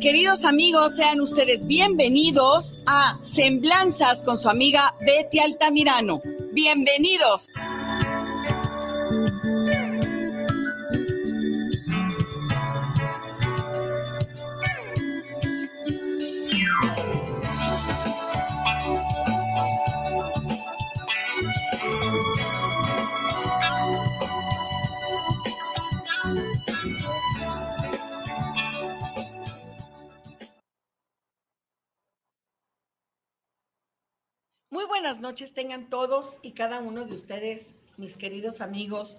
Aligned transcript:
Queridos 0.00 0.44
amigos, 0.44 0.96
sean 0.96 1.20
ustedes 1.20 1.66
bienvenidos 1.66 2.78
a 2.86 3.18
Semblanzas 3.22 4.22
con 4.22 4.36
su 4.36 4.48
amiga 4.48 4.94
Betty 5.00 5.38
Altamirano. 5.38 6.20
Bienvenidos. 6.52 7.48
Muy 34.76 34.84
buenas 34.84 35.20
noches 35.20 35.54
tengan 35.54 35.88
todos 35.88 36.38
y 36.42 36.52
cada 36.52 36.80
uno 36.80 37.06
de 37.06 37.14
ustedes, 37.14 37.76
mis 37.96 38.18
queridos 38.18 38.60
amigos. 38.60 39.16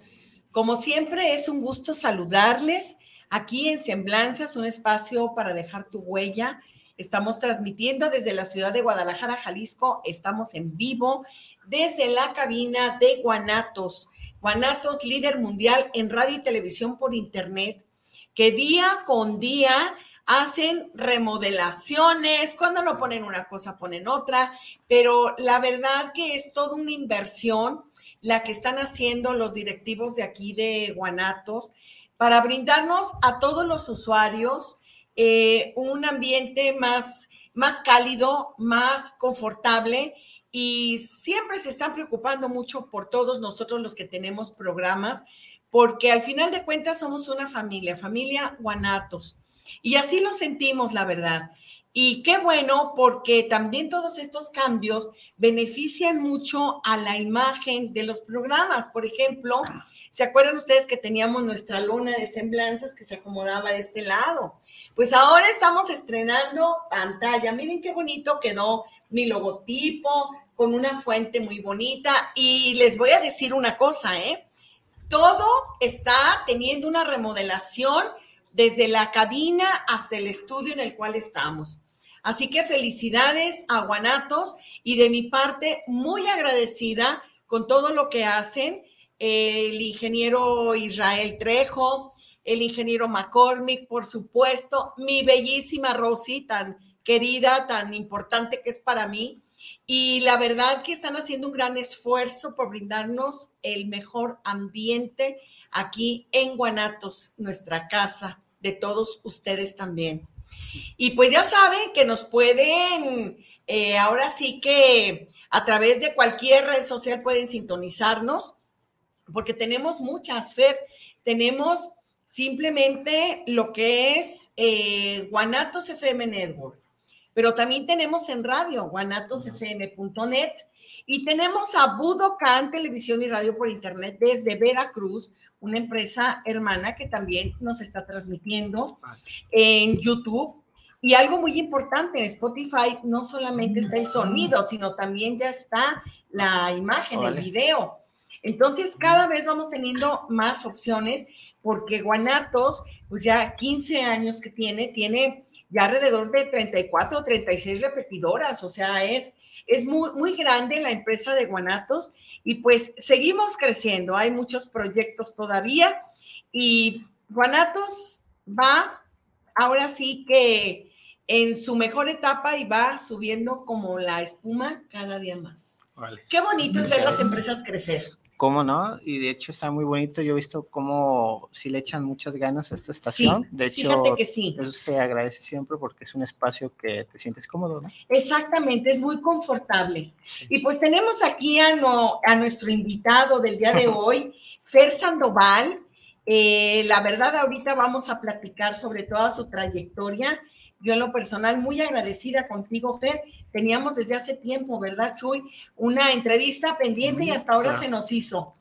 Como 0.52 0.75
siempre, 0.75 1.33
es 1.33 1.50
un 1.50 1.61
gusto 1.61 1.95
saludarles 1.95 2.95
aquí 3.31 3.67
en 3.67 3.80
Semblanzas, 3.80 4.55
un 4.55 4.66
espacio 4.66 5.33
para 5.35 5.55
dejar 5.55 5.89
tu 5.89 5.97
huella. 5.97 6.61
Estamos 6.95 7.39
transmitiendo 7.39 8.11
desde 8.11 8.35
la 8.35 8.45
ciudad 8.45 8.72
de 8.72 8.83
Guadalajara, 8.83 9.35
Jalisco. 9.35 10.02
Estamos 10.05 10.53
en 10.53 10.78
vivo 10.78 11.25
desde 11.66 12.08
la 12.09 12.33
cabina 12.33 13.00
de 13.02 13.19
Guanatos. 13.23 14.11
Guanatos, 14.39 15.03
líder 15.06 15.40
mundial 15.40 15.90
en 15.96 16.12
radio 16.12 16.35
y 16.35 16.40
televisión 16.40 17.00
por 17.00 17.16
internet, 17.16 17.84
que 18.35 18.51
día 18.51 18.85
con 19.07 19.40
día 19.40 19.73
hacen 20.28 20.92
remodelaciones, 20.94 22.56
cuando 22.56 22.84
no 22.84 22.98
ponen 22.98 23.24
una 23.24 23.48
cosa, 23.48 23.78
ponen 23.78 24.08
otra, 24.08 24.52
pero 24.88 25.34
la 25.38 25.60
verdad 25.60 26.12
que 26.14 26.36
es 26.36 26.54
toda 26.54 26.76
una 26.76 26.92
inversión 26.92 27.86
la 28.22 28.42
que 28.42 28.52
están 28.52 28.78
haciendo 28.78 29.34
los 29.34 29.54
directivos 29.54 30.16
de 30.16 30.24
aquí 30.24 30.54
de 30.54 30.94
Guanatos 30.96 31.72
para 32.18 32.42
brindarnos 32.42 33.08
a 33.22 33.40
todos 33.40 33.66
los 33.66 33.88
usuarios 33.88 34.80
eh, 35.16 35.74
un 35.78 36.04
ambiente 36.04 36.74
más, 36.74 37.30
más 37.54 37.80
cálido, 37.80 38.54
más 38.58 39.14
confortable 39.14 40.14
y 40.52 41.00
siempre 41.00 41.58
se 41.59 41.70
están 41.70 41.94
preocupando 41.94 42.50
mucho 42.50 42.90
por 42.90 43.09
todos 43.09 43.40
nosotros 43.40 43.80
los 43.82 43.96
que 43.96 44.06
tenemos 44.06 44.52
programas, 44.52 45.24
porque 45.70 46.12
al 46.12 46.22
final 46.22 46.52
de 46.52 46.66
cuentas 46.66 47.00
somos 47.00 47.30
una 47.30 47.48
familia, 47.48 47.96
familia 47.96 48.58
Guanatos. 48.59 49.38
Y 49.81 49.95
así 49.95 50.19
lo 50.19 50.33
sentimos, 50.33 50.94
la 50.94 51.05
verdad. 51.05 51.51
Y 52.00 52.22
qué 52.22 52.38
bueno, 52.38 52.94
porque 52.95 53.41
también 53.41 53.89
todos 53.89 54.19
estos 54.19 54.50
cambios 54.50 55.09
benefician 55.35 56.22
mucho 56.22 56.79
a 56.83 56.95
la 56.95 57.17
imagen 57.17 57.91
de 57.91 58.03
los 58.03 58.19
programas. 58.19 58.85
Por 58.94 59.03
ejemplo, 59.03 59.63
¿se 60.11 60.22
acuerdan 60.22 60.57
ustedes 60.57 60.85
que 60.85 60.97
teníamos 60.97 61.41
nuestra 61.41 61.79
luna 61.79 62.11
de 62.16 62.28
semblanzas 62.28 62.94
que 62.94 63.03
se 63.03 63.16
acomodaba 63.16 63.72
de 63.72 63.79
este 63.79 64.03
lado? 64.03 64.59
Pues 64.94 65.11
ahora 65.11 65.47
estamos 65.50 65.89
estrenando 65.89 66.75
pantalla. 66.91 67.51
Miren 67.51 67.81
qué 67.81 67.94
bonito 67.94 68.39
quedó 68.39 68.85
mi 69.09 69.25
logotipo 69.25 70.29
con 70.55 70.75
una 70.75 71.01
fuente 71.01 71.39
muy 71.39 71.61
bonita. 71.61 72.13
Y 72.35 72.75
les 72.75 72.95
voy 72.95 73.09
a 73.09 73.22
decir 73.22 73.55
una 73.55 73.75
cosa, 73.75 74.19
¿eh? 74.19 74.47
Todo 75.09 75.47
está 75.79 76.44
teniendo 76.45 76.88
una 76.88 77.05
remodelación 77.05 78.05
desde 78.57 78.88
la 78.88 79.12
cabina 79.12 79.68
hasta 79.88 80.18
el 80.18 80.25
estudio 80.25 80.73
en 80.73 80.79
el 80.79 80.95
cual 80.95 81.13
estamos. 81.13 81.79
Así 82.23 82.50
que 82.50 82.63
felicidades 82.63 83.63
a 83.69 83.81
Guanatos 83.81 84.56
y 84.84 84.97
de 84.97 85.12
mi 85.12 85.29
parte 85.29 85.84
muy 85.85 86.25
agradecida 86.25 87.22
con 87.46 87.67
todo 87.67 87.94
lo 87.94 88.09
que 88.09 88.25
hacen 88.25 88.81
el 89.19 89.79
ingeniero 89.79 90.73
Israel 90.73 91.38
Trejo, 91.38 92.13
el 92.44 92.63
ingeniero 92.63 93.07
McCormick, 93.07 93.88
por 93.88 94.07
supuesto, 94.07 94.94
mi 94.97 95.22
bellísima 95.22 95.94
Rosy, 95.94 96.41
tan 96.41 96.79
querida, 97.03 97.67
tan 97.67 97.94
importante 97.94 98.62
que 98.63 98.72
es 98.72 98.79
para 98.79 99.07
mí. 99.07 99.40
Y 99.85 100.22
la 100.22 100.38
verdad 100.38 100.81
que 100.81 100.94
están 100.94 101.16
haciendo 101.16 101.47
un 101.47 101.53
gran 101.53 101.78
esfuerzo 101.78 102.56
por 102.56 102.69
brindarnos 102.69 103.51
el 103.62 103.85
mejor 103.85 104.40
ambiente 104.44 105.38
aquí 105.69 106.28
en 106.31 106.57
Guanatos, 106.57 107.34
nuestra 107.38 107.88
casa, 107.88 108.41
de 108.59 108.72
todos 108.72 109.19
ustedes 109.23 109.75
también. 109.75 110.28
Y 110.97 111.12
pues 111.12 111.31
ya 111.31 111.44
saben 111.44 111.91
que 111.94 112.06
nos 112.06 112.23
pueden, 112.23 113.38
eh, 113.68 113.97
ahora 113.97 114.29
sí 114.29 114.59
que 114.62 115.28
a 115.50 115.66
través 115.66 116.01
de 116.01 116.13
cualquier 116.13 116.66
red 116.66 116.85
social 116.85 117.22
pueden 117.22 117.47
sintonizarnos, 117.47 118.56
porque 119.34 119.53
tenemos 119.53 120.00
muchas, 120.00 120.56
Fer, 120.56 120.78
tenemos 121.23 121.90
simplemente 122.25 123.44
lo 123.47 123.73
que 123.73 124.19
es 124.19 124.50
eh, 124.56 125.28
Guanatos 125.31 125.90
FM 125.90 126.28
Network, 126.28 126.79
pero 127.34 127.53
también 127.53 127.85
tenemos 127.85 128.29
en 128.29 128.44
radio, 128.44 128.90
guanatosfm.net, 128.90 130.51
y 131.09 131.23
tenemos 131.23 131.73
a 131.73 131.95
Budokan 131.95 132.69
Televisión 132.69 133.23
y 133.23 133.28
Radio 133.28 133.57
por 133.57 133.69
Internet 133.69 134.18
desde 134.19 134.56
Veracruz, 134.56 135.31
una 135.62 135.78
empresa 135.78 136.44
hermana 136.45 136.95
que 136.95 137.07
también 137.07 137.53
nos 137.62 137.79
está 137.79 138.06
transmitiendo 138.06 139.00
en 139.50 139.97
YouTube. 140.01 140.62
Y 141.01 141.13
algo 141.13 141.40
muy 141.40 141.57
importante, 141.57 142.19
en 142.19 142.25
Spotify 142.25 142.99
no 143.03 143.26
solamente 143.26 143.79
está 143.79 143.96
el 143.96 144.09
sonido, 144.09 144.64
sino 144.64 144.96
también 144.96 145.37
ya 145.37 145.49
está 145.49 146.03
la 146.29 146.73
imagen, 146.73 147.23
el 147.23 147.40
video. 147.40 147.99
Entonces, 148.43 148.97
cada 148.97 149.28
vez 149.28 149.46
vamos 149.46 149.70
teniendo 149.70 150.26
más 150.28 150.66
opciones 150.66 151.26
porque 151.61 152.02
Guanatos, 152.02 152.84
pues 153.08 153.23
ya 153.23 153.55
15 153.55 154.02
años 154.02 154.41
que 154.41 154.49
tiene, 154.49 154.90
tiene 154.90 155.46
ya 155.70 155.85
alrededor 155.85 156.32
de 156.32 156.46
34 156.46 157.20
o 157.20 157.23
36 157.23 157.82
repetidoras, 157.82 158.64
o 158.64 158.70
sea, 158.70 159.03
es, 159.05 159.34
es 159.67 159.85
muy, 159.85 160.11
muy 160.14 160.35
grande 160.35 160.79
la 160.79 160.91
empresa 160.91 161.35
de 161.35 161.46
Guanatos 161.46 162.11
y 162.43 162.55
pues 162.55 162.93
seguimos 162.97 163.58
creciendo, 163.58 164.16
hay 164.16 164.31
muchos 164.31 164.67
proyectos 164.67 165.35
todavía 165.35 166.02
y 166.52 167.05
Guanatos 167.29 168.22
va 168.47 169.03
ahora 169.53 169.91
sí 169.91 170.25
que 170.28 170.91
en 171.28 171.55
su 171.55 171.75
mejor 171.75 172.08
etapa 172.08 172.58
y 172.58 172.64
va 172.64 172.99
subiendo 172.99 173.66
como 173.66 173.99
la 173.99 174.22
espuma 174.22 174.81
cada 174.90 175.19
día 175.19 175.35
más. 175.35 175.61
Qué 176.29 176.40
bonito 176.40 176.79
es 176.79 176.90
ver 176.90 177.03
las 177.03 177.20
empresas 177.20 177.63
crecer. 177.66 178.02
¿Cómo 178.37 178.63
no? 178.63 178.99
Y 179.03 179.17
de 179.17 179.31
hecho 179.31 179.51
está 179.51 179.72
muy 179.72 179.84
bonito. 179.84 180.22
Yo 180.22 180.34
he 180.34 180.35
visto 180.35 180.67
cómo 180.69 181.49
si 181.51 181.72
le 181.72 181.79
echan 181.79 182.03
muchas 182.03 182.35
ganas 182.35 182.72
a 182.72 182.75
esta 182.75 182.91
estación. 182.91 183.43
Sí, 183.49 183.49
de 183.51 183.66
hecho, 183.66 183.89
fíjate 183.89 184.13
que 184.16 184.25
sí. 184.25 184.55
eso 184.59 184.72
se 184.72 184.99
agradece 184.99 185.41
siempre 185.41 185.75
porque 185.78 186.03
es 186.03 186.13
un 186.13 186.22
espacio 186.22 186.72
que 186.78 187.05
te 187.05 187.17
sientes 187.17 187.47
cómodo, 187.47 187.81
¿no? 187.81 187.89
Exactamente, 188.09 188.91
es 188.91 189.01
muy 189.01 189.19
confortable. 189.22 190.13
Y 190.49 190.59
pues 190.59 190.79
tenemos 190.79 191.23
aquí 191.23 191.59
a, 191.59 191.75
no- 191.75 192.19
a 192.23 192.35
nuestro 192.35 192.69
invitado 192.69 193.39
del 193.39 193.57
día 193.57 193.73
de 193.73 193.87
hoy, 193.93 194.31
Fer 194.61 194.91
Sandoval. 194.91 195.81
Eh, 196.29 196.84
la 196.87 197.01
verdad, 197.01 197.35
ahorita 197.37 197.73
vamos 197.73 198.09
a 198.09 198.19
platicar 198.22 198.78
sobre 198.78 199.03
toda 199.03 199.34
su 199.34 199.49
trayectoria. 199.49 200.39
Yo 200.79 200.94
en 200.94 201.00
lo 201.00 201.12
personal 201.12 201.59
muy 201.59 201.82
agradecida 201.82 202.47
contigo, 202.47 202.97
Fer. 203.00 203.22
Teníamos 203.52 203.96
desde 203.96 204.16
hace 204.16 204.35
tiempo, 204.35 204.79
¿verdad, 204.79 205.14
Chuy? 205.20 205.44
Una 205.76 206.12
entrevista 206.12 206.78
pendiente 206.78 207.26
y 207.26 207.29
hasta 207.32 207.53
ahora 207.53 207.74
se 207.78 207.88
nos 207.90 208.12
hizo. 208.12 208.53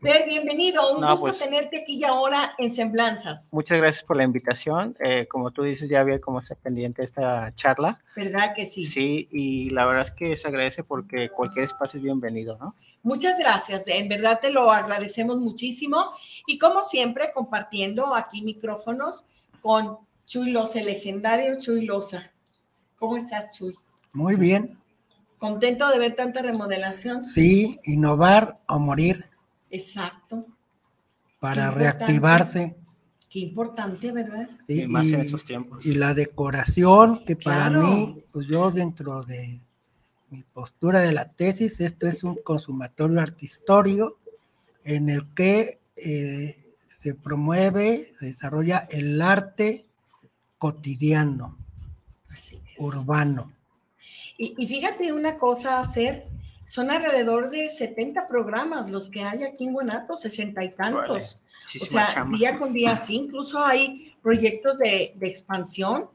Fer, 0.00 0.26
bienvenido. 0.28 0.94
Un 0.94 1.00
No, 1.00 1.10
gusto 1.10 1.26
pues- 1.26 1.38
tenerte 1.40 1.80
aquí 1.80 1.96
y 1.96 2.04
ahora 2.04 2.54
en 2.56 2.72
Semblanzas. 2.72 3.48
Muchas 3.52 3.78
gracias 3.78 4.04
por 4.04 4.16
la 4.16 4.22
invitación. 4.22 4.96
Eh, 5.00 5.26
como 5.28 5.50
tú 5.50 5.64
dices, 5.64 5.90
ya 5.90 6.00
había 6.00 6.20
como 6.20 6.38
esa 6.38 6.54
pendiente 6.54 7.02
esta 7.02 7.52
charla. 7.56 8.00
¿Verdad 8.14 8.54
que 8.54 8.64
sí? 8.64 8.86
Sí, 8.86 9.26
y 9.32 9.70
la 9.70 9.84
verdad 9.86 10.04
es 10.04 10.12
que 10.12 10.36
se 10.36 10.46
agradece 10.46 10.84
porque 10.84 11.28
cualquier 11.30 11.64
espacio 11.66 11.98
es 11.98 12.04
bienvenido, 12.04 12.56
¿no? 12.58 12.72
Muchas 13.02 13.38
gracias, 13.40 13.82
en 13.88 14.08
verdad 14.08 14.38
te 14.40 14.50
lo 14.50 14.70
agradecemos 14.70 15.38
muchísimo 15.38 16.12
y 16.46 16.58
como 16.58 16.80
siempre 16.82 17.32
compartiendo 17.34 18.14
aquí 18.14 18.42
micrófonos 18.42 19.26
con 19.60 19.98
Chuy 20.28 20.50
Loza, 20.50 20.80
el 20.80 20.86
legendario 20.86 21.58
Chuy 21.58 21.86
Loza. 21.86 22.30
¿Cómo 22.96 23.16
estás, 23.16 23.56
Chuy? 23.56 23.74
Muy 24.12 24.36
bien. 24.36 24.78
¿Contento 25.38 25.88
de 25.88 25.98
ver 25.98 26.14
tanta 26.14 26.42
remodelación? 26.42 27.24
Sí, 27.24 27.80
innovar 27.84 28.60
o 28.68 28.78
morir 28.78 29.24
Exacto. 29.70 30.44
para 31.40 31.70
Qué 31.70 31.76
reactivarse. 31.76 32.76
Qué 33.30 33.38
importante, 33.38 34.12
¿verdad? 34.12 34.50
¿sí? 34.66 34.82
Y 34.82 34.86
más 34.86 35.06
en 35.06 35.20
esos 35.20 35.46
tiempos. 35.46 35.86
y 35.86 35.94
la 35.94 36.12
decoración, 36.12 37.24
que 37.24 37.34
para 37.34 37.70
mí, 37.70 38.22
pues 38.30 38.46
yo 38.48 38.70
dentro 38.70 39.22
de 39.22 39.62
mi 40.28 40.42
postura 40.42 41.00
de 41.00 41.12
la 41.12 41.32
tesis, 41.32 41.80
esto 41.80 42.06
es 42.06 42.22
un 42.22 42.36
consumatorio 42.44 43.18
artistorio 43.18 44.18
en 44.84 45.08
el 45.08 45.32
que 45.32 45.80
eh, 45.96 46.54
se 47.00 47.14
promueve, 47.14 48.12
se 48.20 48.26
desarrolla 48.26 48.86
el 48.90 49.22
arte 49.22 49.87
cotidiano, 50.58 51.56
Así 52.30 52.56
es. 52.56 52.74
urbano. 52.78 53.52
Y, 54.36 54.54
y 54.56 54.66
fíjate 54.66 55.12
una 55.12 55.36
cosa, 55.38 55.84
Fer, 55.84 56.26
son 56.64 56.90
alrededor 56.90 57.50
de 57.50 57.68
70 57.68 58.28
programas 58.28 58.90
los 58.90 59.08
que 59.08 59.22
hay 59.22 59.42
aquí 59.42 59.64
en 59.64 59.72
Guanato, 59.72 60.18
60 60.18 60.62
y 60.64 60.74
tantos. 60.74 61.40
O 61.80 61.86
sea, 61.86 62.12
chamba. 62.12 62.36
día 62.36 62.58
con 62.58 62.72
día, 62.72 62.98
sí, 62.98 63.16
incluso 63.16 63.64
hay 63.64 64.14
proyectos 64.22 64.78
de, 64.78 65.14
de 65.16 65.28
expansión 65.28 66.08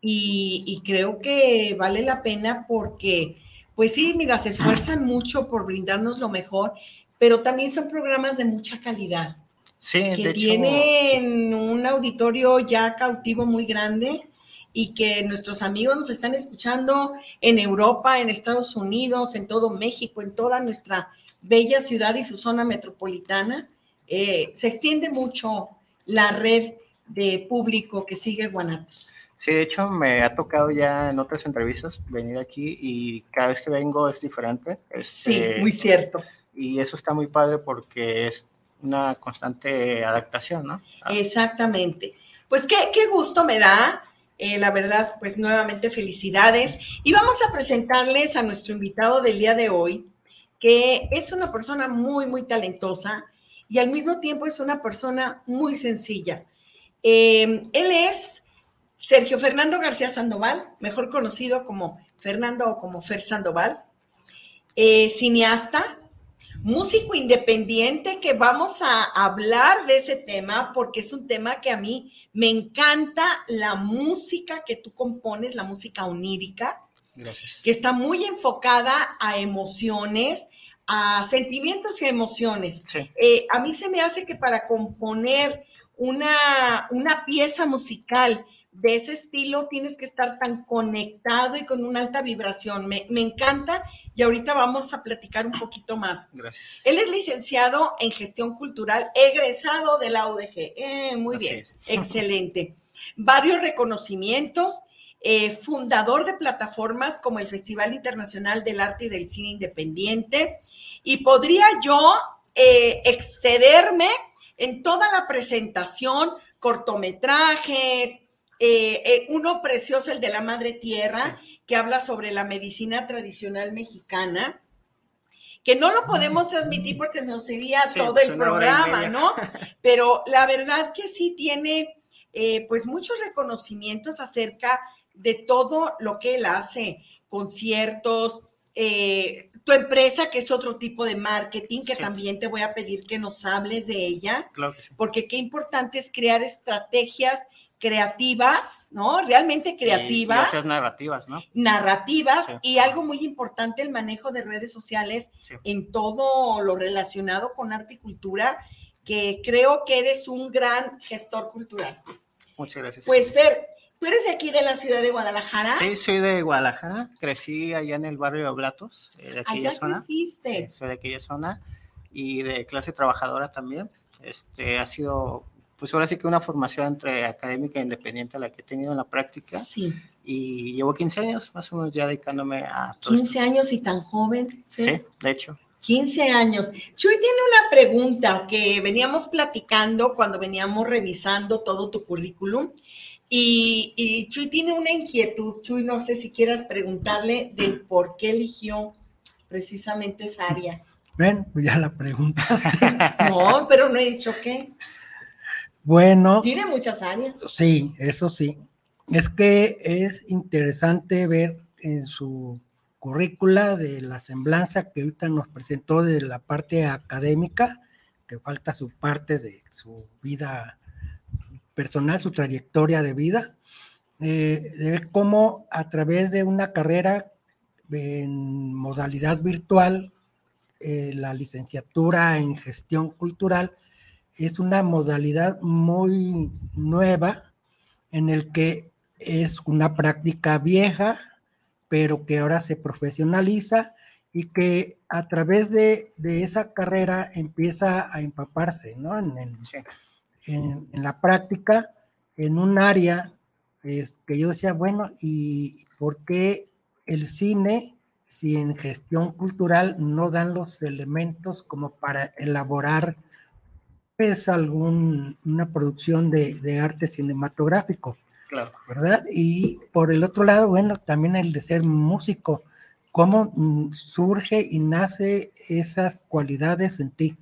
y, 0.00 0.62
y 0.66 0.80
creo 0.80 1.18
que 1.20 1.74
vale 1.78 2.02
la 2.02 2.22
pena 2.22 2.66
porque, 2.68 3.36
pues 3.74 3.94
sí, 3.94 4.14
mira, 4.16 4.36
se 4.36 4.50
esfuerzan 4.50 5.06
mucho 5.06 5.48
por 5.48 5.64
brindarnos 5.64 6.18
lo 6.18 6.28
mejor, 6.28 6.72
pero 7.18 7.40
también 7.40 7.70
son 7.70 7.88
programas 7.88 8.36
de 8.36 8.44
mucha 8.44 8.80
calidad, 8.80 9.36
Sí, 9.84 9.98
de 10.00 10.14
que 10.14 10.30
hecho, 10.30 10.40
tienen 10.40 11.52
un 11.52 11.84
auditorio 11.84 12.58
ya 12.60 12.96
cautivo 12.96 13.44
muy 13.44 13.66
grande 13.66 14.26
y 14.72 14.94
que 14.94 15.22
nuestros 15.24 15.60
amigos 15.60 15.94
nos 15.94 16.08
están 16.08 16.34
escuchando 16.34 17.12
en 17.42 17.58
Europa, 17.58 18.18
en 18.18 18.30
Estados 18.30 18.76
Unidos, 18.76 19.34
en 19.34 19.46
todo 19.46 19.68
México, 19.68 20.22
en 20.22 20.34
toda 20.34 20.60
nuestra 20.60 21.10
bella 21.42 21.82
ciudad 21.82 22.14
y 22.14 22.24
su 22.24 22.38
zona 22.38 22.64
metropolitana. 22.64 23.68
Eh, 24.06 24.52
se 24.56 24.68
extiende 24.68 25.10
mucho 25.10 25.68
la 26.06 26.30
red 26.30 26.72
de 27.06 27.46
público 27.46 28.06
que 28.06 28.16
sigue 28.16 28.46
Guanatos. 28.46 29.12
Sí, 29.36 29.52
de 29.52 29.62
hecho 29.62 29.86
me 29.90 30.22
ha 30.22 30.34
tocado 30.34 30.70
ya 30.70 31.10
en 31.10 31.18
otras 31.18 31.44
entrevistas 31.44 32.00
venir 32.08 32.38
aquí 32.38 32.78
y 32.80 33.20
cada 33.30 33.48
vez 33.48 33.60
que 33.60 33.68
vengo 33.68 34.08
es 34.08 34.22
diferente. 34.22 34.78
Sí, 34.98 35.34
este, 35.34 35.60
muy 35.60 35.72
cierto. 35.72 36.22
Y 36.54 36.80
eso 36.80 36.96
está 36.96 37.12
muy 37.12 37.26
padre 37.26 37.58
porque 37.58 38.28
es 38.28 38.46
una 38.84 39.14
constante 39.16 40.04
adaptación, 40.04 40.66
¿no? 40.66 40.80
Exactamente. 41.10 42.14
Pues 42.48 42.66
qué, 42.66 42.76
qué 42.92 43.06
gusto 43.08 43.44
me 43.44 43.58
da. 43.58 44.02
eh, 44.38 44.58
la 44.58 44.70
verdad, 44.70 45.14
pues 45.20 45.38
nuevamente 45.38 45.90
felicidades. 45.90 46.78
Y 47.02 47.12
vamos 47.12 47.36
a 47.48 47.52
presentarles 47.52 48.36
a 48.36 48.42
nuestro 48.42 48.74
invitado 48.74 49.20
del 49.20 49.38
día 49.38 49.54
de 49.54 49.68
hoy, 49.68 50.08
que 50.60 51.08
es 51.12 51.32
una 51.32 51.52
persona 51.52 51.88
muy, 51.88 52.26
muy 52.26 52.42
talentosa 52.42 53.24
y 53.68 53.78
al 53.78 53.90
mismo 53.90 54.20
tiempo 54.20 54.46
es 54.46 54.60
una 54.60 54.82
persona 54.82 55.42
muy 55.46 55.76
sencilla. 55.76 56.44
Eh, 57.02 57.62
él 57.72 57.90
es 57.90 58.42
Sergio 58.96 59.38
Fernando 59.38 59.78
García 59.78 60.10
Sandoval, 60.10 60.68
mejor 60.80 61.10
conocido 61.10 61.64
como 61.64 61.98
Fernando 62.18 62.68
o 62.68 62.78
como 62.78 63.02
Fer 63.02 63.20
Sandoval, 63.20 63.84
eh, 64.76 65.10
cineasta, 65.10 65.98
músico 66.62 67.14
independiente, 67.14 68.20
que 68.20 68.34
vamos 68.34 68.80
a 68.82 69.04
hablar 69.04 69.86
de 69.86 69.96
ese 69.98 70.16
tema 70.16 70.72
porque 70.72 71.00
es 71.00 71.12
un 71.12 71.26
tema 71.26 71.60
que 71.60 71.70
a 71.70 71.76
mí 71.76 72.12
me 72.32 72.48
encanta 72.48 73.24
la 73.48 73.74
música 73.74 74.62
que 74.64 74.76
tú 74.76 74.92
compones, 74.94 75.54
la 75.54 75.64
música 75.64 76.06
onírica, 76.06 76.82
Gracias. 77.16 77.60
que 77.62 77.70
está 77.70 77.92
muy 77.92 78.24
enfocada 78.24 79.16
a 79.20 79.38
emociones, 79.38 80.46
a 80.86 81.26
sentimientos 81.28 82.00
y 82.02 82.06
emociones. 82.06 82.82
Sí, 82.84 83.10
Eh, 83.20 83.46
a 83.50 83.60
mí 83.60 83.74
se 83.74 83.88
me 83.88 84.00
hace 84.00 84.26
que 84.26 84.36
para 84.36 84.66
componer 84.66 85.64
una, 85.96 86.88
una 86.90 87.24
pieza 87.24 87.66
musical 87.66 88.44
de 88.74 88.96
ese 88.96 89.12
estilo 89.12 89.68
tienes 89.68 89.96
que 89.96 90.04
estar 90.04 90.38
tan 90.38 90.64
conectado 90.64 91.56
y 91.56 91.64
con 91.64 91.84
una 91.84 92.00
alta 92.00 92.22
vibración. 92.22 92.86
Me, 92.86 93.06
me 93.08 93.20
encanta 93.20 93.84
y 94.14 94.22
ahorita 94.22 94.52
vamos 94.52 94.92
a 94.92 95.02
platicar 95.02 95.46
un 95.46 95.58
poquito 95.58 95.96
más. 95.96 96.28
gracias. 96.32 96.82
Él 96.84 96.98
es 96.98 97.10
licenciado 97.10 97.94
en 98.00 98.10
gestión 98.10 98.56
cultural, 98.56 99.10
egresado 99.14 99.98
de 99.98 100.10
la 100.10 100.26
UDG. 100.26 100.72
Eh, 100.76 101.16
muy 101.16 101.36
Así 101.36 101.48
bien, 101.48 101.60
es. 101.60 101.74
excelente. 101.86 102.74
Varios 103.16 103.60
reconocimientos, 103.60 104.82
eh, 105.20 105.50
fundador 105.50 106.24
de 106.24 106.34
plataformas 106.34 107.20
como 107.20 107.38
el 107.38 107.46
Festival 107.46 107.94
Internacional 107.94 108.64
del 108.64 108.80
Arte 108.80 109.06
y 109.06 109.08
del 109.08 109.30
Cine 109.30 109.50
Independiente. 109.50 110.58
Y 111.04 111.18
podría 111.18 111.64
yo 111.82 112.14
eh, 112.54 113.02
excederme 113.04 114.08
en 114.56 114.82
toda 114.82 115.10
la 115.12 115.26
presentación, 115.26 116.30
cortometrajes, 116.58 118.22
eh, 118.58 119.02
eh, 119.04 119.26
uno 119.30 119.60
precioso, 119.62 120.12
el 120.12 120.20
de 120.20 120.28
la 120.28 120.40
Madre 120.40 120.72
Tierra, 120.72 121.40
que 121.66 121.76
habla 121.76 122.00
sobre 122.00 122.30
la 122.32 122.44
medicina 122.44 123.06
tradicional 123.06 123.72
mexicana 123.72 124.60
que 125.64 125.76
no 125.76 125.90
lo 125.92 126.04
podemos 126.04 126.50
transmitir 126.50 126.98
porque 126.98 127.22
nos 127.22 127.48
iría 127.48 127.80
Sí, 127.90 127.98
todo 127.98 128.12
pues 128.12 128.28
el 128.28 128.36
programa. 128.36 129.08
¿no? 129.08 129.32
Pero 129.82 130.22
la 130.26 130.46
verdad 130.46 130.92
que 130.94 131.08
sí 131.08 131.34
tiene 131.36 131.96
eh, 132.34 132.66
pues 132.68 132.84
muchos 132.86 133.18
reconocimientos 133.24 134.20
acerca 134.20 134.78
de 135.14 135.32
todo 135.34 135.94
lo 136.00 136.18
que 136.18 136.34
él 136.34 136.44
hace, 136.44 137.02
conciertos, 137.28 138.40
eh, 138.74 139.50
tu 139.64 139.72
empresa 139.72 140.28
que 140.30 140.40
es 140.40 140.50
otro 140.50 140.76
tipo 140.76 141.04
de 141.06 141.16
marketing, 141.16 141.84
que 141.86 141.94
Sí. 141.94 142.02
también 142.02 142.38
te 142.38 142.48
voy 142.48 142.60
a 142.60 142.74
pedir 142.74 143.06
que 143.06 143.18
nos 143.18 143.44
hables 143.46 143.86
de 143.86 144.04
ella, 144.04 144.50
Claro 144.52 144.74
que 144.74 144.82
sí. 144.82 144.90
porque 144.96 145.26
qué 145.28 145.36
importante 145.36 145.98
es 145.98 146.10
crear 146.12 146.42
estrategias 146.42 147.46
creativas, 147.88 148.88
¿no? 148.92 149.20
Realmente 149.22 149.70
Y- 149.70 149.72
y 149.72 149.76
creativas 149.76 150.48
otras 150.48 150.64
narrativas, 150.66 151.28
¿no? 151.28 151.42
narrativas 151.52 152.46
Sí. 152.46 152.52
y 152.62 152.78
algo 152.78 153.02
muy 153.02 153.18
importante, 153.24 153.82
el 153.82 153.90
manejo 153.90 154.30
de 154.30 154.42
redes 154.42 154.72
sociales 154.72 155.30
Sí. 155.38 155.54
en 155.64 155.90
todo 155.92 156.62
lo 156.62 156.76
relacionado 156.76 157.52
con 157.54 157.72
arte 157.72 157.94
y 157.94 157.98
cultura, 157.98 158.58
que 159.04 159.40
creo 159.44 159.82
que 159.86 159.98
eres 159.98 160.28
un 160.28 160.50
gran 160.50 160.98
gestor 161.00 161.50
cultural. 161.52 162.02
Muchas 162.56 162.82
gracias. 162.82 163.04
Pues 163.04 163.32
Fer, 163.32 163.68
tú 163.98 164.06
eres 164.06 164.24
de 164.24 164.30
aquí 164.30 164.50
de 164.50 164.62
la 164.62 164.74
ciudad 164.76 165.02
de 165.02 165.10
Guadalajara. 165.10 165.76
Sí, 165.78 165.94
soy 165.96 166.18
de 166.20 166.42
Guadalajara. 166.42 167.10
Crecí 167.20 167.74
allá 167.74 167.96
en 167.96 168.04
el 168.06 168.16
barrio 168.16 168.44
de 168.44 168.48
Oblatos, 168.48 169.18
eh, 169.20 169.30
de 169.32 169.40
aquella 169.40 169.70
Allá 169.70 169.78
zona. 169.78 169.96
creciste. 169.98 170.68
Sí, 170.70 170.76
soy 170.76 170.88
de 170.88 170.94
aquella 170.94 171.20
zona 171.20 171.62
y 172.12 172.42
de 172.42 172.64
clase 172.64 172.92
trabajadora 172.92 173.52
también. 173.52 173.90
Este 174.22 174.78
ha 174.78 174.86
sido, 174.86 175.44
pues 175.84 175.92
ahora 175.92 176.06
sí 176.06 176.16
que 176.16 176.26
una 176.26 176.40
formación 176.40 176.86
entre 176.86 177.26
académica 177.26 177.78
e 177.78 177.82
independiente 177.82 178.38
la 178.38 178.50
que 178.50 178.62
he 178.62 178.64
tenido 178.64 178.92
en 178.92 178.96
la 178.96 179.04
práctica 179.04 179.58
Sí, 179.58 179.92
y 180.24 180.72
llevo 180.72 180.94
15 180.94 181.20
años 181.20 181.50
más 181.52 181.70
o 181.70 181.76
menos 181.76 181.92
ya 181.92 182.06
dedicándome 182.06 182.60
a 182.60 182.96
todo 182.98 183.14
15 183.14 183.38
años 183.40 183.70
y 183.70 183.82
tan 183.82 184.00
joven. 184.00 184.64
Sí, 184.66 185.02
de 185.20 185.30
hecho. 185.30 185.58
15 185.80 186.22
años. 186.30 186.70
Chuy 186.72 187.12
tiene 187.20 187.36
una 187.50 187.70
pregunta 187.70 188.46
que 188.48 188.80
veníamos 188.80 189.28
platicando 189.28 190.14
cuando 190.14 190.38
veníamos 190.38 190.86
revisando 190.86 191.60
todo 191.60 191.90
tu 191.90 192.06
currículum. 192.06 192.70
Y, 193.28 193.92
y 193.94 194.26
Chuy 194.30 194.46
tiene 194.46 194.72
una 194.72 194.90
inquietud. 194.90 195.60
Chuy, 195.60 195.82
no 195.82 196.00
sé 196.00 196.16
si 196.16 196.30
quieras 196.30 196.62
preguntarle 196.62 197.52
del 197.54 197.82
por 197.82 198.16
qué 198.16 198.30
eligió 198.30 198.94
precisamente 199.48 200.24
esa 200.24 200.46
área. 200.46 200.80
Ven, 201.18 201.44
pues 201.52 201.66
ya 201.66 201.76
la 201.76 201.92
preguntaste. 201.92 202.70
No, 203.28 203.66
pero 203.68 203.90
no 203.90 203.98
he 203.98 204.04
dicho 204.06 204.32
qué. 204.42 204.72
Bueno, 205.84 206.40
Tiene 206.40 206.64
muchas 206.66 207.02
áreas. 207.02 207.34
sí, 207.48 207.94
eso 207.98 208.30
sí. 208.30 208.58
Es 209.12 209.28
que 209.28 209.78
es 209.82 210.24
interesante 210.28 211.26
ver 211.26 211.62
en 211.78 212.06
su 212.06 212.58
currícula 212.98 213.76
de 213.76 214.00
la 214.00 214.18
semblanza 214.18 214.90
que 214.90 215.02
ahorita 215.02 215.28
nos 215.28 215.46
presentó 215.48 216.02
de 216.02 216.22
la 216.22 216.38
parte 216.38 216.86
académica, 216.86 217.82
que 218.26 218.38
falta 218.38 218.72
su 218.72 218.88
parte 218.88 219.38
de 219.38 219.62
su 219.70 220.08
vida 220.22 220.78
personal, 221.74 222.18
su 222.18 222.30
trayectoria 222.30 223.02
de 223.02 223.12
vida, 223.12 223.58
eh, 224.20 224.72
de 224.78 224.90
ver 224.90 225.10
cómo 225.10 225.66
a 225.70 225.90
través 225.90 226.30
de 226.30 226.44
una 226.44 226.72
carrera 226.72 227.32
en 227.92 228.72
modalidad 228.72 229.42
virtual, 229.42 230.14
eh, 230.80 231.12
la 231.14 231.34
licenciatura 231.34 232.38
en 232.38 232.56
gestión 232.56 233.10
cultural 233.10 233.76
es 234.36 234.58
una 234.58 234.82
modalidad 234.82 235.60
muy 235.60 236.50
nueva 236.76 237.52
en 238.10 238.28
el 238.28 238.50
que 238.52 238.90
es 239.18 239.60
una 239.64 239.94
práctica 239.94 240.58
vieja, 240.58 241.18
pero 241.88 242.26
que 242.26 242.38
ahora 242.38 242.60
se 242.60 242.76
profesionaliza 242.76 243.94
y 244.32 244.46
que 244.48 244.98
a 245.08 245.28
través 245.28 245.70
de, 245.70 246.12
de 246.16 246.42
esa 246.42 246.72
carrera 246.72 247.30
empieza 247.34 248.14
a 248.14 248.20
empaparse, 248.20 248.96
¿no? 248.96 249.16
En, 249.18 249.60
Sí. 249.62 249.78
en- 250.46 250.88
en 250.92 251.02
la 251.02 251.20
práctica, 251.20 251.90
en 252.36 252.58
un 252.58 252.78
área 252.78 253.32
es 253.84 254.14
que 254.26 254.38
yo 254.38 254.48
decía, 254.48 254.72
bueno, 254.72 255.10
¿y 255.20 255.84
por 255.98 256.18
qué 256.24 256.68
el 257.06 257.26
cine, 257.26 257.94
si 258.24 258.56
en 258.56 258.76
gestión 258.76 259.32
cultural 259.32 259.96
no 259.98 260.30
dan 260.30 260.54
los 260.54 260.82
elementos 260.82 261.62
como 261.62 261.90
para 261.90 262.32
elaborar 262.38 263.16
pues 264.16 264.48
algún, 264.48 265.36
una 265.44 265.68
producción 265.72 266.30
de, 266.30 266.54
de 266.54 266.80
arte 266.80 267.06
cinematográfico? 267.06 268.16
Claro. 268.48 268.72
¿verdad? 268.86 269.24
Y 269.30 269.80
por 269.92 270.12
el 270.12 270.22
otro 270.22 270.44
lado, 270.44 270.68
bueno, 270.68 270.96
también 270.96 271.34
el 271.34 271.52
de 271.52 271.60
ser 271.60 271.82
músico, 271.82 272.62
¿cómo 273.10 273.52
mm, 273.54 273.92
surge 273.92 274.66
y 274.70 274.78
nace 274.78 275.52
esas 275.68 276.18
cualidades 276.28 277.00
en 277.00 277.10
ti? 277.10 277.36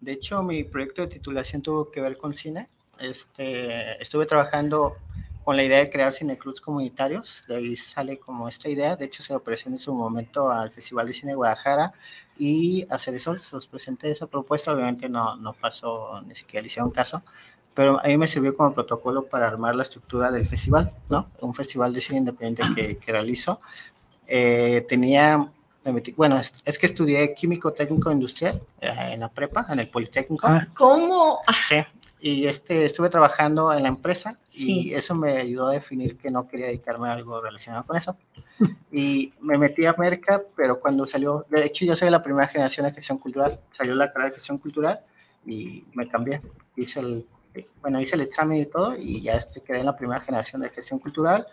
De 0.00 0.12
hecho, 0.12 0.42
mi 0.42 0.64
proyecto 0.64 1.02
de 1.02 1.08
titulación 1.08 1.62
tuvo 1.62 1.90
que 1.90 2.00
ver 2.00 2.16
con 2.16 2.34
cine. 2.34 2.68
Este, 2.98 4.00
estuve 4.02 4.26
trabajando 4.26 4.96
con 5.44 5.56
la 5.56 5.62
idea 5.64 5.78
de 5.78 5.90
crear 5.90 6.12
cineclubs 6.12 6.60
comunitarios, 6.60 7.44
de 7.48 7.56
ahí 7.56 7.76
sale 7.76 8.18
como 8.18 8.48
esta 8.48 8.68
idea. 8.68 8.96
De 8.96 9.04
hecho, 9.06 9.22
se 9.22 9.32
lo 9.32 9.40
presenté 9.42 9.74
en 9.76 9.78
su 9.78 9.94
momento 9.94 10.50
al 10.50 10.70
Festival 10.70 11.06
de 11.06 11.12
Cine 11.12 11.32
de 11.32 11.36
Guadalajara 11.36 11.92
y 12.38 12.86
a 12.90 12.98
Ceresol, 12.98 13.40
se 13.40 13.54
los 13.54 13.66
presenté 13.66 14.10
esa 14.10 14.26
propuesta. 14.26 14.72
Obviamente 14.72 15.08
no, 15.08 15.36
no 15.36 15.52
pasó, 15.52 16.20
ni 16.22 16.34
siquiera 16.34 16.62
le 16.62 16.66
hicieron 16.68 16.90
caso, 16.90 17.22
pero 17.74 17.98
a 17.98 18.06
mí 18.08 18.16
me 18.16 18.26
sirvió 18.28 18.56
como 18.56 18.72
protocolo 18.74 19.26
para 19.26 19.46
armar 19.48 19.74
la 19.74 19.82
estructura 19.82 20.30
del 20.30 20.46
festival, 20.46 20.92
¿no? 21.08 21.30
Un 21.40 21.54
festival 21.54 21.92
de 21.92 22.00
cine 22.00 22.18
independiente 22.18 22.74
que, 22.74 22.96
que 22.98 23.12
realizo. 23.12 23.60
Eh, 24.26 24.84
tenía 24.88 25.50
me 25.84 25.92
metí- 25.92 26.14
bueno, 26.14 26.38
es, 26.38 26.62
es 26.64 26.78
que 26.78 26.86
estudié 26.86 27.34
químico 27.34 27.72
técnico 27.72 28.12
industrial 28.12 28.62
eh, 28.80 28.92
en 29.14 29.18
la 29.20 29.28
prepa, 29.28 29.66
en 29.68 29.80
el 29.80 29.88
Politécnico. 29.88 30.46
¿Cómo? 30.74 31.40
Sí, 31.68 31.76
y 32.24 32.46
este, 32.46 32.84
estuve 32.84 33.08
trabajando 33.10 33.72
en 33.72 33.82
la 33.82 33.88
empresa 33.88 34.38
Sí. 34.46 34.90
y 34.90 34.94
eso 34.94 35.14
me 35.16 35.38
ayudó 35.38 35.68
a 35.68 35.72
definir 35.72 36.16
que 36.16 36.30
no 36.30 36.46
quería 36.46 36.66
dedicarme 36.66 37.08
a 37.08 37.12
algo 37.12 37.40
relacionado 37.40 37.84
con 37.84 37.96
eso. 37.96 38.16
Y 38.92 39.32
me 39.40 39.58
metí 39.58 39.84
a 39.86 39.90
América, 39.90 40.42
pero 40.54 40.78
cuando 40.78 41.06
salió, 41.06 41.44
de 41.50 41.64
hecho 41.64 41.84
yo 41.84 41.96
soy 41.96 42.06
de 42.06 42.12
la 42.12 42.22
primera 42.22 42.46
generación 42.46 42.86
de 42.86 42.92
gestión 42.92 43.18
cultural, 43.18 43.58
salió 43.72 43.94
la 43.94 44.12
carrera 44.12 44.28
de 44.30 44.34
gestión 44.36 44.58
cultural 44.58 45.00
y 45.44 45.84
me 45.94 46.06
cambié. 46.08 46.40
Hice 46.76 47.00
el, 47.00 47.26
bueno, 47.80 48.00
hice 48.00 48.14
el 48.14 48.20
examen 48.20 48.58
y 48.58 48.66
todo 48.66 48.94
y 48.96 49.20
ya 49.22 49.34
este, 49.34 49.60
quedé 49.62 49.80
en 49.80 49.86
la 49.86 49.96
primera 49.96 50.20
generación 50.20 50.62
de 50.62 50.68
gestión 50.70 51.00
cultural. 51.00 51.46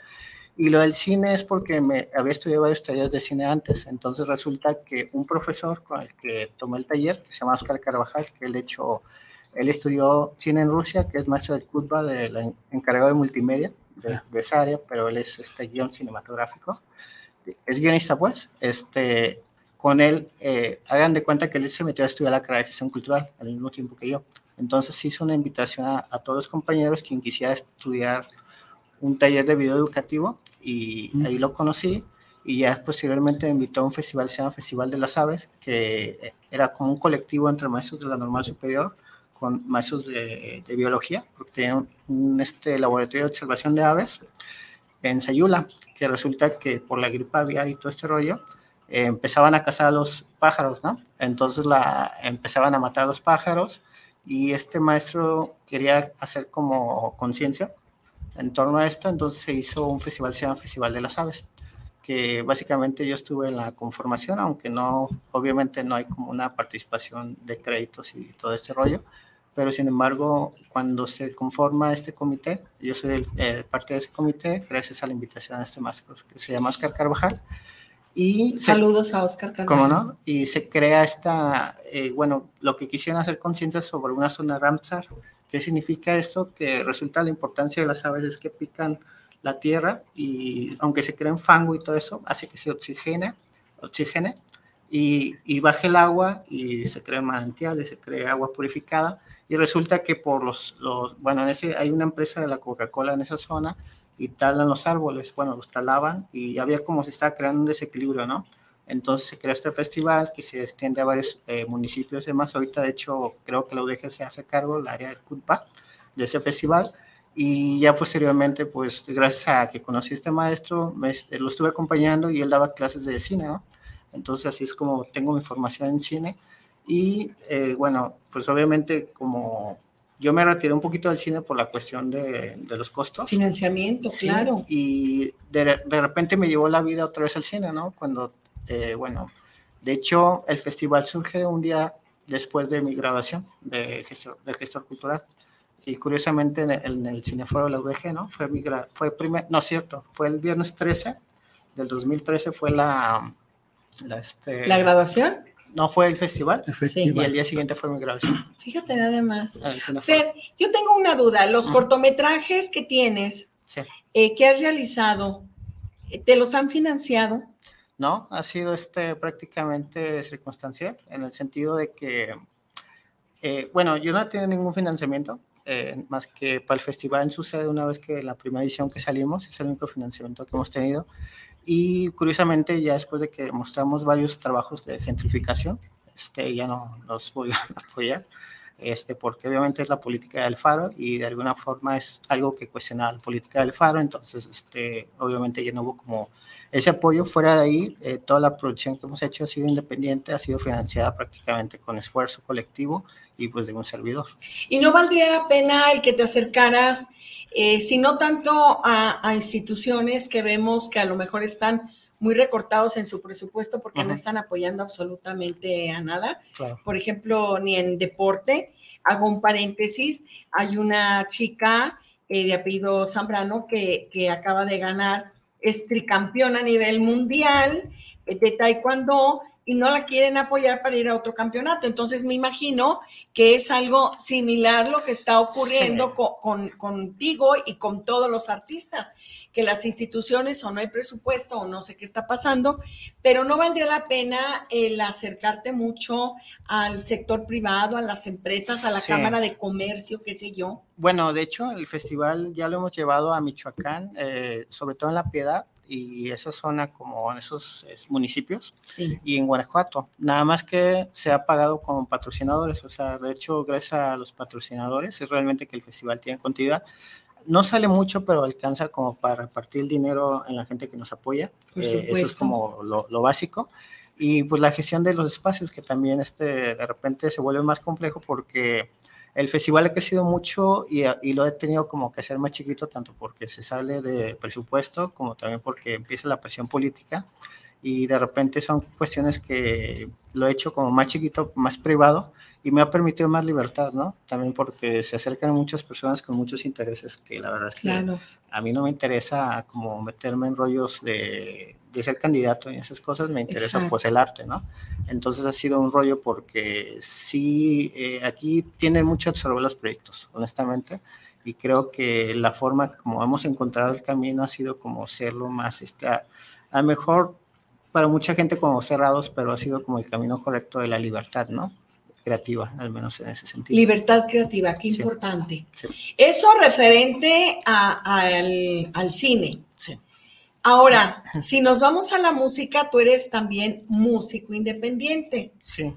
Y 0.55 0.69
lo 0.69 0.81
del 0.81 0.93
cine 0.93 1.33
es 1.33 1.43
porque 1.43 1.79
me 1.81 2.09
había 2.13 2.33
estudiado 2.33 2.63
varios 2.63 2.83
talleres 2.83 3.11
de 3.11 3.21
cine 3.21 3.45
antes, 3.45 3.87
entonces 3.87 4.27
resulta 4.27 4.83
que 4.83 5.09
un 5.13 5.25
profesor 5.25 5.81
con 5.83 6.01
el 6.01 6.13
que 6.15 6.51
tomé 6.57 6.77
el 6.77 6.85
taller, 6.85 7.23
que 7.23 7.31
se 7.31 7.39
llama 7.39 7.53
Oscar 7.53 7.79
Carvajal, 7.79 8.27
que 8.37 8.45
él 8.45 8.55
hecho, 8.57 9.01
él 9.53 9.69
estudió 9.69 10.33
cine 10.35 10.61
en 10.61 10.69
Rusia, 10.69 11.07
que 11.07 11.17
es 11.17 11.27
maestro 11.27 11.55
del 11.55 11.65
CUTBA, 11.65 12.03
de 12.03 12.29
la, 12.29 12.51
encargado 12.71 13.07
de 13.07 13.13
multimedia 13.13 13.71
de, 13.95 14.19
de, 14.31 14.39
esa 14.39 14.61
área, 14.61 14.79
pero 14.87 15.09
él 15.09 15.17
es 15.17 15.39
este 15.39 15.67
guion 15.67 15.91
cinematográfico, 15.91 16.81
es 17.65 17.79
guionista 17.79 18.17
pues, 18.17 18.49
este, 18.59 19.41
con 19.77 20.01
él, 20.01 20.29
eh, 20.39 20.81
hagan 20.87 21.13
de 21.13 21.23
cuenta 21.23 21.49
que 21.49 21.57
él 21.57 21.69
se 21.69 21.83
metió 21.83 22.03
a 22.03 22.07
estudiar 22.07 22.31
la 22.31 22.41
carrera 22.41 22.59
de 22.59 22.65
gestión 22.65 22.89
cultural 22.89 23.31
al 23.39 23.47
mismo 23.47 23.69
tiempo 23.69 23.95
que 23.95 24.09
yo, 24.09 24.23
entonces 24.57 25.03
hizo 25.05 25.23
una 25.23 25.33
invitación 25.33 25.87
a, 25.87 26.07
a 26.09 26.19
todos 26.19 26.37
los 26.37 26.47
compañeros 26.47 27.01
quien 27.01 27.21
quisiera 27.21 27.53
estudiar 27.53 28.27
un 29.01 29.17
taller 29.17 29.45
de 29.45 29.55
video 29.55 29.75
educativo 29.77 30.39
y 30.61 31.11
ahí 31.25 31.37
lo 31.37 31.53
conocí 31.53 32.03
y 32.43 32.59
ya 32.59 32.83
posteriormente 32.83 33.45
me 33.45 33.51
invitó 33.51 33.81
a 33.81 33.83
un 33.83 33.91
festival, 33.91 34.29
se 34.29 34.37
llama 34.37 34.51
Festival 34.51 34.89
de 34.89 34.97
las 34.97 35.17
Aves, 35.17 35.49
que 35.59 36.33
era 36.49 36.73
como 36.73 36.93
un 36.93 36.99
colectivo 36.99 37.49
entre 37.49 37.69
maestros 37.69 38.01
de 38.01 38.07
la 38.07 38.17
normal 38.17 38.43
superior 38.43 38.95
con 39.39 39.67
maestros 39.67 40.05
de, 40.05 40.63
de 40.67 40.75
biología, 40.75 41.23
porque 41.37 41.51
tenían 41.51 41.87
un, 42.07 42.33
un, 42.33 42.41
este, 42.41 42.77
laboratorio 42.77 43.21
de 43.21 43.29
observación 43.29 43.73
de 43.75 43.83
aves 43.83 44.19
en 45.01 45.21
Sayula, 45.21 45.67
que 45.95 46.07
resulta 46.07 46.57
que 46.57 46.79
por 46.79 46.99
la 46.99 47.09
gripe 47.09 47.37
aviar 47.37 47.67
y 47.67 47.75
todo 47.75 47.89
este 47.89 48.07
rollo, 48.07 48.41
eh, 48.89 49.05
empezaban 49.05 49.53
a 49.53 49.63
cazar 49.63 49.87
a 49.87 49.91
los 49.91 50.25
pájaros, 50.39 50.83
¿no? 50.83 51.01
Entonces 51.19 51.65
la, 51.65 52.13
empezaban 52.23 52.73
a 52.73 52.79
matar 52.79 53.03
a 53.03 53.07
los 53.07 53.21
pájaros 53.21 53.81
y 54.25 54.51
este 54.51 54.79
maestro 54.79 55.55
quería 55.65 56.11
hacer 56.19 56.49
como 56.49 57.15
conciencia 57.17 57.73
en 58.35 58.51
torno 58.53 58.77
a 58.77 58.87
esto, 58.87 59.09
entonces 59.09 59.41
se 59.41 59.53
hizo 59.53 59.87
un 59.87 59.99
festival, 59.99 60.33
se 60.33 60.41
llama 60.41 60.55
Festival 60.55 60.93
de 60.93 61.01
las 61.01 61.17
Aves, 61.19 61.45
que 62.01 62.41
básicamente 62.41 63.05
yo 63.07 63.15
estuve 63.15 63.49
en 63.49 63.57
la 63.57 63.73
conformación, 63.73 64.39
aunque 64.39 64.69
no, 64.69 65.09
obviamente 65.31 65.83
no 65.83 65.95
hay 65.95 66.05
como 66.05 66.31
una 66.31 66.55
participación 66.55 67.37
de 67.43 67.61
créditos 67.61 68.15
y 68.15 68.33
todo 68.33 68.53
este 68.53 68.73
rollo, 68.73 69.03
pero 69.59 69.73
sin 69.73 69.89
embargo, 69.89 70.53
cuando 70.69 71.05
se 71.05 71.35
conforma 71.35 71.91
este 71.91 72.13
comité, 72.13 72.63
yo 72.79 72.95
soy 72.95 73.27
eh, 73.35 73.65
parte 73.69 73.93
de 73.93 73.97
ese 73.97 74.09
comité, 74.09 74.65
gracias 74.69 75.03
a 75.03 75.05
la 75.05 75.11
invitación 75.11 75.59
a 75.59 75.63
este 75.63 75.81
maestro 75.81 76.15
que 76.31 76.39
se 76.39 76.53
llama 76.53 76.69
Oscar 76.69 76.93
Carvajal. 76.93 77.41
Y 78.15 78.55
Saludos 78.55 79.09
se, 79.09 79.17
a 79.17 79.23
Oscar 79.25 79.51
Carvajal. 79.51 79.65
¿Cómo 79.65 79.87
no? 79.89 80.17
Y 80.23 80.45
se 80.45 80.69
crea 80.69 81.03
esta, 81.03 81.75
eh, 81.91 82.13
bueno, 82.15 82.51
lo 82.61 82.77
que 82.77 82.87
quisieron 82.87 83.21
hacer 83.21 83.37
conciencia 83.37 83.81
sobre 83.81 84.13
una 84.13 84.29
zona 84.29 84.57
Ramsar. 84.59 85.07
¿Qué 85.51 85.59
significa 85.59 86.15
esto? 86.15 86.53
Que 86.53 86.81
resulta 86.81 87.21
la 87.21 87.29
importancia 87.29 87.83
de 87.83 87.87
las 87.87 88.05
aves 88.05 88.23
es 88.23 88.37
que 88.37 88.49
pican 88.49 88.97
la 89.41 89.59
tierra 89.59 90.03
y 90.15 90.77
aunque 90.79 91.03
se 91.03 91.15
creen 91.15 91.37
fango 91.37 91.75
y 91.75 91.83
todo 91.83 91.97
eso, 91.97 92.21
hace 92.23 92.47
que 92.47 92.57
se 92.57 92.71
oxigene, 92.71 93.33
oxigene 93.81 94.37
y, 94.89 95.35
y 95.43 95.59
baje 95.59 95.87
el 95.87 95.95
agua 95.95 96.43
y 96.49 96.85
se 96.85 97.03
creen 97.03 97.25
manantiales, 97.25 97.89
se 97.89 97.97
crea 97.97 98.31
agua 98.31 98.51
purificada 98.51 99.21
y 99.47 99.55
resulta 99.55 100.03
que 100.03 100.15
por 100.15 100.43
los, 100.43 100.75
los 100.79 101.19
bueno, 101.21 101.43
en 101.43 101.49
ese, 101.49 101.75
hay 101.77 101.91
una 101.91 102.03
empresa 102.03 102.41
de 102.41 102.47
la 102.47 102.57
Coca-Cola 102.57 103.13
en 103.13 103.21
esa 103.21 103.37
zona 103.37 103.77
y 104.17 104.29
talan 104.29 104.67
los 104.67 104.87
árboles, 104.87 105.33
bueno, 105.35 105.55
los 105.55 105.67
talaban 105.67 106.27
y 106.31 106.57
había 106.57 106.83
como 106.83 107.03
se 107.03 107.11
estaba 107.11 107.35
creando 107.35 107.61
un 107.61 107.65
desequilibrio, 107.67 108.25
¿no? 108.25 108.45
Entonces 108.89 109.27
se 109.27 109.37
crea 109.37 109.53
este 109.53 109.71
festival 109.71 110.31
que 110.35 110.41
se 110.41 110.61
extiende 110.61 110.99
a 110.99 111.05
varios 111.05 111.41
eh, 111.45 111.63
municipios 111.67 112.25
demás. 112.25 112.55
Ahorita, 112.55 112.81
de 112.81 112.89
hecho, 112.89 113.35
creo 113.45 113.67
que 113.67 113.75
la 113.75 113.83
UDG 113.83 114.09
se 114.09 114.23
hace 114.23 114.45
cargo, 114.45 114.79
el 114.79 114.87
área 114.87 115.09
del 115.09 115.19
CUTPA, 115.19 115.67
de 116.15 116.23
ese 116.23 116.39
festival. 116.39 116.91
Y 117.35 117.79
ya 117.79 117.95
posteriormente, 117.95 118.65
pues 118.65 119.03
gracias 119.07 119.47
a 119.47 119.69
que 119.69 119.81
conocí 119.81 120.13
a 120.13 120.15
este 120.15 120.31
maestro, 120.31 120.91
me, 120.95 121.13
lo 121.37 121.47
estuve 121.47 121.69
acompañando 121.69 122.31
y 122.31 122.41
él 122.41 122.49
daba 122.49 122.73
clases 122.73 123.05
de 123.05 123.19
cine, 123.19 123.45
¿no? 123.45 123.63
Entonces 124.13 124.47
así 124.47 124.63
es 124.63 124.73
como 124.73 125.05
tengo 125.05 125.33
mi 125.33 125.41
formación 125.41 125.89
en 125.89 125.99
cine. 125.99 126.37
Y 126.87 127.31
eh, 127.47 127.75
bueno, 127.77 128.15
pues 128.31 128.47
obviamente 128.49 129.11
como 129.13 129.77
yo 130.19 130.33
me 130.33 130.43
retiré 130.43 130.73
un 130.73 130.81
poquito 130.81 131.09
del 131.09 131.17
cine 131.17 131.41
por 131.41 131.55
la 131.55 131.67
cuestión 131.67 132.11
de, 132.11 132.55
de 132.55 132.77
los 132.77 132.89
costos. 132.89 133.29
Financiamiento, 133.29 134.09
sí, 134.09 134.27
claro. 134.27 134.65
Y 134.67 135.33
de, 135.49 135.77
de, 135.85 136.01
repente 136.01 136.35
me 136.35 136.47
llevó 136.47 136.67
la 136.67 136.81
vida 136.81 137.05
otra 137.05 137.23
vez 137.23 137.37
al 137.37 137.43
cine, 137.43 137.71
¿no? 137.71 137.91
Cuando, 137.91 138.33
eh, 138.67 138.95
bueno, 138.95 139.31
de 139.81 139.93
hecho 139.93 140.43
el 140.47 140.57
festival 140.57 141.05
surge 141.05 141.45
un 141.45 141.61
día 141.61 141.93
después 142.27 142.69
de 142.69 142.81
mi 142.81 142.95
graduación 142.95 143.47
de 143.61 144.03
gestor, 144.03 144.37
de 144.45 144.53
gestor 144.53 144.85
cultural. 144.85 145.23
Y 145.85 145.95
curiosamente 145.95 146.63
en 146.63 146.71
el, 146.71 146.83
en 146.83 147.05
el 147.05 147.23
cineforo 147.23 147.65
de 147.65 147.71
la 147.71 147.79
UDG, 147.79 148.13
¿no? 148.13 148.27
Fue 148.27 148.49
mi 148.49 148.61
fue 148.93 149.15
primer, 149.15 149.45
no 149.49 149.61
cierto, 149.61 150.03
fue 150.11 150.27
el 150.27 150.39
viernes 150.39 150.75
13 150.75 151.15
del 151.75 151.87
2013 151.87 152.51
fue 152.51 152.71
la, 152.71 153.33
la, 154.05 154.17
este, 154.19 154.67
¿La 154.67 154.77
graduación. 154.77 155.45
No 155.73 155.87
fue 155.87 156.07
el 156.07 156.17
festival, 156.17 156.63
el 156.65 156.73
festival. 156.73 157.23
y 157.23 157.25
el 157.27 157.33
día 157.33 157.45
siguiente 157.45 157.75
fue 157.75 157.91
mi 157.91 157.99
graduación. 157.99 158.53
Fíjate 158.57 158.95
nada 158.95 159.21
más. 159.21 159.61
Fer, 160.01 160.33
yo 160.57 160.71
tengo 160.71 160.95
una 160.97 161.15
duda. 161.15 161.45
Los 161.45 161.67
uh 161.67 161.69
-huh. 161.69 161.73
cortometrajes 161.73 162.69
que 162.71 162.81
tienes, 162.81 163.49
sí. 163.65 163.81
eh, 164.13 164.33
que 164.35 164.47
has 164.47 164.61
realizado, 164.61 165.43
¿te 166.25 166.35
los 166.35 166.55
han 166.55 166.71
financiado? 166.71 167.43
no, 167.99 168.27
ha 168.31 168.43
sido 168.43 168.73
este 168.73 169.15
prácticamente 169.17 170.23
circunstancial, 170.23 170.97
en 171.09 171.23
el 171.23 171.33
sentido 171.33 171.75
de 171.75 171.91
que, 171.91 172.33
eh, 173.41 173.69
bueno, 173.73 173.97
yo 173.97 174.13
no 174.13 174.21
he 174.21 174.25
tenido 174.25 174.47
ningún 174.47 174.73
financiamiento, 174.73 175.41
eh, 175.65 176.05
más 176.07 176.25
que 176.25 176.61
para 176.61 176.79
el 176.79 176.81
festival 176.81 177.29
sucede 177.29 177.67
una 177.67 177.85
vez 177.85 177.99
que 177.99 178.23
la 178.23 178.35
primera 178.35 178.63
edición 178.63 178.89
que 178.89 179.01
salimos 179.01 179.47
es 179.47 179.59
el 179.59 179.67
único 179.67 179.85
financiamiento 179.85 180.45
que 180.45 180.55
hemos 180.55 180.71
tenido. 180.71 181.05
Y 181.71 182.09
curiosamente, 182.09 182.81
ya 182.81 182.93
después 182.93 183.21
de 183.21 183.29
que 183.29 183.51
mostramos 183.51 184.03
varios 184.03 184.39
trabajos 184.39 184.87
de 184.87 184.97
gentrificación, 184.97 185.79
este, 186.15 186.55
ya 186.55 186.65
no 186.65 186.97
los 187.07 187.31
voy 187.35 187.51
a 187.51 187.59
apoyar, 187.75 188.25
este, 188.79 189.13
porque 189.13 189.47
obviamente 189.47 189.83
es 189.83 189.87
la 189.87 189.99
política 190.01 190.45
del 190.45 190.57
faro 190.57 190.89
y 190.97 191.19
de 191.19 191.27
alguna 191.27 191.53
forma 191.53 191.95
es 191.95 192.21
algo 192.27 192.55
que 192.55 192.69
cuestiona 192.69 193.11
la 193.11 193.19
política 193.19 193.59
del 193.59 193.71
faro, 193.71 193.99
entonces 193.99 194.47
este, 194.47 195.09
obviamente 195.19 195.63
ya 195.63 195.71
no 195.71 195.83
hubo 195.83 195.97
como 195.97 196.29
ese 196.71 196.89
apoyo. 196.89 197.23
Fuera 197.23 197.57
de 197.57 197.61
ahí, 197.61 197.97
eh, 198.01 198.17
toda 198.17 198.39
la 198.39 198.57
producción 198.57 198.97
que 198.97 199.05
hemos 199.05 199.21
hecho 199.21 199.43
ha 199.43 199.47
sido 199.47 199.67
independiente, 199.67 200.33
ha 200.33 200.39
sido 200.39 200.57
financiada 200.57 201.15
prácticamente 201.15 201.77
con 201.77 201.99
esfuerzo 201.99 202.41
colectivo 202.47 203.05
y 203.39 203.47
pues 203.47 203.67
de 203.67 203.73
un 203.73 203.83
servidor. 203.83 204.27
¿Y 204.69 204.79
no 204.79 204.91
valdría 204.91 205.31
la 205.31 205.47
pena 205.47 205.91
el 205.91 206.01
que 206.01 206.13
te 206.13 206.23
acercaras, 206.23 207.07
eh, 207.51 207.79
si 207.79 207.97
no 207.97 208.17
tanto 208.17 208.51
a, 208.83 209.27
a, 209.27 209.33
instituciones 209.33 210.27
que 210.27 210.43
vemos 210.43 210.89
que 210.89 210.99
a 210.99 211.05
lo 211.05 211.15
mejor 211.15 211.41
están 211.41 211.89
muy 212.19 212.35
recortados 212.35 212.97
en 212.97 213.05
su 213.05 213.21
presupuesto 213.21 213.79
porque 213.79 214.03
no 214.03 214.13
están 214.13 214.37
apoyando 214.37 214.83
absolutamente 214.83 215.89
a 215.89 216.01
nada? 216.01 216.41
Claro. 216.55 216.79
Por 216.83 216.97
ejemplo, 216.97 217.59
ni 217.59 217.75
en 217.75 217.97
deporte. 217.97 218.73
Hago 219.03 219.27
un 219.27 219.41
paréntesis, 219.41 220.23
hay 220.51 220.77
una 220.77 221.25
chica 221.27 221.97
eh, 222.27 222.45
de 222.45 222.53
apellido 222.53 223.07
Zambrano 223.07 223.65
que, 223.65 224.09
que 224.11 224.29
acaba 224.29 224.65
de 224.65 224.77
ganar 224.77 225.31
es 225.61 225.87
tricampeona 225.87 226.59
a 226.59 226.63
nivel 226.63 226.99
mundial 226.99 227.89
eh, 228.25 228.37
de 228.39 228.51
taekwondo 228.51 229.41
y 229.69 229.75
no 229.75 229.91
la 229.91 230.03
quieren 230.05 230.35
apoyar 230.35 230.81
para 230.81 230.97
ir 230.97 231.07
a 231.09 231.15
otro 231.15 231.35
campeonato. 231.35 231.85
Entonces 231.85 232.23
me 232.23 232.33
imagino 232.33 233.01
que 233.33 233.53
es 233.53 233.69
algo 233.69 234.13
similar 234.17 234.89
lo 234.89 235.03
que 235.03 235.11
está 235.11 235.39
ocurriendo 235.39 236.07
Sí. 236.07 236.13
con, 236.15 236.33
con- 236.41 236.69
contigo 236.69 237.51
y 237.67 237.75
con 237.75 238.03
todos 238.03 238.31
los 238.31 238.49
artistas, 238.49 239.11
que 239.53 239.61
las 239.61 239.85
instituciones 239.85 240.63
o 240.63 240.71
no 240.71 240.79
hay 240.79 240.87
presupuesto 240.87 241.59
o 241.59 241.67
no 241.67 241.83
sé 241.83 241.95
qué 241.95 242.03
está 242.03 242.25
pasando, 242.25 242.79
pero 243.21 243.43
no 243.43 243.57
valdría 243.57 243.85
la 243.85 244.05
pena 244.05 244.39
el 244.71 244.99
acercarte 245.01 245.71
mucho 245.71 246.33
al 246.65 247.03
sector 247.03 247.45
privado, 247.45 247.95
a 247.95 248.01
las 248.01 248.25
empresas, 248.25 248.85
a 248.85 248.89
la 248.91 248.99
Sí. 249.01 249.11
Cámara 249.11 249.39
de 249.39 249.55
Comercio, 249.55 250.23
qué 250.23 250.33
sé 250.33 250.51
yo. 250.51 250.81
Bueno, 250.97 251.31
de 251.31 251.43
hecho, 251.43 251.69
el 251.69 251.85
festival 251.85 252.55
ya 252.55 252.67
lo 252.69 252.77
hemos 252.77 252.95
llevado 252.95 253.35
a 253.35 253.39
Michoacán, 253.39 254.13
eh, 254.17 254.65
sobre 254.69 254.95
todo 254.95 255.09
en 255.11 255.15
La 255.15 255.29
Piedad 255.29 255.67
y 255.89 256.31
esa 256.31 256.51
zona 256.51 256.91
como 256.93 257.31
en 257.31 257.39
esos 257.39 257.85
municipios 258.09 258.73
Sí. 258.81 259.19
y 259.23 259.37
en 259.37 259.47
Guanajuato. 259.47 260.07
Nada 260.19 260.45
más 260.45 260.63
que 260.63 261.09
se 261.11 261.31
ha 261.31 261.45
pagado 261.45 261.81
como 261.81 262.07
patrocinadores, 262.07 262.83
o 262.83 262.89
sea, 262.89 263.17
de 263.17 263.31
hecho, 263.31 263.63
gracias 263.65 263.93
a 263.93 264.15
los 264.17 264.31
patrocinadores 264.31 265.19
es 265.21 265.29
realmente 265.29 265.65
que 265.67 265.75
el 265.75 265.81
festival 265.81 266.19
tiene 266.19 266.39
continuidad. 266.39 266.83
No 267.45 267.63
sale 267.63 267.87
mucho, 267.87 268.23
pero 268.25 268.43
alcanza 268.43 268.89
como 268.89 269.15
para 269.15 269.35
repartir 269.35 269.81
el 269.81 269.87
dinero 269.87 270.43
en 270.47 270.55
la 270.55 270.65
gente 270.65 270.87
que 270.89 270.97
nos 270.97 271.11
apoya. 271.13 271.51
Eh, 271.75 272.05
eso 272.09 272.25
es 272.25 272.35
como 272.35 272.83
lo, 272.83 273.07
lo 273.09 273.21
básico. 273.21 273.69
Y 274.17 274.43
pues 274.43 274.61
la 274.61 274.69
gestión 274.71 275.01
de 275.03 275.13
los 275.13 275.31
espacios, 275.31 275.71
que 275.71 275.81
también 275.81 276.19
este, 276.19 276.75
de 276.75 276.85
repente 276.85 277.31
se 277.31 277.39
vuelve 277.41 277.63
más 277.63 277.79
complejo 277.79 278.19
porque 278.19 278.91
el 279.35 279.47
festival 279.49 279.85
ha 279.85 279.93
crecido 279.93 280.23
mucho 280.23 280.85
y, 280.89 281.03
y 281.21 281.33
lo 281.33 281.45
he 281.45 281.51
tenido 281.51 281.87
como 281.87 282.11
que 282.11 282.21
hacer 282.21 282.37
más 282.39 282.51
chiquito, 282.51 282.87
tanto 282.87 283.13
porque 283.17 283.47
se 283.47 283.63
sale 283.63 284.01
de 284.01 284.35
presupuesto, 284.35 285.13
como 285.13 285.35
también 285.35 285.59
porque 285.59 285.93
empieza 285.95 286.27
la 286.27 286.39
presión 286.39 286.67
política. 286.67 287.25
Y 287.81 288.07
de 288.07 288.19
repente 288.19 288.59
son 288.59 288.81
cuestiones 288.97 289.39
que 289.39 290.09
lo 290.33 290.47
he 290.47 290.51
hecho 290.51 290.73
como 290.73 290.91
más 290.91 291.07
chiquito, 291.07 291.53
más 291.55 291.77
privado, 291.77 292.33
y 292.61 292.71
me 292.71 292.81
ha 292.81 292.91
permitido 292.91 293.29
más 293.29 293.45
libertad, 293.45 293.93
¿no? 293.93 294.15
También 294.27 294.51
porque 294.51 295.01
se 295.01 295.15
acercan 295.15 295.51
muchas 295.53 295.81
personas 295.81 296.21
con 296.21 296.35
muchos 296.35 296.65
intereses 296.65 297.15
que 297.15 297.39
la 297.39 297.51
verdad 297.51 297.69
es 297.69 297.75
que 297.75 297.81
Claro. 297.87 298.19
a 298.51 298.59
mí 298.59 298.73
no 298.73 298.83
me 298.83 298.89
interesa 298.89 299.65
como 299.71 300.01
meterme 300.01 300.47
en 300.49 300.57
rollos 300.57 300.99
de, 301.01 301.77
de 301.91 302.03
ser 302.03 302.17
candidato 302.19 302.69
y 302.69 302.77
esas 302.77 303.01
cosas, 303.01 303.29
me 303.29 303.41
interesa 303.41 303.65
Exacto. 303.77 303.89
pues 303.89 304.05
el 304.05 304.15
arte, 304.17 304.45
¿no? 304.45 304.63
Entonces 305.07 305.45
ha 305.45 305.51
sido 305.53 305.79
un 305.79 305.91
rollo 305.91 306.21
porque 306.21 306.97
sí, 307.01 307.91
eh, 307.95 308.21
aquí 308.23 308.63
tienen 308.77 309.05
mucho 309.05 309.29
observar 309.31 309.61
los 309.61 309.75
proyectos, 309.75 310.29
honestamente, 310.33 311.01
y 311.43 311.53
creo 311.55 311.89
que 311.89 312.35
la 312.35 312.51
forma 312.51 312.95
como 312.95 313.23
hemos 313.23 313.43
encontrado 313.45 313.93
el 313.93 314.03
camino 314.03 314.43
ha 314.43 314.47
sido 314.47 314.77
como 314.77 315.07
serlo 315.07 315.47
más, 315.49 315.81
este, 315.81 316.07
a, 316.07 316.25
a 316.71 316.81
lo 316.81 316.87
mejor 316.87 317.35
para 317.91 318.07
mucha 318.07 318.35
gente 318.35 318.57
como 318.57 318.79
cerrados, 318.83 319.29
pero 319.29 319.51
ha 319.51 319.57
sido 319.57 319.83
como 319.83 319.97
el 319.97 320.07
camino 320.07 320.43
correcto 320.43 320.77
de 320.79 320.87
la 320.87 320.99
libertad, 320.99 321.47
¿no? 321.49 321.73
Creativa, 322.23 322.71
al 322.77 322.91
menos 322.91 323.19
en 323.21 323.29
ese 323.29 323.47
sentido. 323.47 323.75
Libertad 323.75 324.25
creativa, 324.29 324.75
qué 324.75 324.91
Sí. 324.91 324.97
importante. 325.01 325.65
Sí. 325.73 325.87
Eso 326.17 326.47
referente 326.61 327.59
a- 327.65 328.01
al, 328.03 328.91
al 328.93 329.11
cine. 329.11 329.59
Sí. 329.75 329.97
Ahora, 330.63 331.23
si 331.41 331.61
nos 331.61 331.79
vamos 331.79 332.11
a 332.11 332.17
la 332.17 332.31
música, 332.31 332.89
tú 332.89 332.99
eres 332.99 333.29
también 333.29 333.83
músico 333.87 334.53
independiente. 334.53 335.53
Sí. 335.57 335.95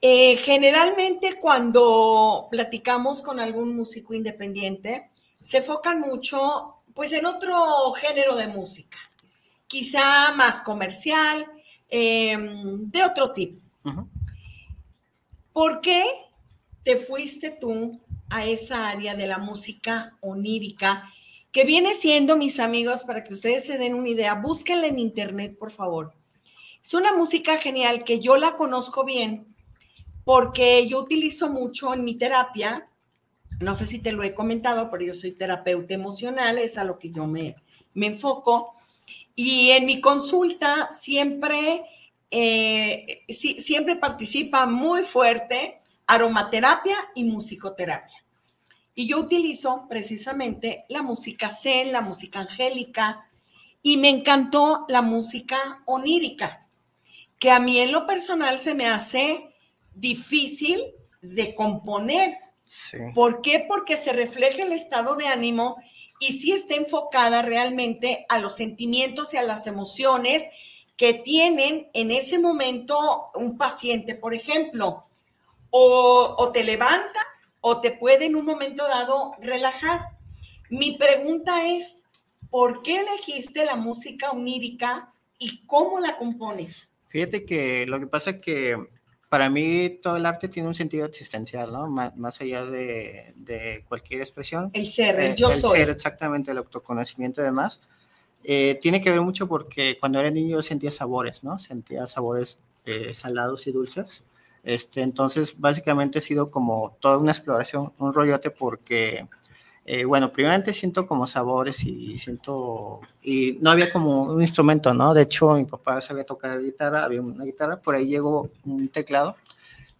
Eh, 0.00 0.36
generalmente 0.36 1.38
cuando 1.40 2.48
platicamos 2.50 3.22
con 3.22 3.38
algún 3.38 3.76
músico 3.76 4.14
independiente, 4.14 5.10
se 5.40 5.58
enfocan 5.58 6.00
mucho 6.00 6.78
pues 6.94 7.12
en 7.12 7.24
otro 7.24 7.92
género 7.92 8.36
de 8.36 8.48
música, 8.48 8.98
quizá 9.66 10.32
más 10.32 10.60
comercial, 10.62 11.46
eh, 11.88 12.36
de 12.38 13.04
otro 13.04 13.30
tipo. 13.32 13.60
¿Por 15.52 15.80
qué 15.80 16.04
te 16.82 16.96
fuiste 16.96 17.50
tú 17.50 18.00
a 18.30 18.44
esa 18.44 18.88
área 18.88 19.14
de 19.14 19.26
la 19.26 19.38
música 19.38 20.16
onírica? 20.20 21.08
Que 21.52 21.64
viene 21.64 21.94
siendo, 21.94 22.36
mis 22.36 22.58
amigos, 22.58 23.04
para 23.04 23.22
que 23.22 23.32
ustedes 23.32 23.64
se 23.64 23.78
den 23.78 23.94
una 23.94 24.08
idea, 24.08 24.34
búsquenla 24.34 24.86
en 24.86 24.98
internet, 24.98 25.56
por 25.58 25.70
favor. 25.70 26.14
Es 26.82 26.94
una 26.94 27.12
música 27.12 27.58
genial 27.58 28.04
que 28.04 28.18
yo 28.20 28.36
la 28.36 28.56
conozco 28.56 29.04
bien 29.04 29.54
porque 30.24 30.86
yo 30.88 31.00
utilizo 31.00 31.48
mucho 31.50 31.94
en 31.94 32.04
mi 32.04 32.14
terapia. 32.14 32.88
No 33.60 33.76
sé 33.76 33.86
si 33.86 33.98
te 33.98 34.12
lo 34.12 34.22
he 34.22 34.34
comentado, 34.34 34.90
pero 34.90 35.04
yo 35.04 35.14
soy 35.14 35.32
terapeuta 35.32 35.94
emocional, 35.94 36.58
es 36.58 36.78
a 36.78 36.84
lo 36.84 36.98
que 36.98 37.10
yo 37.10 37.26
me, 37.26 37.54
me 37.94 38.06
enfoco. 38.06 38.70
Y 39.34 39.70
en 39.70 39.86
mi 39.86 40.00
consulta 40.00 40.88
siempre 40.88 41.84
eh, 42.34 43.24
siempre 43.28 43.96
participa 43.96 44.64
muy 44.64 45.02
fuerte 45.02 45.82
aromaterapia 46.06 46.96
y 47.14 47.24
musicoterapia. 47.24 48.21
Y 48.94 49.08
yo 49.08 49.18
utilizo 49.18 49.86
precisamente 49.88 50.84
la 50.88 51.02
música 51.02 51.50
zen, 51.50 51.92
la 51.92 52.00
música 52.00 52.40
angélica, 52.40 53.28
y 53.82 53.96
me 53.96 54.08
encantó 54.08 54.84
la 54.88 55.02
música 55.02 55.82
onírica, 55.86 56.68
que 57.38 57.50
a 57.50 57.58
mí 57.58 57.80
en 57.80 57.90
lo 57.90 58.06
personal 58.06 58.58
se 58.58 58.74
me 58.74 58.86
hace 58.86 59.54
difícil 59.94 60.80
de 61.20 61.54
componer. 61.54 62.38
Sí. 62.64 62.98
¿Por 63.14 63.42
qué? 63.42 63.64
Porque 63.66 63.96
se 63.96 64.12
refleja 64.12 64.62
el 64.62 64.72
estado 64.72 65.16
de 65.16 65.26
ánimo 65.26 65.76
y 66.20 66.38
sí 66.38 66.52
está 66.52 66.76
enfocada 66.76 67.42
realmente 67.42 68.24
a 68.28 68.38
los 68.38 68.54
sentimientos 68.54 69.34
y 69.34 69.38
a 69.38 69.42
las 69.42 69.66
emociones 69.66 70.48
que 70.96 71.14
tienen 71.14 71.90
en 71.94 72.12
ese 72.12 72.38
momento 72.38 73.30
un 73.34 73.58
paciente, 73.58 74.14
por 74.14 74.34
ejemplo, 74.34 75.06
o, 75.70 76.36
o, 76.38 76.52
te 76.52 76.62
levanta 76.62 77.26
o 77.62 77.80
te 77.80 77.92
puede 77.92 78.26
en 78.26 78.36
un 78.36 78.44
momento 78.44 78.86
dado 78.86 79.32
relajar. 79.40 80.00
Mi 80.68 80.98
pregunta 80.98 81.66
es, 81.66 82.04
¿por 82.50 82.82
qué 82.82 83.00
elegiste 83.00 83.64
la 83.64 83.76
música 83.76 84.30
onírica 84.30 85.14
y 85.38 85.64
cómo 85.66 85.98
la 85.98 86.18
compones? 86.18 86.90
Fíjate 87.08 87.46
que 87.46 87.86
lo 87.86 87.98
que 87.98 88.06
pasa 88.06 88.30
es 88.30 88.40
que 88.40 88.76
para 89.28 89.48
mí 89.48 89.98
todo 90.02 90.16
el 90.16 90.26
arte 90.26 90.48
tiene 90.48 90.68
un 90.68 90.74
sentido 90.74 91.06
existencial, 91.06 91.72
¿no? 91.72 91.88
Más, 91.88 92.14
más 92.16 92.40
allá 92.42 92.66
de, 92.66 93.32
de, 93.36 93.84
cualquier 93.88 94.20
expresión. 94.20 94.70
El 94.74 94.86
ser, 94.86 95.18
el 95.20 95.34
yo 95.34 95.48
el 95.48 95.54
soy. 95.54 95.78
ser, 95.78 95.90
exactamente, 95.90 96.50
el 96.50 96.58
autoconocimiento 96.58 97.40
y 97.40 97.44
demás. 97.44 97.80
Eh, 98.44 98.78
tiene 98.82 99.00
que 99.00 99.10
ver 99.10 99.20
mucho 99.20 99.46
porque 99.46 99.96
cuando 99.98 100.18
era 100.18 100.30
niño 100.30 100.56
yo 100.56 100.62
sentía 100.62 100.90
sabores, 100.90 101.44
¿no? 101.44 101.58
Sentía 101.58 102.06
sabores 102.06 102.58
eh, 102.84 103.14
salados 103.14 103.66
y 103.66 103.72
dulces. 103.72 104.24
Este, 104.62 105.02
entonces, 105.02 105.58
básicamente 105.58 106.18
ha 106.18 106.22
sido 106.22 106.50
como 106.50 106.96
toda 107.00 107.18
una 107.18 107.32
exploración, 107.32 107.92
un 107.98 108.12
rollote 108.14 108.50
porque, 108.50 109.28
eh, 109.84 110.04
bueno, 110.04 110.32
primeramente 110.32 110.72
siento 110.72 111.06
como 111.06 111.26
sabores 111.26 111.82
y 111.84 112.16
siento, 112.18 113.00
y 113.22 113.58
no 113.60 113.70
había 113.70 113.92
como 113.92 114.24
un 114.24 114.40
instrumento, 114.40 114.94
¿no? 114.94 115.14
De 115.14 115.22
hecho, 115.22 115.54
mi 115.54 115.64
papá 115.64 116.00
sabía 116.00 116.24
tocar 116.24 116.60
guitarra, 116.60 117.04
había 117.04 117.20
una 117.22 117.44
guitarra, 117.44 117.80
por 117.80 117.96
ahí 117.96 118.06
llegó 118.06 118.50
un 118.64 118.88
teclado 118.88 119.36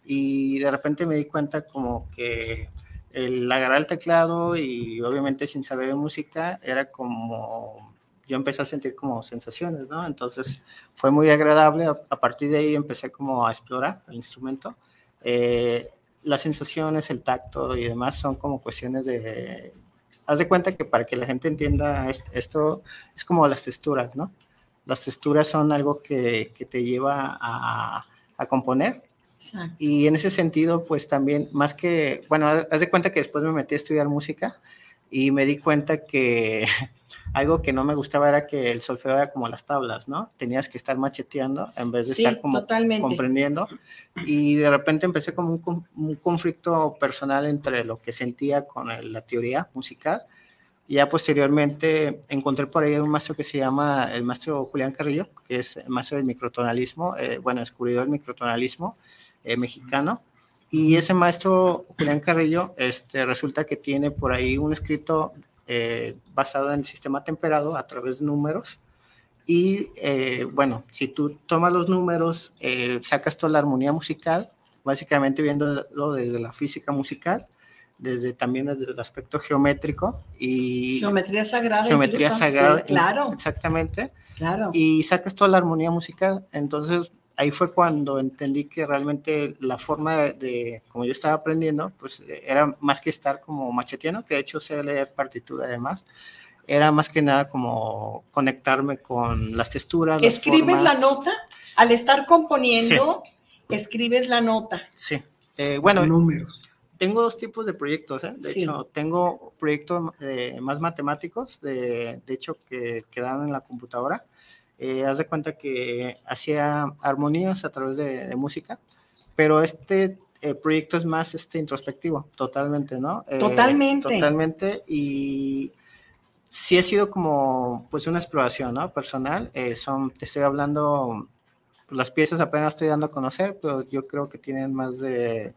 y 0.05 0.59
de 0.59 0.71
repente 0.71 1.05
me 1.05 1.15
di 1.15 1.25
cuenta 1.25 1.65
como 1.67 2.09
que 2.11 2.69
el 3.11 3.51
agarrar 3.51 3.77
el 3.77 3.87
teclado 3.87 4.55
y 4.57 5.01
obviamente 5.01 5.47
sin 5.47 5.63
saber 5.63 5.87
de 5.87 5.95
música 5.95 6.59
era 6.63 6.91
como 6.91 7.92
yo 8.27 8.37
empecé 8.37 8.61
a 8.61 8.65
sentir 8.65 8.95
como 8.95 9.21
sensaciones, 9.23 9.87
¿no? 9.87 10.05
Entonces 10.05 10.61
fue 10.95 11.11
muy 11.11 11.29
agradable, 11.29 11.85
a, 11.85 12.19
partir 12.19 12.51
de 12.51 12.57
ahí 12.57 12.75
empecé 12.75 13.11
como 13.11 13.45
a 13.45 13.51
explorar 13.51 14.03
el 14.07 14.15
instrumento. 14.15 14.75
Eh, 15.21 15.89
las 16.23 16.41
sensaciones, 16.41 17.09
el 17.09 17.21
tacto 17.21 17.75
y 17.75 17.85
demás 17.85 18.15
son 18.15 18.35
como 18.35 18.61
cuestiones 18.61 19.05
de... 19.05 19.73
Haz 20.25 20.39
de 20.39 20.47
cuenta 20.47 20.75
que 20.75 20.85
para 20.85 21.05
que 21.05 21.17
la 21.17 21.25
gente 21.25 21.49
entienda 21.49 22.09
esto, 22.09 22.83
es 23.13 23.25
como 23.25 23.45
las 23.47 23.63
texturas, 23.63 24.15
¿no? 24.15 24.31
Las 24.85 25.03
texturas 25.03 25.47
son 25.47 25.71
algo 25.73 26.01
que, 26.01 26.53
que 26.55 26.65
te 26.65 26.83
lleva 26.83 27.37
a, 27.41 28.05
a 28.37 28.45
componer 28.45 29.03
y 29.77 30.07
en 30.07 30.15
ese 30.15 30.29
sentido, 30.29 30.85
pues 30.85 31.07
también, 31.07 31.49
más 31.51 31.73
que, 31.73 32.23
bueno, 32.29 32.47
haz 32.47 32.79
de 32.79 32.89
cuenta 32.89 33.11
que 33.11 33.19
después 33.19 33.43
me 33.43 33.51
metí 33.51 33.75
a 33.75 33.77
estudiar 33.77 34.07
música 34.07 34.59
y 35.09 35.31
me 35.31 35.45
di 35.45 35.57
cuenta 35.57 36.05
que 36.05 36.65
algo 37.33 37.61
que 37.61 37.73
no 37.73 37.83
me 37.83 37.95
gustaba 37.95 38.29
era 38.29 38.45
que 38.45 38.71
el 38.71 38.81
solfeo 38.81 39.15
era 39.15 39.31
como 39.31 39.47
las 39.47 39.65
tablas, 39.65 40.07
¿no? 40.07 40.31
Tenías 40.37 40.69
que 40.69 40.77
estar 40.77 40.97
macheteando 40.97 41.71
en 41.75 41.91
vez 41.91 42.05
de 42.07 42.13
estar 42.13 42.39
como 42.39 42.65
comprendiendo. 43.01 43.67
Y 44.25 44.55
de 44.55 44.69
repente 44.69 45.07
empecé 45.07 45.33
como 45.33 45.59
un, 45.95 46.15
conflicto 46.15 46.95
personal 46.99 47.47
entre 47.47 47.83
lo 47.83 47.99
que 47.99 48.11
sentía 48.11 48.67
con 48.67 48.87
la 49.11 49.21
teoría 49.21 49.67
musical. 49.73 50.25
Y 50.87 50.95
ya 50.95 51.09
posteriormente 51.09 52.21
encontré 52.29 52.67
por 52.67 52.83
ahí 52.83 52.95
un 52.97 53.09
maestro 53.09 53.35
que 53.35 53.43
se 53.43 53.57
llama 53.57 54.13
el 54.13 54.23
maestro 54.23 54.63
Julián 54.65 54.91
Carrillo, 54.91 55.29
que 55.47 55.59
es 55.59 55.77
el 55.77 55.89
maestro 55.89 56.17
del 56.17 56.25
microtonalismo, 56.25 57.17
eh, 57.17 57.39
bueno, 57.39 57.61
descubridor 57.61 58.01
del 58.03 58.11
microtonalismo 58.11 58.95
eh, 59.43 59.57
mexicano. 59.57 60.21
Y 60.69 60.97
ese 60.97 61.13
maestro 61.13 61.85
Julián 61.97 62.19
Carrillo 62.19 62.75
este, 62.77 63.25
resulta 63.25 63.63
que 63.63 63.75
tiene 63.75 64.11
por 64.11 64.33
ahí 64.33 64.57
un 64.57 64.73
escrito 64.73 65.33
eh, 65.67 66.17
basado 66.33 66.73
en 66.73 66.79
el 66.79 66.85
sistema 66.85 67.23
temperado 67.23 67.77
a 67.77 67.87
través 67.87 68.19
de 68.19 68.25
números. 68.25 68.79
Y 69.45 69.89
eh, 69.97 70.45
bueno, 70.51 70.83
si 70.91 71.07
tú 71.07 71.37
tomas 71.45 71.73
los 71.73 71.89
números, 71.89 72.53
eh, 72.59 72.99
sacas 73.03 73.37
toda 73.37 73.51
la 73.51 73.59
armonía 73.59 73.91
musical, 73.91 74.51
básicamente 74.83 75.41
viéndolo 75.41 76.13
desde 76.13 76.39
la 76.39 76.53
física 76.53 76.91
musical, 76.91 77.47
desde 77.97 78.33
también 78.33 78.65
desde 78.65 78.91
el 78.91 78.99
aspecto 78.99 79.39
geométrico 79.39 80.23
y 80.37 80.99
geometría 80.99 81.45
sagrada 81.45 81.85
geometría 81.85 82.31
sagrada 82.31 82.81
claro. 82.81 83.31
exactamente. 83.31 84.11
Claro. 84.35 84.71
Y 84.73 85.03
sacas 85.03 85.35
toda 85.35 85.49
la 85.49 85.57
armonía 85.57 85.91
musical. 85.91 86.45
Entonces 86.51 87.11
ahí 87.35 87.51
fue 87.51 87.71
cuando 87.71 88.19
entendí 88.19 88.65
que 88.65 88.85
realmente 88.85 89.55
la 89.59 89.77
forma 89.77 90.17
de, 90.17 90.83
como 90.89 91.05
yo 91.05 91.11
estaba 91.11 91.35
aprendiendo, 91.35 91.91
pues 91.99 92.23
era 92.27 92.75
más 92.79 93.01
que 93.01 93.09
estar 93.09 93.41
como 93.41 93.71
macheteando, 93.71 94.23
que 94.23 94.35
de 94.35 94.41
hecho 94.41 94.59
sé 94.59 94.81
leer 94.83 95.13
partitura 95.13 95.65
además, 95.65 96.05
era 96.67 96.91
más 96.91 97.09
que 97.09 97.21
nada 97.21 97.49
como 97.49 98.23
conectarme 98.31 98.97
con 98.99 99.55
las 99.57 99.69
texturas. 99.69 100.21
¿Escribes 100.23 100.81
la 100.81 100.93
nota? 100.95 101.31
Al 101.75 101.91
estar 101.91 102.25
componiendo, 102.25 103.23
escribes 103.69 104.29
la 104.29 104.41
nota. 104.41 104.87
Sí. 104.95 105.21
Eh, 105.57 105.77
bueno, 105.77 106.05
números. 106.05 106.69
Tengo 106.97 107.21
dos 107.21 107.37
tipos 107.37 107.65
de 107.65 107.73
proyectos, 107.73 108.23
¿eh? 108.23 108.35
De 108.37 108.51
hecho, 108.51 108.87
tengo 108.93 109.53
proyectos 109.59 110.13
eh, 110.21 110.57
más 110.61 110.79
matemáticos, 110.79 111.59
de, 111.59 112.21
de 112.25 112.33
hecho, 112.33 112.57
que 112.65 113.05
quedan 113.11 113.43
en 113.43 113.51
la 113.51 113.61
computadora 113.61 114.25
eh, 114.79 115.05
haz 115.05 115.17
de 115.17 115.27
cuenta 115.27 115.57
que 115.57 116.17
hacía 116.25 116.93
armonías 117.01 117.65
a 117.65 117.69
través 117.69 117.97
de, 117.97 118.35
música, 118.35 118.79
pero 119.35 119.61
este 119.61 120.19
eh, 120.41 120.55
proyecto 120.55 120.97
es 120.97 121.05
más 121.05 121.35
este, 121.35 121.59
introspectivo, 121.59 122.27
totalmente, 122.35 122.99
¿no? 122.99 123.23
Eh, 123.27 123.37
totalmente. 123.37 124.15
Totalmente, 124.15 124.83
y 124.87 125.71
sí 126.49 126.77
ha 126.77 126.83
sido 126.83 127.09
como, 127.09 127.87
pues, 127.89 128.07
una 128.07 128.19
exploración, 128.19 128.73
¿no? 128.73 128.91
Personal, 128.91 129.49
eh, 129.53 129.75
son, 129.75 130.11
te 130.11 130.25
estoy 130.25 130.43
hablando, 130.43 131.27
las 131.89 132.11
piezas 132.11 132.41
apenas 132.41 132.73
estoy 132.73 132.87
dando 132.87 133.05
a 133.05 133.11
conocer, 133.11 133.59
pero 133.61 133.87
yo 133.89 134.07
creo 134.07 134.27
que 134.27 134.37
tienen 134.37 134.73
más 134.73 134.99
de 134.99 135.53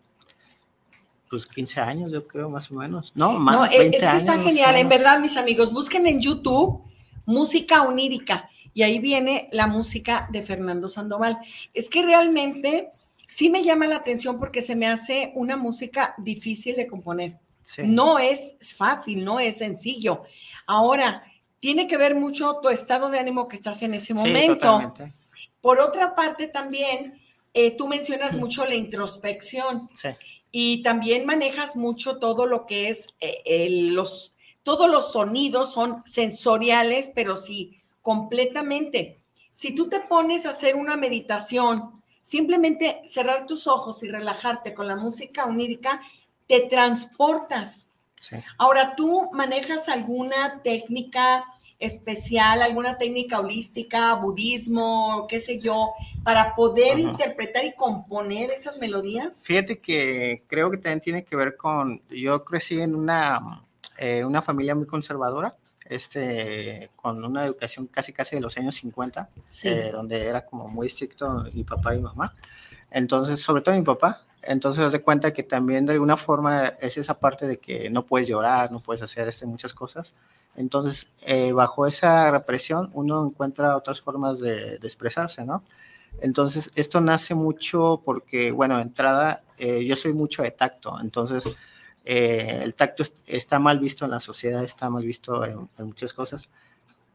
pues 1.28 1.44
15 1.46 1.80
años, 1.80 2.12
yo 2.12 2.24
creo, 2.28 2.48
más 2.48 2.70
o 2.70 2.74
menos. 2.76 3.12
No, 3.16 3.32
más. 3.32 3.56
No, 3.56 3.64
es 3.64 3.90
que 3.90 3.96
está 3.96 4.38
genial, 4.38 4.76
en 4.76 4.88
verdad, 4.88 5.18
mis 5.18 5.36
amigos, 5.36 5.72
busquen 5.72 6.06
en 6.06 6.20
YouTube 6.20 6.84
música 7.26 7.82
onírica 7.82 8.48
y 8.76 8.82
ahí 8.82 8.98
viene 8.98 9.48
la 9.52 9.68
música 9.68 10.28
de 10.30 10.42
Fernando 10.42 10.90
Sandoval. 10.90 11.38
Es 11.72 11.88
que 11.88 12.02
realmente 12.02 12.92
sí 13.26 13.48
me 13.48 13.64
llama 13.64 13.86
la 13.86 13.96
atención 13.96 14.38
porque 14.38 14.60
se 14.60 14.76
me 14.76 14.86
hace 14.86 15.32
una 15.34 15.56
música 15.56 16.14
difícil 16.18 16.76
de 16.76 16.86
componer. 16.86 17.38
No 17.78 18.18
es 18.18 18.54
fácil, 18.76 19.24
no 19.24 19.40
es 19.40 19.56
sencillo. 19.56 20.24
Ahora, 20.66 21.24
tiene 21.58 21.86
que 21.86 21.96
ver 21.96 22.16
mucho 22.16 22.58
tu 22.60 22.68
estado 22.68 23.08
de 23.08 23.18
ánimo 23.18 23.48
que 23.48 23.56
estás 23.56 23.80
en 23.80 23.94
ese 23.94 24.12
momento. 24.12 24.92
Por 25.62 25.80
otra 25.80 26.14
parte, 26.14 26.46
también 26.46 27.18
eh, 27.54 27.70
tú 27.70 27.88
mencionas 27.88 28.34
mucho 28.34 28.66
la 28.66 28.74
introspección 28.74 29.88
y 30.52 30.82
también 30.82 31.24
manejas 31.24 31.76
mucho 31.76 32.18
todo 32.18 32.44
lo 32.44 32.66
que 32.66 32.90
es 32.90 33.06
eh, 33.20 33.68
los, 33.70 34.34
todos 34.62 34.90
los 34.90 35.12
sonidos 35.12 35.72
son 35.72 36.02
sensoriales, 36.04 37.10
pero 37.14 37.38
sí 37.38 37.80
completamente. 38.06 39.18
Si 39.50 39.74
tú 39.74 39.88
te 39.88 39.98
pones 39.98 40.46
a 40.46 40.50
hacer 40.50 40.76
una 40.76 40.96
meditación, 40.96 42.00
simplemente 42.22 43.02
cerrar 43.04 43.46
tus 43.46 43.66
ojos 43.66 44.00
y 44.04 44.08
relajarte 44.08 44.74
con 44.74 44.86
la 44.86 44.94
música 44.94 45.44
onírica, 45.44 46.00
te 46.46 46.60
transportas. 46.60 47.92
Ahora, 48.58 48.94
¿tú 48.94 49.28
manejas 49.32 49.88
alguna 49.88 50.62
técnica 50.62 51.44
especial, 51.80 52.62
alguna 52.62 52.96
técnica 52.96 53.40
holística, 53.40 54.14
budismo, 54.14 55.26
qué 55.28 55.40
sé 55.40 55.58
yo, 55.58 55.90
para 56.22 56.54
poder 56.54 57.00
interpretar 57.00 57.64
y 57.64 57.74
componer 57.74 58.52
esas 58.52 58.78
melodías? 58.78 59.42
Fíjate 59.44 59.80
que 59.80 60.44
creo 60.46 60.70
que 60.70 60.76
también 60.76 61.00
tiene 61.00 61.24
que 61.24 61.34
ver 61.34 61.56
con, 61.56 62.00
yo 62.08 62.44
crecí 62.44 62.80
en 62.80 62.94
una, 62.94 63.64
eh, 63.98 64.24
una 64.24 64.42
familia 64.42 64.76
muy 64.76 64.86
conservadora 64.86 65.56
este, 65.90 66.90
con 66.96 67.24
una 67.24 67.44
educación 67.44 67.86
casi 67.86 68.12
casi 68.12 68.36
de 68.36 68.42
los 68.42 68.56
años 68.56 68.74
50, 68.76 69.28
eh, 69.64 69.90
donde 69.92 70.26
era 70.26 70.44
como 70.44 70.68
muy 70.68 70.86
estricto 70.86 71.44
mi 71.52 71.64
papá 71.64 71.94
y 71.94 71.98
mi 71.98 72.04
mamá. 72.04 72.32
Entonces, 72.90 73.40
sobre 73.40 73.62
todo 73.62 73.74
mi 73.74 73.82
papá, 73.82 74.20
entonces 74.42 74.90
se 74.92 75.02
cuenta 75.02 75.32
que 75.32 75.42
también 75.42 75.86
de 75.86 75.94
alguna 75.94 76.16
forma 76.16 76.68
es 76.80 76.96
esa 76.96 77.18
parte 77.18 77.46
de 77.46 77.58
que 77.58 77.90
no 77.90 78.06
puedes 78.06 78.28
llorar, 78.28 78.70
no 78.70 78.80
puedes 78.80 79.02
hacer 79.02 79.28
este, 79.28 79.46
muchas 79.46 79.74
cosas. 79.74 80.14
Entonces, 80.56 81.10
eh, 81.26 81.52
bajo 81.52 81.86
esa 81.86 82.30
represión, 82.30 82.90
uno 82.94 83.26
encuentra 83.26 83.76
otras 83.76 84.00
formas 84.00 84.38
de, 84.40 84.76
expresarse, 84.76 85.44
¿no? 85.44 85.62
Entonces, 86.20 86.70
esto 86.76 87.00
nace 87.00 87.34
mucho 87.34 88.00
porque, 88.04 88.50
bueno, 88.52 88.76
de 88.76 88.82
entrada, 88.82 89.42
eh, 89.58 89.84
yo 89.84 89.96
soy 89.96 90.14
mucho 90.14 90.42
de 90.42 90.50
tacto, 90.50 90.98
entonces 91.00 91.44
eh, 92.08 92.60
el 92.62 92.76
tacto 92.76 93.02
está 93.26 93.58
mal 93.58 93.80
visto 93.80 94.04
en 94.04 94.12
la 94.12 94.20
sociedad, 94.20 94.62
está 94.62 94.88
mal 94.88 95.04
visto 95.04 95.44
en, 95.44 95.68
muchas 95.84 96.12
cosas. 96.12 96.48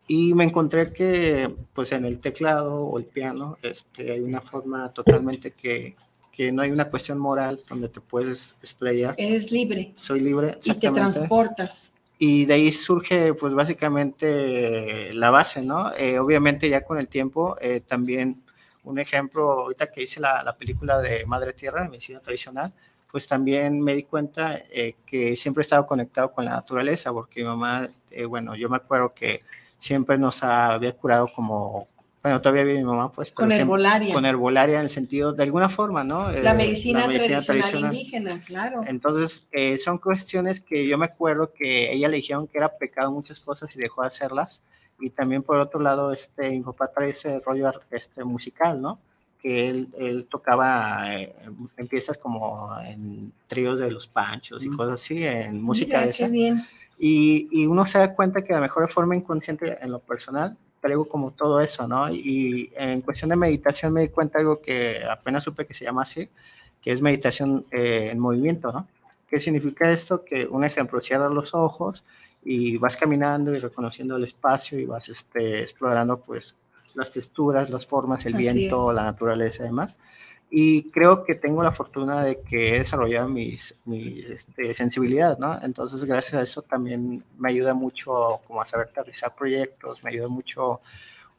Y 0.06 0.34
me 0.34 0.44
encontré 0.44 0.92
que, 0.92 1.50
pues, 1.74 1.94
en 1.94 2.04
el 2.04 2.20
teclado 2.20 2.82
o 2.82 3.00
el 3.00 3.06
piano, 3.06 3.58
este, 3.62 4.12
hay 4.12 4.20
una 4.20 4.42
forma 4.42 4.92
totalmente 4.92 5.52
que, 5.52 5.96
que 6.30 6.52
no 6.52 6.62
hay 6.62 6.72
una 6.72 6.90
cuestión 6.90 7.20
moral 7.20 7.62
donde 7.70 7.88
te 7.88 8.02
puedes 8.02 8.58
explayar. 8.60 9.16
Eres 9.18 9.50
libre. 9.54 9.94
Soy 9.96 10.20
libre. 10.20 10.60
Y 10.62 10.74
te 10.74 10.92
transportas. 10.92 11.94
Y 12.20 12.44
de 12.44 12.54
ahí 12.56 12.72
surge, 12.74 13.34
pues, 13.34 13.54
básicamente 13.54 15.14
la 15.14 15.30
base, 15.30 15.62
¿no? 15.62 15.94
Eh, 15.94 16.20
obviamente, 16.20 16.68
ya 16.68 16.84
con 16.84 16.98
el 16.98 17.08
tiempo, 17.08 17.56
eh, 17.62 17.80
también 17.80 18.44
un 18.84 19.00
ejemplo, 19.00 19.50
ahorita 19.52 19.90
que 19.90 20.04
hice 20.04 20.20
la, 20.20 20.44
la 20.44 20.58
película 20.58 21.00
de 21.00 21.26
Madre 21.26 21.54
Tierra, 21.54 21.84
de 21.84 21.90
medicina 21.90 22.20
tradicional, 22.20 22.74
pues 23.12 23.28
también 23.28 23.82
me 23.82 23.94
di 23.94 24.04
cuenta 24.04 24.58
eh, 24.72 24.96
que 25.06 25.36
siempre 25.36 25.62
he 25.62 25.64
estado 25.64 25.86
conectado 25.86 26.32
con 26.32 26.46
la 26.46 26.52
naturaleza, 26.52 27.12
porque 27.12 27.42
mi 27.42 27.48
mamá, 27.48 27.90
eh, 28.10 28.26
bueno, 28.26 28.56
yo 28.56 28.70
me 28.70 28.78
acuerdo 28.78 29.14
que 29.14 29.44
siempre 29.78 30.18
nos 30.18 30.44
había 30.44 30.94
curado 30.94 31.28
como, 31.28 31.90
bueno, 32.24 32.40
todavía 32.40 32.64
vive 32.64 32.78
mi 32.78 32.86
mamá, 32.86 33.12
pues. 33.12 33.30
con 33.32 33.52
herbolaria. 33.52 34.14
Con 34.14 34.26
herbolaria 34.26 34.78
en 34.78 34.84
el 34.84 34.90
sentido, 34.90 35.34
de 35.34 35.44
alguna 35.44 35.68
forma, 35.68 36.06
¿no? 36.06 36.32
La, 36.32 36.54
medicina, 36.54 37.04
tradicional, 37.04 37.86
indígena, 37.86 38.40
claro. 38.46 38.84
Entonces, 38.88 39.50
eh, 39.52 39.78
son 39.80 39.98
cuestiones 39.98 40.62
que 40.62 40.88
yo 40.88 40.98
me 40.98 41.06
acuerdo 41.06 41.52
que 41.52 41.92
ella 41.92 42.08
le 42.08 42.18
dijeron 42.18 42.48
que 42.48 42.60
era 42.60 42.78
pecado 42.78 43.12
muchas 43.12 43.42
cosas 43.42 43.76
y 43.76 43.80
dejó 43.80 44.04
de 44.04 44.08
hacerlas. 44.08 44.62
Y 45.00 45.10
también, 45.10 45.44
por 45.44 45.58
otro 45.58 45.82
lado, 45.82 46.14
este, 46.14 46.52
mi 46.52 46.62
papá 46.62 46.92
trae 46.94 47.10
ese 47.10 47.40
rollo 47.40 47.74
este, 47.90 48.24
musical, 48.24 48.80
¿no? 48.82 49.00
Que 49.42 49.70
él, 49.70 49.90
él 49.98 50.28
tocaba 50.30 51.16
eh, 51.16 51.34
en 51.78 51.88
piezas 51.88 52.18
como 52.18 52.70
en 52.86 53.34
tríos 53.48 53.80
de 53.80 53.90
los 53.90 54.08
panchos 54.08 54.64
y 54.64 54.70
mm. 54.70 54.78
cosas 54.78 54.94
así, 54.96 55.26
en 55.26 55.62
música 55.62 56.02
de 56.02 56.10
esa. 56.12 56.28
Bien. 56.28 56.64
Y, 57.00 57.48
y, 57.52 57.66
uno 57.66 57.88
se 57.88 57.98
da 57.98 58.14
cuenta 58.14 58.42
que 58.42 58.50
de 58.50 58.54
la 58.54 58.62
mejor 58.62 58.90
forma 58.92 59.16
inconsciente 59.16 59.78
en 59.82 59.92
lo 59.92 60.00
personal 60.00 60.56
traigo 60.80 61.08
como 61.08 61.32
todo 61.32 61.60
eso, 61.62 61.88
¿no? 61.88 62.12
Y 62.12 62.72
en 62.76 63.02
cuestión 63.02 63.30
de 63.30 63.36
meditación 63.36 63.94
me 63.94 64.02
di 64.02 64.10
cuenta 64.10 64.40
algo 64.40 64.62
que 64.62 65.04
apenas 65.04 65.44
supe 65.44 65.66
que 65.66 65.74
se 65.74 65.86
llama 65.86 66.04
así, 66.04 66.30
que 66.82 66.92
es 66.92 67.02
meditación 67.02 67.66
eh, 67.72 68.10
en 68.12 68.20
movimiento, 68.20 68.72
¿no? 68.72 68.88
¿Qué 69.28 69.40
significa 69.40 69.90
esto? 69.90 70.26
Que 70.26 70.46
un 70.46 70.66
ejemplo, 70.66 71.00
cierras 71.00 71.32
los 71.32 71.54
ojos 71.54 72.04
y 72.44 72.78
vas 72.78 72.98
caminando 72.98 73.56
y 73.56 73.60
reconociendo 73.60 74.18
el 74.18 74.26
espacio 74.26 74.78
y 74.78 74.86
vas 74.86 75.08
este, 75.08 75.62
explorando 75.62 76.20
pues 76.20 76.56
las 76.96 77.12
texturas, 77.12 77.70
las 77.70 77.86
formas, 77.86 78.26
el 78.26 78.36
Así 78.36 78.44
viento, 78.44 78.92
es. 78.92 78.96
la 78.96 79.04
naturaleza 79.04 79.64
y 79.64 79.68
demás. 79.68 79.98
Y 80.54 80.90
creo 80.92 81.24
que 81.24 81.36
tengo 81.36 81.64
la 81.64 81.72
fortuna 81.72 82.24
de 82.24 82.42
que 82.42 82.76
he 82.76 82.80
desarrollado 82.80 83.30
mis, 83.30 83.78
mi 83.86 84.20
este, 84.20 84.74
sensibilidad, 84.74 85.38
¿no? 85.38 85.58
Entonces, 85.62 86.04
gracias 86.04 86.34
a 86.34 86.42
eso 86.42 86.62
también 86.62 87.24
me 87.38 87.50
ayuda 87.50 87.74
mucho 87.74 88.42
como 88.46 88.62
a 88.62 88.66
saber 88.66 88.90
aterrizar 88.90 89.34
proyectos, 89.34 90.04
me 90.04 90.10
ayuda 90.10 90.28
mucho 90.28 90.82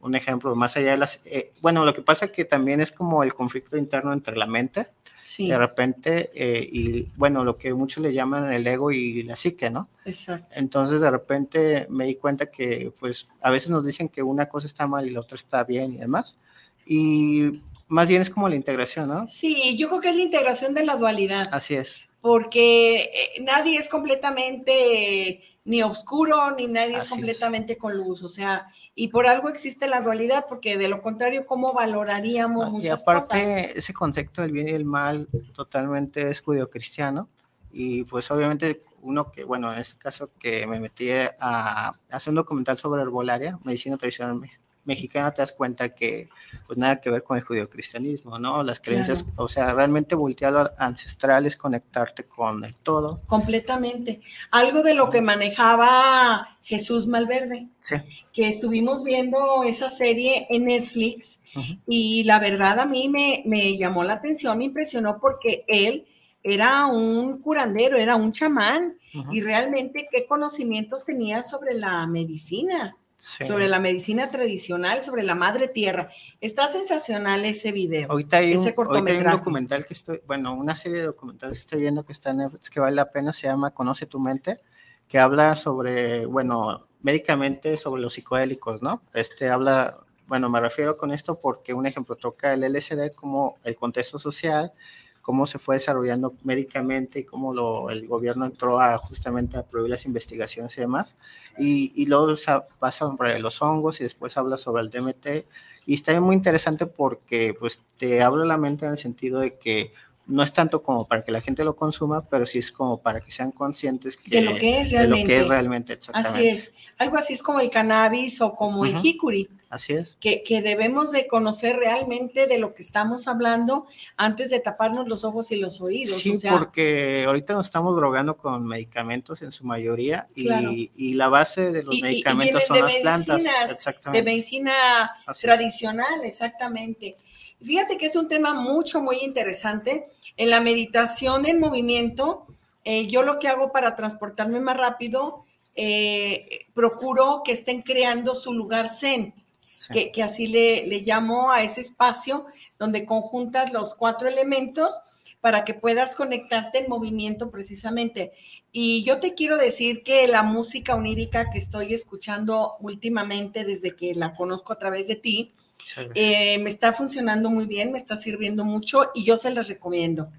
un 0.02 0.14
ejemplo, 0.14 0.54
más 0.54 0.76
allá 0.76 0.90
de 0.92 0.96
las... 0.98 1.20
eh, 1.24 1.52
bueno, 1.62 1.84
lo 1.84 1.94
que 1.94 2.02
pasa 2.02 2.28
que 2.28 2.44
también 2.44 2.80
es 2.80 2.92
como 2.92 3.22
el 3.22 3.32
conflicto 3.32 3.76
interno 3.76 4.12
entre 4.12 4.36
la 4.36 4.46
mente, 4.46 4.88
Sí, 5.22 5.46
de 5.48 5.56
repente, 5.56 6.30
eh, 6.34 6.68
y 6.70 7.08
bueno, 7.16 7.44
lo 7.44 7.54
que 7.54 7.72
muchos 7.72 8.02
le 8.02 8.12
llaman 8.12 8.52
el 8.52 8.66
ego 8.66 8.90
y 8.90 9.22
la 9.22 9.36
psique, 9.36 9.70
¿no? 9.70 9.88
exacto. 10.04 10.48
Entonces 10.58 11.00
de 11.00 11.10
repente 11.10 11.86
me 11.88 12.06
di 12.06 12.16
cuenta 12.16 12.46
que 12.46 12.92
pues 12.98 13.28
a 13.40 13.50
veces 13.50 13.70
nos 13.70 13.86
dicen 13.86 14.08
que 14.08 14.22
una 14.22 14.48
cosa 14.48 14.66
está 14.66 14.88
mal 14.88 15.06
y 15.06 15.10
la 15.10 15.20
otra 15.20 15.36
está 15.36 15.62
bien 15.62 15.94
y 15.94 15.98
demás. 15.98 16.38
Y 16.84 17.62
más 17.86 18.08
bien 18.08 18.20
es 18.20 18.30
como 18.30 18.48
la 18.48 18.56
integración, 18.56 19.08
¿no? 19.08 19.28
Sí, 19.28 19.76
yo 19.76 19.88
creo 19.88 20.00
que 20.00 20.08
es 20.10 20.16
la 20.16 20.22
integración 20.22 20.74
de 20.74 20.84
la 20.84 20.96
dualidad. 20.96 21.48
Así 21.52 21.76
es. 21.76 22.02
Porque 22.22 23.00
eh, 23.02 23.42
nadie 23.42 23.76
es 23.78 23.88
completamente 23.90 25.42
ni 25.64 25.82
oscuro 25.82 26.52
ni 26.56 26.66
nadie 26.66 26.96
Así 26.96 26.98
es 26.98 27.04
es. 27.04 27.10
completamente 27.10 27.76
con 27.76 27.96
luz, 27.96 28.22
o 28.22 28.28
sea, 28.30 28.64
y 28.94 29.08
por 29.08 29.26
algo 29.26 29.48
existe 29.48 29.86
la 29.88 30.00
dualidad, 30.02 30.46
porque 30.48 30.76
de 30.78 30.88
lo 30.88 31.02
contrario, 31.02 31.46
¿cómo 31.46 31.72
valoraríamos 31.74 32.64
Ah, 32.66 32.68
Y 32.68 32.72
muchas 32.72 33.02
aparte 33.02 33.26
cosas? 33.42 33.76
ese 33.76 33.92
concepto 33.94 34.42
del 34.42 34.52
bien 34.52 34.68
y 34.68 34.72
el 34.72 34.84
mal 34.84 35.28
totalmente 35.54 36.30
es 36.30 36.40
judio-cristiano 36.40 37.28
y 37.70 38.04
pues 38.04 38.30
obviamente 38.30 38.82
uno 39.02 39.32
que, 39.32 39.44
bueno, 39.44 39.72
en 39.72 39.80
este 39.80 39.98
caso 39.98 40.30
que 40.38 40.66
me 40.66 40.78
metí 40.78 41.10
a 41.10 41.98
hacer 42.10 42.30
un 42.30 42.36
documental 42.36 42.78
sobre 42.78 43.02
herbolaria, 43.02 43.58
medicina 43.64 43.96
tradicional 43.96 44.38
mexicana, 44.84 45.32
te 45.32 45.42
das 45.42 45.52
cuenta 45.52 45.94
que 45.94 46.28
pues 46.66 46.78
nada 46.78 47.00
que 47.00 47.10
ver 47.10 47.22
con 47.22 47.36
el 47.36 47.44
judio-cristianismo, 47.44 48.38
¿no? 48.38 48.62
Las 48.62 48.80
creencias, 48.80 49.24
o 49.36 49.48
sea, 49.48 49.72
realmente 49.72 50.14
voltear 50.14 50.56
a 50.56 50.72
ancestral 50.86 51.46
es 51.46 51.56
conectarte 51.56 52.24
con 52.24 52.64
el 52.64 52.74
todo. 52.76 53.20
Completamente. 53.26 54.20
Algo 54.50 54.82
de 54.82 54.94
lo 54.94 55.08
que 55.10 55.22
manejaba 55.22 56.58
Jesús 56.62 57.06
Malverde, 57.06 57.68
Sí. 57.80 57.96
que 58.32 58.48
estuvimos 58.48 59.04
viendo 59.04 59.62
esa 59.64 59.90
serie 59.90 60.46
en 60.50 60.64
Netflix 60.66 61.40
y 61.86 62.24
la 62.24 62.38
verdad 62.38 62.80
a 62.80 62.86
mí 62.86 63.08
me, 63.08 63.42
me 63.46 63.76
llamó 63.76 64.04
la 64.04 64.14
atención, 64.14 64.58
me 64.58 64.64
impresionó 64.64 65.18
porque 65.20 65.64
él 65.68 66.06
era 66.42 66.86
un 66.86 67.40
curandero, 67.40 67.96
era 67.98 68.16
un 68.16 68.32
chamán 68.32 68.96
y 69.30 69.40
realmente 69.42 70.08
qué 70.10 70.24
conocimientos 70.26 71.04
tenía 71.04 71.44
sobre 71.44 71.74
la 71.74 72.06
medicina, 72.06 72.96
Sí. 73.24 73.44
sobre 73.44 73.68
la 73.68 73.78
medicina 73.78 74.32
tradicional, 74.32 75.04
sobre 75.04 75.22
la 75.22 75.36
madre 75.36 75.68
tierra. 75.68 76.10
Está 76.40 76.66
sensacional 76.66 77.44
ese 77.44 77.70
video. 77.70 78.10
Ahorita 78.10 78.38
hay, 78.38 78.46
un, 78.46 78.54
ese 78.54 78.70
ahorita 78.70 78.70
hay 78.70 78.72
un 78.72 78.74
cortometraje. 78.74 79.36
documental 79.36 79.86
que 79.86 79.94
estoy, 79.94 80.20
bueno, 80.26 80.52
una 80.54 80.74
serie 80.74 80.98
de 80.98 81.04
documentales 81.04 81.58
que 81.58 81.60
estoy 81.60 81.80
viendo 81.82 82.04
que 82.04 82.10
está 82.10 82.30
en 82.30 82.38
Netflix 82.38 82.68
que 82.68 82.80
vale 82.80 82.96
la 82.96 83.12
pena, 83.12 83.32
se 83.32 83.46
llama 83.46 83.70
Conoce 83.70 84.06
tu 84.06 84.18
mente, 84.18 84.58
que 85.06 85.20
habla 85.20 85.54
sobre, 85.54 86.26
bueno, 86.26 86.88
médicamente 87.02 87.76
sobre 87.76 88.02
los 88.02 88.14
psicodélicos, 88.14 88.82
¿no? 88.82 89.02
Este 89.14 89.48
habla, 89.48 90.00
bueno, 90.26 90.50
me 90.50 90.58
refiero 90.58 90.96
con 90.96 91.12
esto 91.12 91.38
porque 91.38 91.74
un 91.74 91.86
ejemplo 91.86 92.16
toca 92.16 92.52
el 92.52 92.64
LSD 92.64 93.12
como 93.14 93.56
el 93.62 93.76
contexto 93.76 94.18
social, 94.18 94.72
cómo 95.22 95.46
se 95.46 95.58
fue 95.58 95.76
desarrollando 95.76 96.34
médicamente 96.44 97.20
y 97.20 97.24
cómo 97.24 97.54
lo, 97.54 97.90
el 97.90 98.06
gobierno 98.08 98.44
entró 98.44 98.80
a 98.80 98.98
justamente 98.98 99.56
a 99.56 99.62
prohibir 99.62 99.90
las 99.92 100.04
investigaciones 100.04 100.76
y 100.76 100.80
demás. 100.80 101.14
Y, 101.58 101.92
y 101.94 102.06
luego 102.06 102.36
sa- 102.36 102.66
va 102.82 102.90
sobre 102.92 103.38
los 103.38 103.62
hongos 103.62 104.00
y 104.00 104.02
después 104.02 104.36
habla 104.36 104.56
sobre 104.56 104.82
el 104.82 104.90
DMT. 104.90 105.46
Y 105.86 105.94
está 105.94 106.20
muy 106.20 106.34
interesante 106.36 106.86
porque 106.86 107.54
pues 107.58 107.80
te 107.98 108.22
abre 108.22 108.44
la 108.46 108.56
mente 108.58 108.84
en 108.84 108.92
el 108.92 108.98
sentido 108.98 109.40
de 109.40 109.56
que 109.56 109.92
no 110.26 110.42
es 110.42 110.52
tanto 110.52 110.82
como 110.82 111.06
para 111.06 111.24
que 111.24 111.32
la 111.32 111.40
gente 111.40 111.64
lo 111.64 111.74
consuma, 111.74 112.24
pero 112.24 112.46
sí 112.46 112.58
es 112.58 112.70
como 112.70 112.98
para 112.98 113.20
que 113.20 113.32
sean 113.32 113.50
conscientes 113.50 114.16
que, 114.16 114.36
de 114.36 114.42
lo 114.42 114.54
que 114.56 114.80
es 114.80 114.92
realmente. 114.92 115.26
que 115.26 115.40
es 115.40 115.48
realmente 115.48 115.92
exactamente. 115.94 116.38
Así 116.38 116.48
es. 116.48 116.72
Algo 116.98 117.16
así 117.16 117.32
es 117.32 117.42
como 117.42 117.58
el 117.60 117.70
cannabis 117.70 118.40
o 118.40 118.54
como 118.54 118.84
el 118.84 118.92
Ujú. 118.92 119.02
jicuri. 119.02 119.48
Así 119.74 119.94
es. 119.94 120.16
que, 120.20 120.42
que 120.42 120.60
debemos 120.60 121.12
de 121.12 121.26
conocer 121.26 121.76
realmente 121.76 122.46
de 122.46 122.58
lo 122.58 122.74
que 122.74 122.82
estamos 122.82 123.26
hablando 123.26 123.86
antes 124.18 124.50
de 124.50 124.60
taparnos 124.60 125.08
los 125.08 125.24
ojos 125.24 125.50
y 125.50 125.56
los 125.56 125.80
oídos. 125.80 126.18
Sí, 126.20 126.32
o 126.32 126.36
sea, 126.36 126.58
porque 126.58 127.24
ahorita 127.26 127.54
nos 127.54 127.68
estamos 127.68 127.96
drogando 127.96 128.36
con 128.36 128.66
medicamentos 128.66 129.40
en 129.40 129.50
su 129.50 129.64
mayoría 129.64 130.28
y, 130.34 130.44
Claro. 130.44 130.70
y 130.72 131.14
la 131.14 131.28
base 131.28 131.72
de 131.72 131.82
los 131.84 131.94
Y- 131.94 131.96
y- 131.96 132.00
y 132.00 132.02
medicamentos 132.02 132.64
son 132.66 132.76
de 132.76 132.82
las 132.82 132.96
plantas. 132.98 133.28
medicinas, 133.38 133.66
de 133.68 133.74
Exactamente. 133.74 134.30
medicina 134.30 134.72
Así 135.26 135.38
es. 135.38 135.38
tradicional, 135.40 136.22
exactamente. 136.22 137.16
Fíjate 137.62 137.96
que 137.96 138.06
es 138.06 138.16
un 138.16 138.28
tema 138.28 138.52
mucho, 138.52 139.00
muy 139.00 139.20
interesante. 139.22 140.04
En 140.36 140.50
la 140.50 140.60
meditación 140.60 141.46
en 141.46 141.60
movimiento, 141.60 142.46
eh, 142.84 143.06
yo 143.06 143.22
lo 143.22 143.38
que 143.38 143.48
hago 143.48 143.72
para 143.72 143.94
transportarme 143.94 144.60
más 144.60 144.76
rápido, 144.76 145.44
eh, 145.74 146.66
procuro 146.74 147.40
que 147.42 147.52
estén 147.52 147.80
creando 147.80 148.34
su 148.34 148.52
lugar 148.52 148.90
zen. 148.90 149.32
Sí. 149.86 149.92
que, 149.92 150.12
que 150.12 150.22
así 150.22 150.46
le, 150.46 150.86
le 150.86 151.00
llamo 151.00 151.50
a 151.50 151.62
ese 151.62 151.80
espacio 151.80 152.46
donde 152.78 153.04
conjuntas 153.04 153.72
los 153.72 153.94
cuatro 153.94 154.28
elementos 154.28 155.00
para 155.40 155.64
que 155.64 155.74
puedas 155.74 156.14
conectarte 156.14 156.78
en 156.78 156.88
movimiento 156.88 157.50
precisamente. 157.50 158.32
Y 158.70 159.02
yo 159.02 159.18
te 159.18 159.34
quiero 159.34 159.58
decir 159.58 160.02
que 160.02 160.28
la 160.28 160.44
música 160.44 160.94
onírica 160.94 161.50
que 161.50 161.58
estoy 161.58 161.92
escuchando 161.92 162.76
últimamente 162.80 163.64
desde 163.64 163.94
que 163.94 164.14
la 164.14 164.34
conozco 164.34 164.72
a 164.72 164.78
través 164.78 165.08
de 165.08 165.16
ti, 165.16 165.52
eh, 166.14 166.58
me 166.58 166.70
está 166.70 166.92
funcionando 166.92 167.50
muy 167.50 167.66
bien, 167.66 167.90
me 167.90 167.98
está 167.98 168.14
sirviendo 168.14 168.64
mucho 168.64 169.10
y 169.14 169.24
yo 169.24 169.36
se 169.36 169.50
las 169.50 169.68
recomiendo. 169.68 170.30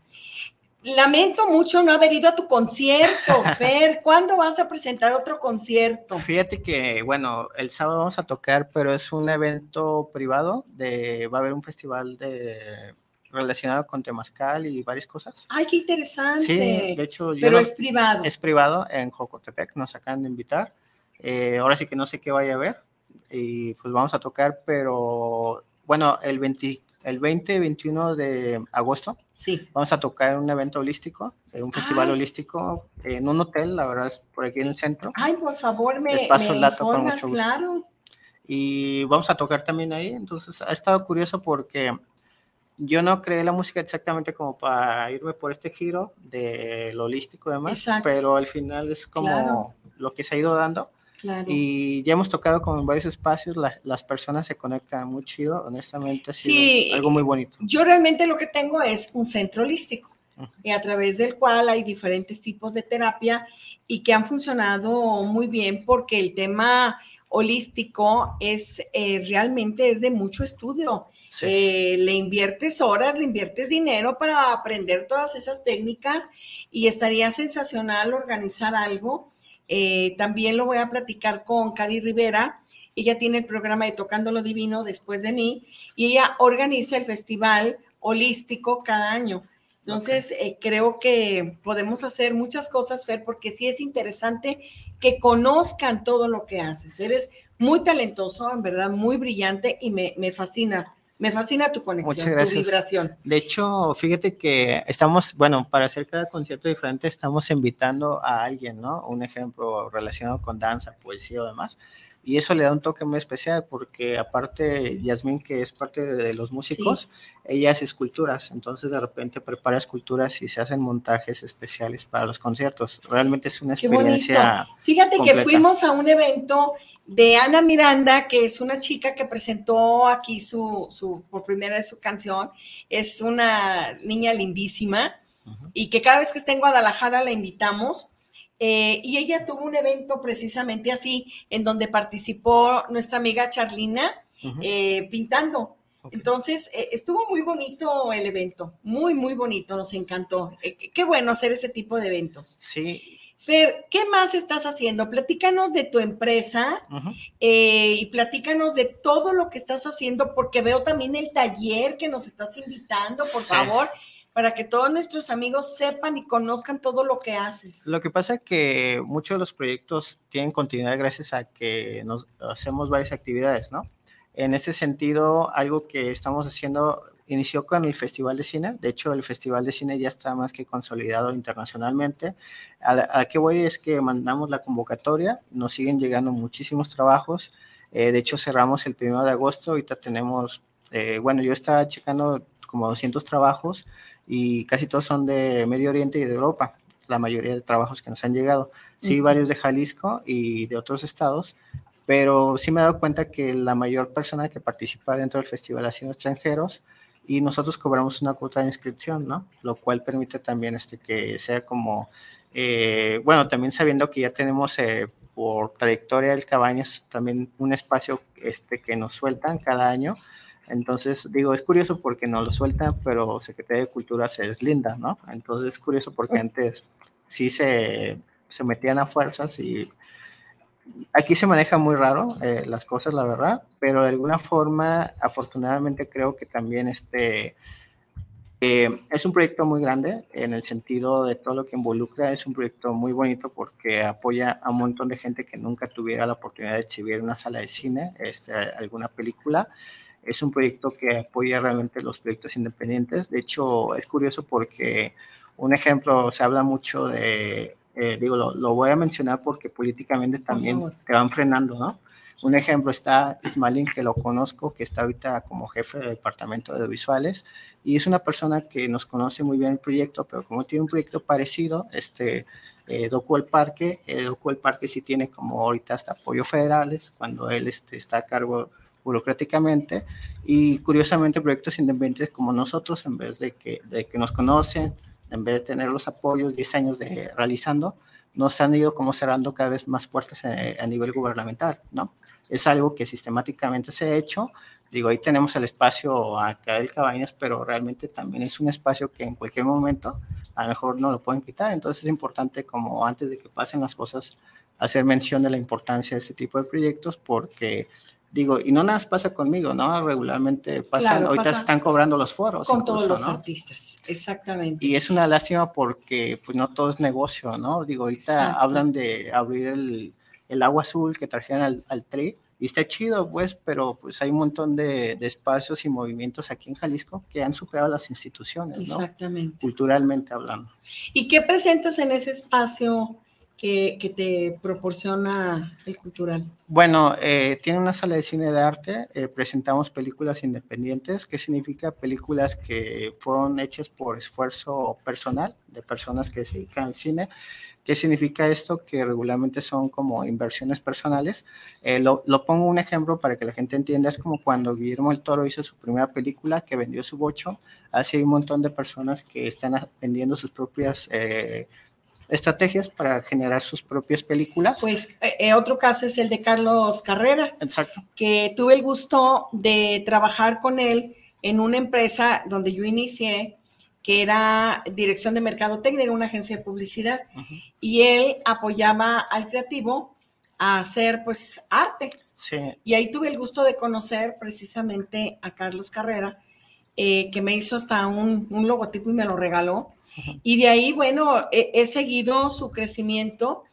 Lamento 0.83 1.47
mucho 1.49 1.81
no 1.81 1.93
haber 1.93 2.11
ido 2.11 2.29
a 2.29 2.35
tu 2.35 2.47
concierto, 2.47 3.43
Fer. 3.57 4.01
¿Cuándo 4.03 4.37
vas 4.37 4.59
a 4.59 4.67
presentar 4.67 5.13
otro 5.13 5.39
concierto? 5.39 6.19
Fíjate 6.19 6.61
que, 6.61 7.01
bueno, 7.01 7.49
el 7.57 7.69
sábado 7.69 7.99
vamos 7.99 8.19
a 8.19 8.23
tocar, 8.23 8.69
pero 8.73 8.93
es 8.93 9.11
un 9.11 9.29
evento 9.29 10.09
privado, 10.13 10.65
de, 10.67 11.27
va 11.27 11.39
a 11.39 11.41
haber 11.41 11.53
un 11.53 11.63
festival 11.63 12.17
de 12.17 12.93
relacionado 13.33 13.87
con 13.87 14.03
Temazcal 14.03 14.65
y 14.67 14.83
varias 14.83 15.07
cosas. 15.07 15.47
Ay, 15.49 15.65
qué 15.65 15.77
interesante. 15.77 16.45
Sí, 16.45 16.95
de 16.95 17.03
hecho, 17.03 17.33
yo 17.33 17.41
Pero 17.41 17.59
es 17.59 17.71
privado. 17.73 18.23
es 18.23 18.37
privado 18.37 18.85
en 18.89 19.09
Jocotepec, 19.09 19.75
nos 19.75 19.95
acaban 19.95 20.21
de 20.21 20.29
invitar. 20.29 20.73
Eh, 21.19 21.57
ahora 21.57 21.75
sí 21.75 21.87
que 21.87 21.95
no 21.95 22.05
sé 22.05 22.19
qué 22.19 22.31
vaya 22.31 22.53
a 22.53 22.55
haber 22.55 22.83
y 23.29 23.73
pues 23.75 23.91
vamos 23.93 24.13
a 24.13 24.19
tocar, 24.19 24.61
pero 24.65 25.63
bueno, 25.85 26.17
el 26.21 26.39
20, 26.39 26.81
el 27.03 27.19
20 27.19 27.59
21 27.59 28.15
de 28.15 28.63
agosto 28.71 29.17
Sí. 29.33 29.67
vamos 29.73 29.91
a 29.91 29.99
tocar 29.99 30.33
en 30.33 30.39
un 30.39 30.49
evento 30.49 30.79
holístico, 30.79 31.33
en 31.51 31.63
un 31.63 31.71
festival 31.73 32.07
Ay. 32.07 32.13
holístico, 32.13 32.87
en 33.03 33.27
un 33.27 33.41
hotel, 33.41 33.75
la 33.75 33.85
verdad 33.87 34.07
es 34.07 34.19
por 34.33 34.45
aquí 34.45 34.59
en 34.61 34.67
el 34.67 34.77
centro. 34.77 35.11
Ay, 35.15 35.33
por 35.39 35.57
favor, 35.57 35.99
me, 36.01 36.13
Les 36.15 36.27
paso 36.29 36.49
me 36.49 36.55
el 36.55 36.61
dato 36.61 36.85
con 36.85 37.01
mucho 37.03 37.27
gusto. 37.27 37.27
claro. 37.29 37.83
y 38.45 39.03
vamos 39.05 39.29
a 39.29 39.35
tocar 39.35 39.63
también 39.63 39.91
ahí. 39.93 40.09
Entonces 40.09 40.61
ha 40.61 40.71
estado 40.71 41.05
curioso 41.05 41.41
porque 41.41 41.97
yo 42.77 43.01
no 43.01 43.21
creé 43.21 43.43
la 43.43 43.51
música 43.51 43.79
exactamente 43.79 44.33
como 44.33 44.57
para 44.57 45.09
irme 45.11 45.33
por 45.33 45.51
este 45.51 45.69
giro 45.69 46.13
de 46.17 46.91
lo 46.93 47.05
holístico 47.05 47.49
y 47.49 47.53
demás, 47.53 47.77
Exacto. 47.79 48.03
pero 48.11 48.35
al 48.35 48.47
final 48.47 48.91
es 48.91 49.07
como 49.07 49.27
Claro. 49.27 49.73
lo 49.97 50.13
que 50.13 50.23
se 50.23 50.35
ha 50.35 50.37
ido 50.37 50.55
dando. 50.55 50.89
Claro. 51.23 51.45
Y 51.47 52.03
ya 52.03 52.13
hemos 52.13 52.27
tocado 52.27 52.61
como 52.61 52.81
en 52.81 52.85
varios 52.85 53.05
espacios, 53.05 53.55
la- 53.55 53.73
las 53.83 54.03
personas 54.03 54.45
se 54.45 54.55
conectan 54.57 55.07
muy 55.07 55.23
chido, 55.23 55.63
honestamente 55.65 56.31
ha 56.31 56.33
sido 56.33 56.53
Sí. 56.57 56.91
algo 56.93 57.09
muy 57.09 57.23
bonito. 57.23 57.57
Yo 57.61 57.85
realmente 57.85 58.27
lo 58.27 58.35
que 58.35 58.45
tengo 58.47 58.81
es 58.81 59.09
un 59.13 59.25
centro 59.25 59.63
holístico, 59.63 60.09
y 60.63 60.71
a 60.71 60.81
través 60.81 61.17
del 61.17 61.35
cual 61.35 61.69
hay 61.69 61.81
diferentes 61.83 62.41
tipos 62.41 62.73
de 62.73 62.81
terapia 62.81 63.47
y 63.87 63.99
que 64.03 64.11
han 64.13 64.25
funcionado 64.25 65.23
muy 65.23 65.47
bien 65.47 65.85
porque 65.85 66.19
el 66.19 66.33
tema 66.33 66.99
holístico 67.29 68.35
es 68.39 68.81
eh, 68.93 69.23
realmente 69.29 69.89
es 69.91 70.01
de 70.01 70.11
mucho 70.11 70.43
estudio. 70.43 71.05
Sí. 71.29 71.45
Eh, 71.47 71.95
le 71.99 72.13
inviertes 72.13 72.81
horas, 72.81 73.17
le 73.17 73.23
inviertes 73.23 73.69
dinero 73.69 74.17
para 74.19 74.51
aprender 74.51 75.07
todas 75.07 75.35
esas 75.35 75.63
técnicas 75.63 76.29
y 76.71 76.87
estaría 76.87 77.31
sensacional 77.31 78.13
organizar 78.13 78.75
algo. 78.75 79.29
Eh, 79.67 80.15
también 80.17 80.57
lo 80.57 80.65
voy 80.65 80.77
a 80.77 80.89
platicar 80.89 81.43
con 81.43 81.71
Cari 81.71 81.99
Rivera. 81.99 82.61
Ella 82.95 83.17
tiene 83.17 83.39
el 83.39 83.45
programa 83.45 83.85
de 83.85 83.91
Tocando 83.91 84.31
lo 84.31 84.43
Divino 84.43 84.83
después 84.83 85.21
de 85.21 85.31
mí 85.31 85.65
y 85.95 86.11
ella 86.11 86.35
organiza 86.39 86.97
el 86.97 87.05
festival 87.05 87.77
holístico 87.99 88.83
cada 88.83 89.11
año. 89.11 89.43
Entonces, 89.85 90.31
eh, 90.31 90.57
creo 90.61 90.97
que 90.97 91.57
podemos 91.61 92.05
hacer 92.05 92.33
muchas 92.33 92.69
cosas, 92.69 93.05
Fer, 93.05 93.25
porque 93.25 93.51
sí 93.51 93.67
es 93.67 93.81
interesante 93.81 94.59
que 95.01 95.19
conozcan 95.19 96.05
todo 96.05 96.29
lo 96.29 96.45
que 96.45 96.61
haces. 96.61 97.01
Eres 97.01 97.29
muy 97.57 97.83
talentoso, 97.83 98.49
en 98.49 98.61
verdad, 98.61 98.91
muy 98.91 99.17
brillante 99.17 99.77
y 99.81 99.91
me, 99.91 100.13
me 100.17 100.31
fascina, 100.31 100.95
Me 101.23 101.31
fascina 101.31 101.71
tu 101.71 101.79
Muchas 101.79 101.85
conexión, 102.03 102.27
tu 102.27 102.31
gracias. 102.33 102.65
vibración. 102.65 103.15
De 103.23 103.37
hecho, 103.37 103.95
fíjate 103.95 104.35
que 104.35 104.83
estamos, 104.87 105.35
bueno, 105.35 105.69
para 105.69 105.85
hacer 105.85 106.05
cada 106.05 106.25
concierto 106.25 106.67
diferente, 106.67 107.07
estamos 107.07 107.49
invitando 107.49 108.21
a 108.21 108.43
alguien, 108.43 108.81
¿no? 108.81 109.07
Un 109.07 109.23
ejemplo 109.23 109.89
relacionado 109.89 110.41
con 110.41 110.59
danza, 110.59 110.97
poesía 111.01 111.41
o 111.41 111.45
demás. 111.45 111.77
Y 112.23 112.37
eso 112.37 112.55
le 112.55 112.63
da 112.63 112.71
un 112.71 112.79
toque 112.79 113.03
muy 113.03 113.17
especial 113.17 113.65
porque 113.65 114.17
aparte, 114.17 115.01
Yasmín, 115.01 115.39
que 115.39 115.61
es 115.61 115.73
parte 115.73 116.05
de, 116.05 116.15
de 116.15 116.33
los 116.33 116.51
músicos, 116.53 117.09
ella 117.43 117.71
hace 117.71 117.83
esculturas, 117.83 118.51
entonces 118.51 118.91
de 118.91 118.99
repente 118.99 119.41
prepara 119.41 119.77
esculturas 119.77 120.41
y 120.41 120.47
se 120.47 120.61
hacen 120.61 120.79
montajes 120.79 121.43
especiales 121.43 122.05
para 122.05 122.25
los 122.25 122.39
conciertos. 122.39 123.01
Realmente 123.09 123.49
es 123.49 123.61
una 123.61 123.73
experiencia. 123.73 124.67
Fíjate 124.81 125.17
completa. 125.17 125.37
que 125.37 125.43
fuimos 125.43 125.83
a 125.83 125.91
un 125.91 126.07
evento 126.07 126.73
de 127.05 127.35
Ana 127.35 127.61
Miranda, 127.61 128.27
que 128.27 128.45
es 128.45 128.61
una 128.61 128.79
chica 128.79 129.13
que 129.13 129.25
presentó 129.25 130.07
aquí 130.07 130.39
su, 130.39 130.87
su 130.89 131.23
por 131.29 131.43
primera 131.43 131.75
vez 131.77 131.89
su 131.89 131.99
canción. 131.99 132.51
Es 132.89 133.21
una 133.21 133.93
niña 134.03 134.33
lindísima 134.33 135.15
y 135.73 135.89
que 135.89 136.01
cada 136.01 136.19
vez 136.19 136.31
que 136.31 136.39
esté 136.39 136.53
en 136.53 136.59
Guadalajara 136.59 137.23
la 137.23 137.31
invitamos. 137.31 138.07
Eh, 138.59 139.01
y 139.03 139.17
ella 139.17 139.45
tuvo 139.45 139.63
un 139.63 139.75
evento 139.75 140.21
precisamente 140.21 140.91
así, 140.91 141.25
en 141.49 141.63
donde 141.63 141.87
participó 141.87 142.83
nuestra 142.89 143.17
amiga 143.17 143.49
Charlina 143.49 144.11
eh, 144.61 145.07
pintando. 145.09 145.75
Entonces, 146.11 146.69
eh, 146.73 146.89
estuvo 146.91 147.21
muy 147.29 147.41
bonito 147.41 148.11
el 148.11 148.25
evento, 148.25 148.73
muy, 148.83 149.13
muy 149.13 149.33
bonito, 149.35 149.77
nos 149.77 149.93
encantó. 149.93 150.51
Eh, 150.61 150.77
qué- 150.93 151.03
bueno 151.05 151.31
hacer 151.31 151.51
ese 151.53 151.69
tipo 151.69 151.97
de 151.97 152.07
eventos. 152.07 152.55
Sí. 152.59 153.19
Fer, 153.37 153.85
¿qué 153.89 154.05
más 154.05 154.33
estás 154.35 154.65
haciendo? 154.65 155.09
Platícanos 155.09 155.73
de 155.73 155.83
tu 155.85 155.99
empresa 155.99 156.85
eh, 157.39 157.95
y 157.99 158.05
platícanos 158.07 158.73
de 158.75 158.85
todo 158.85 159.33
lo 159.33 159.49
que 159.49 159.57
estás 159.57 159.85
haciendo, 159.85 160.33
porque 160.35 160.61
veo 160.61 160.83
también 160.83 161.15
el 161.15 161.31
taller 161.33 161.97
que 161.97 162.07
nos 162.09 162.27
estás 162.27 162.55
invitando, 162.57 163.23
por 163.33 163.41
Sí. 163.41 163.47
favor, 163.49 163.89
para 164.33 164.53
que 164.53 164.63
todos 164.63 164.91
nuestros 164.91 165.29
amigos 165.29 165.77
sepan 165.77 166.17
y 166.17 166.25
conozcan 166.25 166.81
todo 166.81 167.03
lo 167.03 167.19
que 167.19 167.33
haces. 167.33 167.85
Lo 167.85 168.01
que 168.01 168.09
pasa 168.09 168.35
es 168.35 168.41
que 168.41 169.01
muchos 169.05 169.35
de 169.35 169.39
los 169.39 169.53
proyectos 169.53 170.21
tienen 170.29 170.51
continuidad 170.51 170.97
gracias 170.97 171.33
a 171.33 171.45
que 171.45 172.01
nos 172.03 172.27
hacemos 172.39 172.89
varias 172.89 173.11
actividades, 173.11 173.71
¿no? 173.71 173.83
En 174.33 174.55
ese 174.55 174.73
sentido, 174.73 175.53
algo 175.53 175.87
que 175.87 176.09
estamos 176.09 176.47
haciendo 176.47 177.03
inició 177.27 177.65
con 177.65 177.85
el 177.85 177.93
Festival 177.93 178.35
de 178.35 178.43
Cine. 178.43 178.73
De 178.79 178.89
hecho, 178.89 179.13
el 179.13 179.23
Festival 179.23 179.63
de 179.65 179.71
Cine 179.71 179.99
ya 179.99 180.07
está 180.07 180.33
más 180.35 180.51
que 180.51 180.65
consolidado 180.65 181.31
internacionalmente. 181.31 182.35
A, 182.81 183.19
a 183.19 183.25
qué 183.25 183.37
voy 183.37 183.61
es 183.61 183.77
que 183.77 184.01
mandamos 184.01 184.49
la 184.49 184.59
convocatoria, 184.59 185.41
nos 185.51 185.73
siguen 185.73 185.99
llegando 185.99 186.31
muchísimos 186.31 186.89
trabajos. 186.89 187.53
Eh, 187.91 188.11
de 188.11 188.17
hecho, 188.17 188.37
cerramos 188.37 188.85
el 188.87 188.95
primero 188.95 189.23
de 189.23 189.31
agosto. 189.31 189.71
Ahorita 189.71 189.95
tenemos, 189.95 190.63
eh, 190.91 191.19
bueno, 191.19 191.43
yo 191.43 191.53
estaba 191.53 191.87
checando 191.87 192.45
como 192.67 192.87
200 192.87 193.23
trabajos 193.23 193.85
y 194.27 194.65
casi 194.65 194.87
todos 194.87 195.05
son 195.05 195.25
de 195.25 195.65
Medio 195.65 195.89
Oriente 195.89 196.19
y 196.19 196.25
de 196.25 196.33
Europa 196.35 196.75
la 197.07 197.19
mayoría 197.19 197.53
de 197.53 197.61
trabajos 197.61 198.01
que 198.01 198.09
nos 198.09 198.23
han 198.23 198.33
llegado. 198.33 198.71
Sí, 198.97 199.15
Ujú. 199.15 199.25
varios 199.25 199.49
de 199.49 199.55
Jalisco 199.55 200.21
y 200.25 200.67
de 200.67 200.77
otros 200.77 201.03
estados, 201.03 201.55
pero 202.05 202.57
sí 202.57 202.71
me 202.71 202.81
he 202.81 202.83
dado 202.83 202.99
cuenta 202.99 203.29
que 203.29 203.53
la 203.53 203.75
mayor 203.75 204.13
persona 204.13 204.49
que 204.49 204.59
participa 204.59 205.15
dentro 205.15 205.39
del 205.39 205.47
festival 205.47 205.85
ha 205.85 205.91
sido 205.91 206.11
extranjeros 206.11 206.81
y 207.25 207.41
nosotros 207.41 207.77
cobramos 207.77 208.21
una 208.21 208.33
cuota 208.33 208.59
de 208.61 208.67
inscripción, 208.67 209.27
¿no? 209.27 209.45
Lo 209.61 209.75
cual 209.75 210.03
permite 210.03 210.39
también 210.39 210.75
este, 210.75 210.97
que 210.97 211.39
sea 211.39 211.65
como, 211.65 212.09
eh, 212.53 213.21
bueno, 213.23 213.47
también 213.47 213.71
sabiendo 213.71 214.09
que 214.09 214.21
ya 214.21 214.31
tenemos 214.31 214.77
eh, 214.79 215.07
por 215.33 215.73
trayectoria 215.73 216.31
del 216.31 216.45
Cabañas 216.45 217.05
también 217.09 217.51
un 217.57 217.73
espacio 217.73 218.21
este, 218.35 218.81
que 218.81 218.95
nos 218.95 219.13
sueltan 219.13 219.57
cada 219.57 219.89
año. 219.89 220.17
Entonces, 220.67 221.29
digo, 221.31 221.53
es 221.53 221.63
curioso 221.63 221.99
porque 221.99 222.27
no 222.27 222.41
lo 222.41 222.53
sueltan, 222.53 222.95
pero 223.03 223.39
Secretaría 223.41 223.83
de 223.83 223.91
Cultura 223.91 224.29
se 224.29 224.47
deslinda, 224.47 224.95
¿no? 224.97 225.19
Entonces 225.31 225.69
es 225.69 225.79
curioso 225.79 226.11
porque 226.11 226.39
antes 226.39 226.85
sí 227.21 227.49
se, 227.49 228.17
se 228.49 228.63
metían 228.63 228.99
a 228.99 229.05
fuerzas 229.05 229.59
y 229.59 229.91
aquí 231.11 231.35
se 231.35 231.47
maneja 231.47 231.77
muy 231.77 231.95
raro 231.95 232.37
eh, 232.41 232.63
las 232.65 232.85
cosas, 232.85 233.13
la 233.13 233.23
verdad, 233.23 233.63
pero 233.79 234.03
de 234.03 234.09
alguna 234.09 234.39
forma, 234.39 235.13
afortunadamente 235.21 236.07
creo 236.09 236.35
que 236.35 236.45
también 236.45 236.87
este, 236.87 237.55
eh, 238.61 239.01
es 239.09 239.25
un 239.25 239.33
proyecto 239.33 239.65
muy 239.65 239.81
grande 239.81 240.23
en 240.31 240.53
el 240.53 240.63
sentido 240.63 241.25
de 241.25 241.35
todo 241.35 241.55
lo 241.55 241.65
que 241.65 241.75
involucra, 241.75 242.31
es 242.31 242.45
un 242.45 242.53
proyecto 242.53 242.93
muy 242.93 243.11
bonito 243.11 243.49
porque 243.49 244.03
apoya 244.03 244.59
a 244.63 244.69
un 244.69 244.77
montón 244.77 245.07
de 245.07 245.17
gente 245.17 245.45
que 245.45 245.57
nunca 245.57 245.87
tuviera 245.87 246.25
la 246.25 246.33
oportunidad 246.33 246.75
de 246.75 246.81
exhibir 246.81 247.15
en 247.15 247.23
una 247.23 247.35
sala 247.35 247.59
de 247.59 247.67
cine, 247.67 248.13
este, 248.19 248.53
alguna 248.53 249.07
película. 249.07 249.69
Es 250.25 250.41
un 250.41 250.51
proyecto 250.51 250.91
que 250.91 251.17
apoya 251.17 251.59
realmente 251.59 252.01
los 252.01 252.19
proyectos 252.19 252.55
independientes. 252.57 253.29
De 253.29 253.39
hecho, 253.39 253.95
es 253.95 254.05
curioso 254.07 254.43
porque 254.43 255.13
un 255.57 255.73
ejemplo, 255.73 256.31
se 256.31 256.43
habla 256.43 256.63
mucho 256.63 257.07
de, 257.07 257.77
eh, 257.95 258.17
digo, 258.19 258.35
lo, 258.35 258.55
lo, 258.55 258.73
voy 258.73 258.89
a 258.89 258.95
mencionar 258.95 259.43
porque 259.43 259.69
políticamente 259.69 260.39
también 260.39 260.91
te 261.05 261.13
van 261.13 261.29
frenando, 261.29 261.77
¿no? 261.77 261.99
Un 262.41 262.55
ejemplo 262.55 262.91
está 262.91 263.39
Ismailín, 263.43 263.85
que 263.85 264.03
lo 264.03 264.13
conozco, 264.13 264.73
que 264.73 264.83
está 264.83 265.01
ahorita 265.01 265.41
como 265.41 265.67
jefe 265.67 265.99
del 265.99 266.09
departamento 266.09 266.73
de 266.73 266.79
audiovisuales, 266.79 267.45
y 267.85 267.95
es 267.95 268.05
una 268.05 268.19
persona 268.19 268.61
que 268.61 268.89
nos 268.89 269.05
conoce 269.05 269.43
muy 269.43 269.57
bien 269.57 269.73
el 269.73 269.77
proyecto, 269.77 270.25
pero 270.25 270.43
como 270.43 270.63
tiene 270.65 270.81
un 270.81 270.89
proyecto 270.89 271.21
parecido, 271.21 271.87
este, 271.93 272.45
eh, 272.87 273.07
Docu 273.07 273.37
el 273.37 273.45
Parque, 273.45 274.01
eh, 274.07 274.23
Docu 274.23 274.49
el 274.49 274.57
Parque 274.57 274.89
sí 274.89 275.01
tiene 275.01 275.29
como 275.29 275.61
ahorita 275.61 275.93
hasta 275.93 276.13
apoyo 276.13 276.43
federales, 276.43 277.13
cuando 277.17 277.49
él 277.49 277.67
este, 277.67 277.95
está 277.95 278.17
a 278.17 278.25
cargo 278.25 278.71
burocráticamente, 279.03 280.05
y 280.45 280.79
curiosamente 280.79 281.41
proyectos 281.41 281.79
independientes 281.79 282.29
como 282.29 282.53
nosotros, 282.53 283.05
en 283.05 283.17
vez 283.17 283.39
de 283.39 283.51
que, 283.51 283.81
de 283.85 284.05
que 284.05 284.17
nos 284.17 284.31
conocen, 284.31 284.93
en 285.29 285.43
vez 285.43 285.55
de 285.55 285.59
tener 285.61 285.89
los 285.89 286.07
apoyos 286.07 286.55
10 286.55 286.75
años 286.75 286.99
de 286.99 287.31
realizando, 287.35 287.95
nos 288.35 288.59
han 288.61 288.73
ido 288.75 288.95
como 288.95 289.13
cerrando 289.13 289.53
cada 289.53 289.69
vez 289.69 289.87
más 289.87 290.07
puertas 290.07 290.43
a, 290.45 290.49
a, 290.79 290.87
nivel 290.87 291.11
gubernamental, 291.11 291.79
¿no? 291.91 292.13
Es 292.49 292.67
algo 292.67 292.95
que 292.95 293.05
sistemáticamente 293.05 293.91
se 293.91 294.05
ha 294.05 294.15
hecho. 294.15 294.51
Digo, 294.91 295.09
ahí 295.09 295.17
tenemos 295.17 295.55
el 295.55 295.63
espacio 295.63 296.39
acá 296.39 296.75
del 296.75 296.91
Cabañas, 296.91 297.33
pero 297.33 297.63
realmente 297.63 298.07
también 298.07 298.43
es 298.43 298.59
un 298.59 298.69
espacio 298.69 299.11
que 299.11 299.23
en 299.23 299.35
cualquier 299.35 299.65
momento 299.65 300.19
a 300.55 300.63
lo 300.63 300.69
mejor 300.69 300.99
no 300.99 301.11
lo 301.11 301.21
pueden 301.21 301.41
quitar. 301.41 301.71
Entonces 301.71 302.03
es 302.03 302.09
importante 302.09 302.65
como 302.65 303.05
antes 303.05 303.29
de 303.29 303.37
que 303.37 303.49
pasen 303.49 303.81
las 303.81 303.95
cosas, 303.95 304.37
hacer 304.77 305.05
mención 305.05 305.41
de 305.43 305.49
la 305.49 305.57
importancia 305.57 306.15
de 306.15 306.19
este 306.19 306.33
tipo 306.33 306.57
de 306.57 306.65
proyectos 306.65 307.17
porque 307.17 307.87
digo, 308.33 308.59
y 308.59 308.71
no 308.71 308.83
nada 308.83 308.95
más 308.95 309.05
pasa 309.05 309.31
conmigo, 309.31 309.75
¿no? 309.75 310.05
Regularmente 310.05 310.81
pasan, 310.81 311.17
claro, 311.17 311.27
ahorita 311.27 311.43
pasa 311.43 311.59
están 311.59 311.79
cobrando 311.79 312.17
los 312.17 312.33
foros. 312.33 312.67
Con 312.67 312.79
incluso, 312.79 312.95
todos 312.95 313.07
los 313.07 313.21
¿no? 313.21 313.27
artistas, 313.27 313.99
exactamente. 314.07 314.83
Y 314.83 314.95
es 314.95 315.11
una 315.11 315.27
lástima 315.27 315.71
porque 315.71 316.39
pues 316.43 316.57
no 316.57 316.67
todo 316.67 316.89
es 316.89 316.99
negocio, 316.99 317.55
¿no? 317.59 317.85
Digo, 317.85 318.05
ahorita 318.05 318.33
Exacto. 318.33 318.59
hablan 318.59 318.91
de 318.91 319.31
abrir 319.31 319.67
el, 319.67 320.13
el, 320.49 320.61
agua 320.63 320.81
azul 320.81 321.15
que 321.15 321.27
trajeron 321.27 321.61
al, 321.61 321.85
al 321.87 322.03
TRI 322.05 322.33
y 322.59 322.65
está 322.65 322.87
chido, 322.87 323.29
pues, 323.29 323.53
pero 323.53 323.99
pues 324.01 324.19
hay 324.23 324.31
un 324.31 324.37
montón 324.37 324.75
de, 324.75 325.15
de, 325.15 325.27
espacios 325.27 325.85
y 325.85 325.89
movimientos 325.89 326.49
aquí 326.49 326.71
en 326.71 326.75
Jalisco 326.75 327.23
que 327.29 327.43
han 327.43 327.53
superado 327.53 327.87
las 327.87 328.09
instituciones, 328.09 328.77
¿no? 328.89 328.95
Exactamente. 328.95 329.57
Culturalmente 329.61 330.33
hablando. 330.33 330.71
¿Y 331.13 331.27
qué 331.27 331.43
presentas 331.43 331.99
en 331.99 332.11
ese 332.11 332.31
espacio? 332.31 333.19
Que, 333.63 333.97
que, 333.97 334.09
te 334.09 334.59
proporciona 334.61 335.79
el 335.85 335.95
cultural? 335.95 336.51
Bueno, 336.67 337.15
eh, 337.21 337.57
tiene 337.63 337.79
una 337.79 337.93
sala 337.93 338.15
de 338.15 338.21
cine 338.21 338.51
de 338.51 338.59
arte, 338.59 339.07
eh, 339.13 339.29
presentamos 339.29 339.89
películas 339.89 340.43
independientes, 340.43 341.25
¿qué 341.25 341.37
significa? 341.37 341.91
Películas 341.91 342.57
que 342.57 343.15
fueron 343.19 343.61
hechas 343.61 343.87
por 343.87 344.17
esfuerzo 344.17 344.97
personal 345.05 345.55
de 345.67 345.81
personas 345.81 346.29
que 346.29 346.43
se 346.43 346.55
dedican 346.55 346.83
al 346.83 346.93
cine. 346.93 347.29
¿Qué 347.85 347.95
significa 347.95 348.47
esto? 348.47 348.83
Que 348.85 349.05
regularmente 349.05 349.61
son 349.61 349.87
como 349.87 350.25
inversiones 350.25 350.81
personales. 350.81 351.45
Eh, 351.81 351.99
lo, 351.99 352.21
lo, 352.27 352.45
pongo 352.45 352.65
un 352.65 352.79
ejemplo 352.79 353.19
para 353.21 353.37
que 353.37 353.45
la 353.45 353.53
gente 353.53 353.77
entienda, 353.77 354.09
es 354.09 354.17
como 354.17 354.41
cuando 354.41 354.75
Guillermo 354.75 355.11
el 355.13 355.21
Toro 355.21 355.45
hizo 355.45 355.63
su 355.63 355.77
primera 355.77 356.11
película 356.11 356.61
que 356.61 356.75
vendió 356.75 357.01
su 357.01 357.17
bocho, 357.17 357.61
así 357.93 358.17
hay 358.17 358.23
un 358.23 358.29
montón 358.29 358.61
de 358.61 358.69
personas 358.69 359.23
que 359.23 359.47
están 359.47 359.75
vendiendo 360.01 360.35
sus 360.35 360.51
propias 360.51 361.09
eh, 361.13 361.69
estrategias 362.33 362.89
para 362.89 363.21
generar 363.21 363.61
sus 363.61 363.81
propias 363.81 364.23
películas. 364.23 364.81
Pues 364.81 365.17
eh, 365.21 365.53
otro 365.53 365.77
caso 365.77 366.05
es 366.05 366.17
el 366.17 366.29
de 366.29 366.41
Carlos 366.41 367.01
Carrera. 367.01 367.55
Exacto. 367.59 368.03
Que 368.15 368.53
tuve 368.55 368.73
el 368.73 368.81
gusto 368.81 369.49
de 369.51 370.03
trabajar 370.05 370.59
con 370.59 370.79
él 370.79 371.15
en 371.41 371.59
una 371.59 371.77
empresa 371.77 372.43
donde 372.47 372.73
yo 372.73 372.83
inicié, 372.83 373.57
que 374.01 374.21
era 374.21 374.83
Dirección 374.91 375.33
de 375.33 375.41
Mercadotecnia, 375.41 376.11
una 376.11 376.25
agencia 376.25 376.57
de 376.57 376.63
publicidad, 376.63 377.21
uh 377.35 377.39
-huh. 377.39 377.73
y 377.79 378.01
él 378.01 378.37
apoyaba 378.45 379.19
al 379.19 379.47
creativo 379.47 380.15
a 380.57 380.79
hacer 380.79 381.21
pues 381.23 381.61
arte. 381.69 382.11
Sí. 382.33 382.57
Y 382.83 382.95
ahí 382.95 383.11
tuve 383.11 383.27
el 383.27 383.37
gusto 383.37 383.63
de 383.63 383.75
conocer 383.75 384.37
precisamente 384.39 385.37
a 385.41 385.53
Carlos 385.53 385.91
Carrera, 385.91 386.39
eh, 386.95 387.29
que 387.31 387.41
me 387.41 387.55
hizo 387.55 387.75
hasta 387.75 388.07
un, 388.07 388.47
un 388.49 388.67
logotipo 388.67 389.09
y 389.09 389.13
me 389.13 389.25
lo 389.25 389.35
regaló. 389.35 389.93
Y 390.43 390.61
de 390.61 390.67
ahí, 390.67 390.91
bueno, 390.91 391.47
he, 391.51 391.71
he, 391.73 391.85
seguido 391.85 392.49
su 392.49 392.71
crecimiento, 392.71 393.63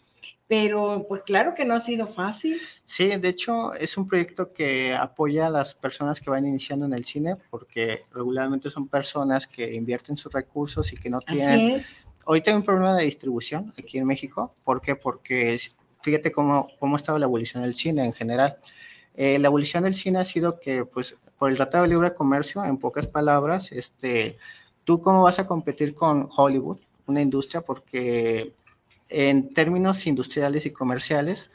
pero 0.48 1.04
pues 1.08 1.22
claro 1.22 1.54
que 1.54 1.64
no 1.64 1.74
ha 1.74 1.80
sido 1.80 2.06
fácil. 2.06 2.60
Sí, 2.84 3.06
de 3.06 3.28
hecho 3.28 3.72
es 3.74 3.96
un 3.96 4.08
proyecto 4.08 4.52
que 4.52 4.94
apoya 4.94 5.46
a 5.46 5.50
las 5.50 5.74
personas 5.74 6.20
que 6.20 6.30
van 6.30 6.46
iniciando 6.46 6.86
en 6.86 6.92
el 6.92 7.04
cine 7.04 7.36
porque 7.50 8.04
regularmente 8.12 8.70
son 8.70 8.88
personas 8.88 9.46
que 9.46 9.74
invierten 9.74 10.16
sus 10.16 10.32
recursos 10.32 10.92
y 10.92 10.96
que 10.96 11.08
no 11.10 11.20
tienen... 11.20 11.50
Así 11.50 11.72
es. 11.72 12.08
Ahorita 12.26 12.50
hay 12.50 12.56
un 12.56 12.64
problema 12.64 12.96
de 12.96 13.04
distribución 13.04 13.72
aquí 13.78 13.98
en 13.98 14.06
México. 14.06 14.54
¿Por 14.64 14.80
qué? 14.80 14.96
Porque 14.96 15.58
fíjate 16.02 16.32
cómo, 16.32 16.68
cómo 16.78 16.96
ha 16.96 16.98
estado 16.98 17.18
la 17.18 17.26
evolución 17.26 17.62
del 17.62 17.74
cine 17.74 18.04
en 18.04 18.12
general. 18.12 18.58
Eh, 19.14 19.38
la 19.38 19.48
evolución 19.48 19.84
del 19.84 19.94
cine 19.94 20.18
ha 20.18 20.24
sido 20.24 20.60
que, 20.60 20.84
pues, 20.84 21.16
por 21.38 21.50
el 21.50 21.56
Tratado 21.56 21.84
de 21.84 21.90
Libre 21.90 22.14
Comercio, 22.14 22.64
en 22.64 22.78
pocas 22.78 23.06
palabras, 23.06 23.72
este, 23.72 24.38
¿tú 24.84 25.00
cómo 25.00 25.22
vas 25.22 25.38
a 25.38 25.46
competir 25.46 25.94
con 25.94 26.28
Hollywood, 26.34 26.78
una 27.06 27.20
industria? 27.20 27.60
Porque 27.60 28.54
en 29.08 29.52
términos 29.52 30.06
industriales 30.06 30.66
y 30.66 30.70
comerciales, 30.70 31.50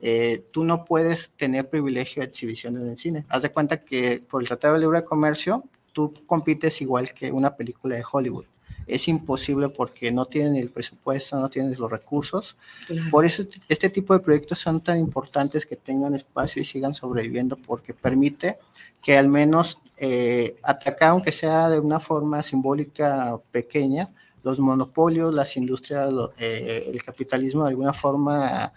eh, 0.00 0.44
tú 0.52 0.64
no 0.64 0.84
puedes 0.84 1.30
tener 1.30 1.68
privilegio 1.68 2.22
de 2.22 2.28
exhibición 2.28 2.76
en 2.76 2.88
el 2.88 2.96
cine. 2.96 3.24
Haz 3.28 3.42
de 3.42 3.50
cuenta 3.50 3.84
que 3.84 4.22
por 4.28 4.42
el 4.42 4.48
Tratado 4.48 4.74
de 4.74 4.80
Libre 4.80 5.04
Comercio, 5.04 5.64
tú 5.92 6.14
compites 6.26 6.80
igual 6.80 7.12
que 7.12 7.32
una 7.32 7.56
película 7.56 7.96
de 7.96 8.04
Hollywood. 8.10 8.44
Es 8.88 9.06
imposible 9.06 9.68
porque 9.68 10.10
no 10.10 10.26
tienen 10.26 10.56
el 10.56 10.70
presupuesto, 10.70 11.38
no 11.38 11.48
tienen 11.48 11.74
los 11.78 11.90
recursos. 11.90 12.56
Claro. 12.86 13.10
Por 13.10 13.24
eso 13.24 13.44
este 13.68 13.90
tipo 13.90 14.14
de 14.14 14.20
proyectos 14.20 14.58
son 14.58 14.80
tan 14.80 14.98
importantes 14.98 15.66
que 15.66 15.76
tengan 15.76 16.14
espacio 16.14 16.62
y 16.62 16.64
sigan 16.64 16.94
sobreviviendo 16.94 17.56
porque 17.56 17.94
permite 17.94 18.56
que 19.02 19.16
al 19.16 19.28
menos 19.28 19.82
eh, 19.96 20.56
atacar, 20.62 21.10
aunque 21.10 21.32
sea 21.32 21.68
de 21.68 21.80
una 21.80 22.00
forma 22.00 22.42
simbólica 22.42 23.38
pequeña, 23.50 24.10
los 24.42 24.60
monopolios, 24.60 25.34
las 25.34 25.56
industrias, 25.56 26.12
eh, 26.38 26.90
el 26.92 27.02
capitalismo 27.02 27.64
de 27.64 27.70
alguna 27.70 27.92
forma, 27.92 28.72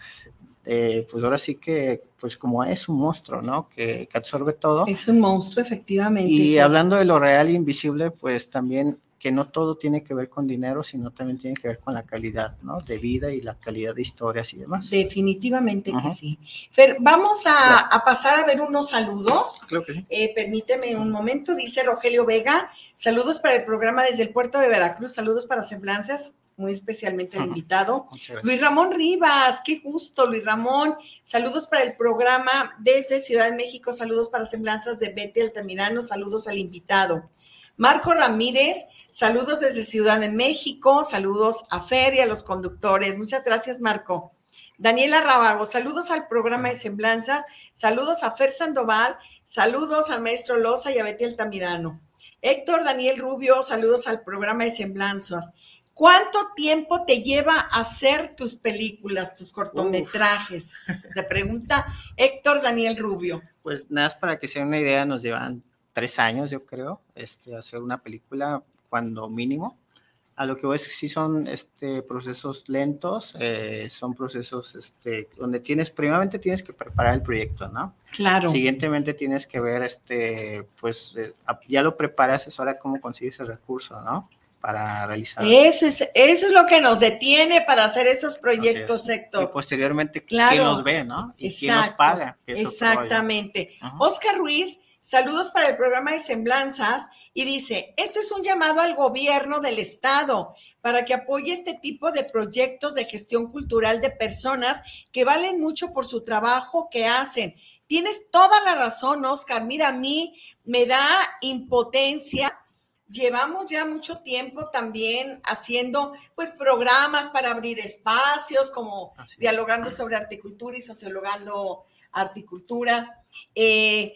eh, 0.65 1.07
pues 1.09 1.23
ahora 1.23 1.37
sí 1.37 1.55
que, 1.55 2.03
pues 2.19 2.37
como 2.37 2.63
es 2.63 2.89
un 2.89 2.97
monstruo, 2.97 3.41
¿no? 3.41 3.69
Que, 3.69 4.07
que 4.11 4.17
absorbe 4.17 4.53
todo. 4.53 4.85
Es 4.87 5.07
un 5.07 5.19
monstruo, 5.19 5.63
efectivamente. 5.63 6.29
Y 6.29 6.57
hablando 6.57 6.95
de 6.95 7.05
lo 7.05 7.19
real 7.19 7.47
e 7.47 7.53
invisible, 7.53 8.11
pues 8.11 8.49
también 8.49 8.97
que 9.21 9.31
no 9.31 9.49
todo 9.49 9.77
tiene 9.77 10.03
que 10.03 10.15
ver 10.15 10.29
con 10.29 10.47
dinero, 10.47 10.83
sino 10.83 11.11
también 11.11 11.37
tiene 11.37 11.55
que 11.55 11.67
ver 11.67 11.79
con 11.79 11.93
la 11.93 12.01
calidad, 12.03 12.57
¿no? 12.63 12.79
De 12.79 12.97
vida 12.97 13.31
y 13.31 13.39
la 13.39 13.53
calidad 13.53 13.93
de 13.93 14.01
historias 14.01 14.51
y 14.53 14.57
demás. 14.57 14.89
Definitivamente 14.89 15.91
que 15.91 16.09
sí. 16.09 16.39
Fer, 16.71 16.97
vamos 16.99 17.45
a, 17.45 17.81
a 17.81 18.03
pasar 18.03 18.39
a 18.39 18.45
ver 18.47 18.59
unos 18.59 18.89
saludos. 18.89 19.61
Creo 19.67 19.85
que 19.85 19.93
sí. 19.93 20.05
Eh, 20.09 20.33
permíteme 20.33 20.95
un 20.95 21.11
momento, 21.11 21.53
dice 21.53 21.83
Rogelio 21.83 22.25
Vega. 22.25 22.71
Saludos 22.95 23.37
para 23.37 23.57
el 23.57 23.63
programa 23.63 24.03
desde 24.03 24.23
el 24.23 24.29
puerto 24.29 24.57
de 24.57 24.69
Veracruz. 24.69 25.11
Saludos 25.13 25.45
para 25.45 25.61
Semblanzas, 25.61 26.33
muy 26.57 26.71
especialmente 26.71 27.37
al 27.37 27.45
invitado. 27.45 28.07
Luis 28.41 28.59
Ramón 28.59 28.91
Rivas, 28.91 29.61
qué 29.63 29.81
gusto, 29.83 30.25
Luis 30.25 30.43
Ramón. 30.43 30.95
Saludos 31.21 31.67
para 31.67 31.83
el 31.83 31.95
programa 31.95 32.75
desde 32.79 33.19
Ciudad 33.19 33.51
de 33.51 33.55
México. 33.55 33.93
Saludos 33.93 34.29
para 34.29 34.45
Semblanzas 34.45 34.97
de 34.97 35.09
Betty 35.09 35.41
Altamirano. 35.41 36.01
Saludos 36.01 36.47
al 36.47 36.57
invitado. 36.57 37.29
Marco 37.77 38.13
Ramírez, 38.13 38.85
saludos 39.09 39.59
desde 39.59 39.83
Ciudad 39.83 40.19
de 40.19 40.29
México. 40.29 41.03
Saludos 41.03 41.65
a 41.69 41.79
Fer 41.79 42.13
y 42.13 42.19
a 42.19 42.25
los 42.25 42.43
conductores. 42.43 43.17
Muchas 43.17 43.43
gracias, 43.43 43.79
Marco. 43.79 44.31
Daniela 44.77 45.21
Rábago, 45.21 45.65
saludos 45.65 46.11
al 46.11 46.27
programa 46.27 46.69
de 46.69 46.77
Semblanzas. 46.77 47.43
Saludos 47.73 48.23
a 48.23 48.31
Fer 48.31 48.51
Sandoval. 48.51 49.15
Saludos 49.45 50.09
al 50.09 50.21
maestro 50.21 50.57
Loza 50.57 50.91
y 50.91 50.99
a 50.99 51.03
Betty 51.03 51.25
Altamirano. 51.25 52.01
Héctor 52.41 52.83
Daniel 52.83 53.19
Rubio, 53.19 53.61
saludos 53.61 54.07
al 54.07 54.21
programa 54.21 54.63
de 54.63 54.71
Semblanzas. 54.71 55.51
¿Cuánto 55.93 56.53
tiempo 56.55 57.05
te 57.05 57.21
lleva 57.21 57.59
hacer 57.59 58.35
tus 58.35 58.55
películas, 58.55 59.35
tus 59.35 59.51
cortometrajes? 59.51 60.73
Te 61.13 61.23
pregunta 61.23 61.85
Héctor 62.17 62.61
Daniel 62.61 62.97
Rubio. 62.97 63.43
Pues 63.61 63.91
nada 63.91 64.17
para 64.19 64.39
que 64.39 64.47
sea 64.47 64.65
una 64.65 64.79
idea, 64.79 65.05
nos 65.05 65.21
llevan 65.21 65.63
tres 65.93 66.19
años, 66.19 66.49
yo 66.51 66.65
creo, 66.65 67.01
este, 67.15 67.55
hacer 67.55 67.81
una 67.81 68.01
película 68.01 68.63
cuando 68.89 69.29
mínimo. 69.29 69.77
A 70.37 70.45
lo 70.45 70.57
que 70.57 70.65
voy 70.65 70.77
es 70.77 70.85
que 70.85 70.93
sí 70.93 71.09
son 71.09 71.45
este, 71.47 72.01
procesos 72.01 72.67
lentos, 72.67 73.35
eh, 73.39 73.89
son 73.91 74.15
procesos 74.15 74.75
este, 74.75 75.29
donde 75.37 75.59
tienes, 75.59 75.91
primeramente 75.91 76.39
tienes 76.39 76.63
que 76.63 76.73
preparar 76.73 77.13
el 77.13 77.21
proyecto, 77.21 77.67
¿no? 77.67 77.95
Claro. 78.11 78.49
Siguientemente 78.49 79.13
tienes 79.13 79.45
que 79.45 79.59
ver, 79.59 79.83
este, 79.83 80.65
pues 80.79 81.15
eh, 81.17 81.33
ya 81.67 81.83
lo 81.83 81.95
preparas, 81.95 82.47
es 82.47 82.57
ahora 82.59 82.79
cómo 82.79 82.99
consigues 82.99 83.39
el 83.41 83.47
recurso, 83.47 84.01
¿no? 84.01 84.29
Para 84.61 85.05
realizar. 85.05 85.43
Eso 85.45 85.85
es, 85.85 86.01
eso 86.13 86.47
es 86.47 86.53
lo 86.53 86.65
que 86.65 86.81
nos 86.81 86.99
detiene 86.99 87.61
para 87.61 87.83
hacer 87.83 88.07
esos 88.07 88.37
proyectos, 88.37 89.01
es. 89.01 89.09
Y 89.09 89.11
Héctor. 89.13 89.51
posteriormente, 89.51 90.23
Claro. 90.23 90.51
¿quién 90.51 90.63
los 90.63 90.83
ve, 90.83 91.03
no? 91.03 91.33
Y 91.37 91.53
quién 91.53 91.75
nos 91.75 91.85
Exacto, 91.85 91.97
paga. 91.97 92.37
Exactamente. 92.47 93.71
Oscar 93.99 94.37
Ruiz, 94.37 94.79
saludos 95.01 95.49
para 95.49 95.69
el 95.69 95.77
programa 95.77 96.11
de 96.11 96.19
Semblanzas 96.19 97.07
y 97.33 97.43
dice, 97.45 97.93
esto 97.97 98.19
es 98.19 98.31
un 98.31 98.43
llamado 98.43 98.81
al 98.81 98.95
gobierno 98.95 99.59
del 99.59 99.79
estado 99.79 100.53
para 100.81 101.05
que 101.05 101.13
apoye 101.13 101.53
este 101.53 101.73
tipo 101.73 102.11
de 102.11 102.23
proyectos 102.23 102.93
de 102.93 103.05
gestión 103.05 103.51
cultural 103.51 104.01
de 104.01 104.11
personas 104.11 104.81
que 105.11 105.25
valen 105.25 105.59
mucho 105.59 105.91
por 105.93 106.05
su 106.05 106.23
trabajo 106.23 106.87
que 106.89 107.05
hacen. 107.05 107.55
Tienes 107.87 108.29
toda 108.31 108.61
la 108.61 108.75
razón, 108.75 109.25
Oscar. 109.25 109.63
Mira, 109.63 109.89
a 109.89 109.93
mí 109.93 110.33
me 110.63 110.85
da 110.85 111.05
impotencia. 111.41 112.57
Llevamos 113.09 113.69
ya 113.69 113.85
mucho 113.85 114.19
tiempo 114.19 114.69
también 114.69 115.41
haciendo 115.43 116.13
pues 116.33 116.51
programas 116.51 117.29
para 117.29 117.51
abrir 117.51 117.79
espacios 117.79 118.71
como 118.71 119.13
es. 119.27 119.37
dialogando 119.37 119.91
sobre 119.91 120.15
articultura 120.15 120.77
y 120.77 120.81
sociologando 120.81 121.83
articultura. 122.13 123.23
Eh, 123.53 124.13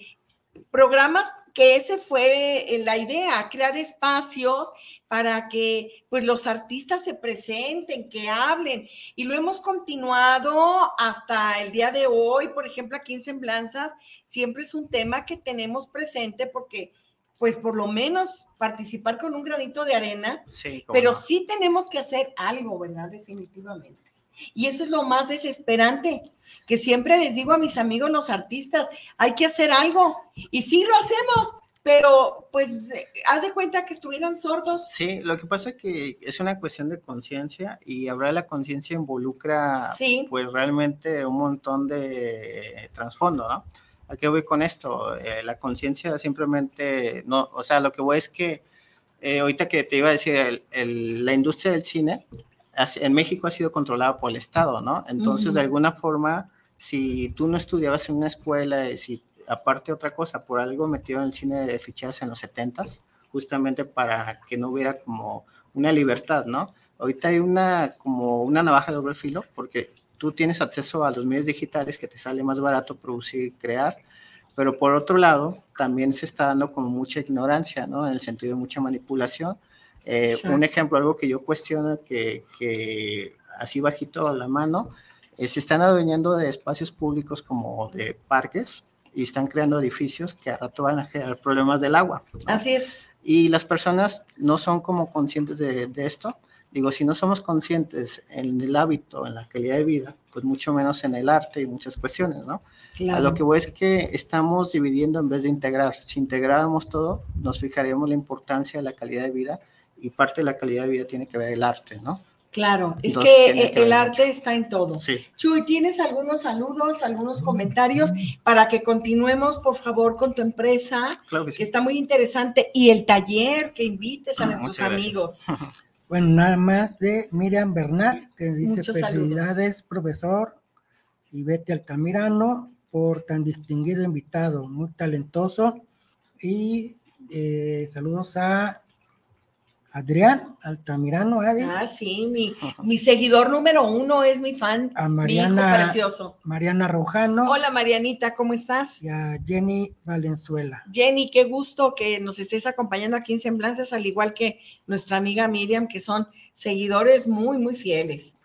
programas 0.71 1.31
que 1.53 1.77
ese 1.77 1.97
fue 1.97 2.75
eh, 2.75 2.83
la 2.83 2.97
idea, 2.97 3.47
crear 3.49 3.77
espacios 3.77 4.71
para 5.07 5.47
que 5.47 6.05
pues 6.09 6.25
los 6.25 6.47
artistas 6.47 7.03
se 7.03 7.13
presenten, 7.13 8.09
que 8.09 8.29
hablen 8.29 8.87
y 9.15 9.23
lo 9.23 9.33
hemos 9.33 9.61
continuado 9.61 10.91
hasta 10.97 11.61
el 11.61 11.71
día 11.71 11.91
de 11.91 12.07
hoy, 12.07 12.49
por 12.49 12.67
ejemplo, 12.67 12.97
aquí 12.97 13.13
en 13.13 13.23
Semblanzas 13.23 13.93
siempre 14.25 14.63
es 14.63 14.73
un 14.73 14.89
tema 14.89 15.25
que 15.25 15.37
tenemos 15.37 15.87
presente 15.87 16.45
porque 16.45 16.91
pues 17.37 17.55
por 17.57 17.75
lo 17.75 17.87
menos 17.87 18.47
participar 18.57 19.17
con 19.17 19.33
un 19.33 19.43
granito 19.43 19.85
de 19.85 19.95
arena 19.95 20.43
Sí, 20.47 20.85
pero 20.91 21.11
no. 21.11 21.13
sí 21.13 21.45
tenemos 21.47 21.87
que 21.87 21.99
hacer 21.99 22.33
algo, 22.35 22.79
¿verdad? 22.79 23.09
Definitivamente. 23.09 24.14
Y 24.53 24.67
eso 24.67 24.83
es 24.83 24.89
lo 24.89 25.03
más 25.03 25.27
desesperante, 25.29 26.31
que 26.65 26.77
siempre 26.77 27.17
les 27.17 27.35
digo 27.35 27.53
a 27.53 27.57
mis 27.57 27.77
amigos 27.77 28.09
los 28.09 28.29
artistas, 28.29 28.87
hay 29.17 29.33
que 29.33 29.45
hacer 29.45 29.71
algo. 29.71 30.15
Y 30.51 30.61
sí 30.63 30.83
lo 30.83 30.95
hacemos, 30.95 31.55
pero 31.83 32.49
pues 32.51 32.89
eh, 32.91 33.07
haz 33.27 33.43
de 33.43 33.53
cuenta 33.53 33.85
que 33.85 33.93
estuvieran 33.93 34.35
sordos. 34.35 34.89
Sí, 34.89 35.19
lo 35.21 35.37
que 35.37 35.45
pasa 35.45 35.69
es 35.69 35.75
que 35.75 36.17
es 36.21 36.39
una 36.39 36.59
cuestión 36.59 36.89
de 36.89 36.99
conciencia 36.99 37.77
y 37.85 38.07
hablar 38.07 38.29
de 38.31 38.33
la 38.33 38.47
conciencia 38.47 38.95
involucra 38.95 39.93
Sí. 39.93 40.25
pues 40.29 40.51
realmente 40.51 41.23
un 41.25 41.37
montón 41.37 41.87
de 41.87 42.89
trasfondo, 42.93 43.47
¿no? 43.47 43.65
¿A 44.07 44.15
qué 44.17 44.27
voy 44.27 44.43
con 44.43 44.61
esto? 44.61 45.15
Eh, 45.17 45.41
la 45.43 45.57
conciencia 45.59 46.17
simplemente, 46.19 47.23
no, 47.25 47.49
o 47.53 47.63
sea, 47.63 47.79
lo 47.79 47.91
que 47.91 48.01
voy 48.01 48.17
es 48.17 48.29
que 48.29 48.63
eh, 49.21 49.39
ahorita 49.39 49.67
que 49.67 49.83
te 49.83 49.95
iba 49.97 50.09
a 50.09 50.11
decir, 50.11 50.35
el- 50.35 50.63
el- 50.71 51.25
la 51.25 51.33
industria 51.33 51.71
del 51.71 51.83
cine 51.83 52.27
en 52.75 53.13
México 53.13 53.47
ha 53.47 53.51
sido 53.51 53.71
controlada 53.71 54.19
por 54.19 54.31
el 54.31 54.37
Estado, 54.37 54.81
¿no? 54.81 55.03
Entonces, 55.07 55.53
de 55.53 55.61
alguna 55.61 55.93
forma, 55.93 56.49
si 56.75 57.29
tú 57.29 57.47
no 57.47 57.57
estudiabas 57.57 58.09
en 58.09 58.15
una 58.15 58.27
escuela, 58.27 58.89
y 58.89 58.97
si 58.97 59.23
aparte 59.47 59.91
otra 59.91 60.13
cosa, 60.13 60.45
por 60.45 60.59
algo 60.59 60.87
metieron 60.87 61.25
el 61.25 61.33
cine 61.33 61.65
de 61.65 61.79
fichas 61.79 62.21
en 62.21 62.29
los 62.29 62.43
70s, 62.43 62.99
justamente 63.31 63.85
para 63.85 64.39
que 64.47 64.57
no 64.57 64.69
hubiera 64.69 64.99
como 64.99 65.45
una 65.73 65.91
libertad, 65.91 66.45
¿no? 66.45 66.73
Ahorita 66.97 67.27
hay 67.27 67.39
una 67.39 67.95
como 67.97 68.43
una 68.43 68.63
navaja 68.63 68.91
de 68.91 68.95
doble 68.95 69.15
filo 69.15 69.43
porque 69.53 69.93
tú 70.17 70.31
tienes 70.31 70.61
acceso 70.61 71.03
a 71.03 71.11
los 71.11 71.25
medios 71.25 71.45
digitales 71.45 71.97
que 71.97 72.07
te 72.07 72.17
sale 72.17 72.43
más 72.43 72.59
barato 72.59 72.95
producir 72.95 73.47
y 73.47 73.51
crear, 73.51 73.97
pero 74.55 74.77
por 74.77 74.95
otro 74.95 75.17
lado 75.17 75.63
también 75.77 76.13
se 76.13 76.25
está 76.25 76.47
dando 76.47 76.67
como 76.69 76.89
mucha 76.89 77.19
ignorancia, 77.19 77.85
¿no? 77.87 78.07
En 78.07 78.13
el 78.13 78.21
sentido 78.21 78.55
de 78.55 78.59
mucha 78.59 78.79
manipulación. 78.79 79.57
Eh, 80.05 80.35
un 80.45 80.63
ejemplo, 80.63 80.97
algo 80.97 81.17
que 81.17 81.27
yo 81.27 81.43
cuestiono 81.43 81.99
que, 82.03 82.45
que 82.59 83.35
así 83.57 83.79
bajito 83.79 84.27
a 84.27 84.33
la 84.35 84.47
mano, 84.47 84.89
eh, 85.37 85.47
se 85.47 85.59
están 85.59 85.81
adueñando 85.81 86.37
de 86.37 86.47
espacios 86.47 86.91
públicos 86.91 87.41
como 87.41 87.89
de 87.91 88.13
parques 88.27 88.85
y 89.13 89.23
están 89.23 89.47
creando 89.47 89.79
edificios 89.79 90.33
que 90.33 90.51
a 90.51 90.57
rato 90.57 90.83
van 90.83 90.99
a 90.99 91.05
generar 91.05 91.39
problemas 91.41 91.81
del 91.81 91.95
agua. 91.95 92.23
¿no? 92.33 92.39
Así 92.45 92.75
es. 92.75 92.99
Y 93.23 93.49
las 93.49 93.65
personas 93.65 94.25
no 94.37 94.57
son 94.57 94.81
como 94.81 95.11
conscientes 95.11 95.57
de, 95.57 95.87
de 95.87 96.05
esto. 96.05 96.37
Digo, 96.69 96.91
si 96.91 97.05
no 97.05 97.15
somos 97.15 97.41
conscientes 97.41 98.23
en 98.29 98.59
el 98.61 98.75
hábito, 98.75 99.25
en 99.25 99.33
la 99.33 99.47
calidad 99.47 99.77
de 99.77 99.85
vida, 99.85 100.15
pues 100.31 100.43
mucho 100.45 100.73
menos 100.73 101.03
en 101.05 101.15
el 101.15 101.29
arte 101.29 101.61
y 101.61 101.65
muchas 101.65 101.95
cuestiones, 101.97 102.45
¿no? 102.45 102.55
A 102.55 102.61
Claro. 102.97 103.23
lo 103.23 103.33
que 103.33 103.43
voy 103.43 103.57
es 103.57 103.67
que 103.71 104.09
estamos 104.13 104.71
dividiendo 104.73 105.19
en 105.19 105.27
vez 105.29 105.43
de 105.43 105.49
integrar. 105.49 105.95
Si 105.95 106.19
integráramos 106.19 106.87
todo, 106.89 107.23
nos 107.35 107.59
fijaríamos 107.59 108.07
la 108.09 108.15
importancia 108.15 108.79
de 108.79 108.83
la 108.83 108.93
calidad 108.93 109.23
de 109.23 109.31
vida 109.31 109.59
y 110.05 110.09
parte 110.11 110.41
de 110.41 110.45
la 110.45 110.55
calidad 110.55 110.83
de 110.83 110.89
vida 110.89 111.05
tiene 111.05 111.27
que 111.27 111.37
ver 111.37 111.53
el 111.53 111.63
arte, 111.63 111.97
¿no? 112.03 112.21
Claro, 112.51 112.95
es 113.03 113.09
Entonces, 113.15 113.31
que 113.53 113.71
que 113.73 113.83
el 113.83 113.91
arte 113.91 114.21
mucho. 114.21 114.31
está 114.31 114.53
en 114.53 114.69
todo. 114.69 114.97
Sí. 114.97 115.17
Chuy, 115.35 115.65
¿tienes 115.65 115.99
algunos 115.99 116.41
saludos, 116.41 117.03
algunos 117.03 117.41
comentarios 117.41 118.11
para 118.43 118.69
que 118.69 118.81
continuemos, 118.81 119.57
por 119.57 119.75
favor, 119.75 120.15
con 120.15 120.33
tu 120.33 120.41
empresa, 120.41 121.21
Claro 121.27 121.43
que 121.45 121.51
que 121.51 121.57
sí. 121.57 121.63
está 121.63 121.81
muy 121.81 121.97
interesante, 121.97 122.71
y 122.73 122.91
el 122.91 123.05
taller 123.05 123.73
que 123.73 123.83
invites 123.83 124.39
a 124.39 124.43
Ah, 124.43 124.47
nuestros 124.47 124.77
gracias. 124.77 125.01
amigos? 125.01 125.45
Bueno, 126.07 126.27
nada 126.27 126.55
más 126.55 126.99
de 126.99 127.27
Miriam 127.31 127.73
Bernal, 127.73 128.29
que 128.37 128.45
dice 128.53 128.75
Muchos 128.77 128.99
saludos. 128.99 129.23
felicidades, 129.27 129.81
profesor, 129.81 130.55
y 131.31 131.41
Betty 131.41 131.71
Altamirano, 131.71 132.71
por 132.91 133.21
tan 133.23 133.43
distinguido 133.43 134.03
invitado, 134.03 134.67
muy 134.69 134.91
talentoso. 134.91 135.81
Y 136.39 136.95
eh, 137.31 137.89
saludos 137.91 138.37
a 138.37 138.83
Adrián 139.95 140.57
Altamirano, 140.61 141.39
Adi, 141.39 141.61
Ah, 141.61 141.87
sí, 141.87 142.27
mi, 142.29 142.53
mi 142.83 142.97
seguidor 142.97 143.49
número 143.49 143.87
uno 143.87 144.23
es 144.23 144.41
mi 144.41 144.53
fan, 144.53 144.91
a 144.93 145.07
mi 145.07 145.31
hijo 145.33 145.43
Mariana, 145.47 145.73
precioso. 145.85 146.37
Mariana 146.43 146.89
Rojano 146.89 147.45
Hola, 147.49 147.71
Marianita, 147.71 148.33
¿cómo 148.35 148.53
estás? 148.53 149.01
y 149.01 149.07
a 149.07 149.37
Jenny 149.45 149.95
Valenzuela. 150.03 150.83
Jenny, 150.91 151.31
qué 151.31 151.45
gusto 151.45 151.95
que 151.95 152.19
nos 152.19 152.39
estés 152.39 152.65
acompañando 152.65 153.15
aquí 153.15 153.31
en 153.31 153.39
Semblanzas, 153.39 153.93
al 153.93 154.05
igual 154.05 154.33
que 154.33 154.59
nuestra 154.85 155.15
amiga 155.15 155.47
Miriam, 155.47 155.87
que 155.87 156.01
son 156.01 156.27
seguidores 156.53 157.25
muy, 157.25 157.57
muy 157.57 157.75
fieles. 157.75 158.37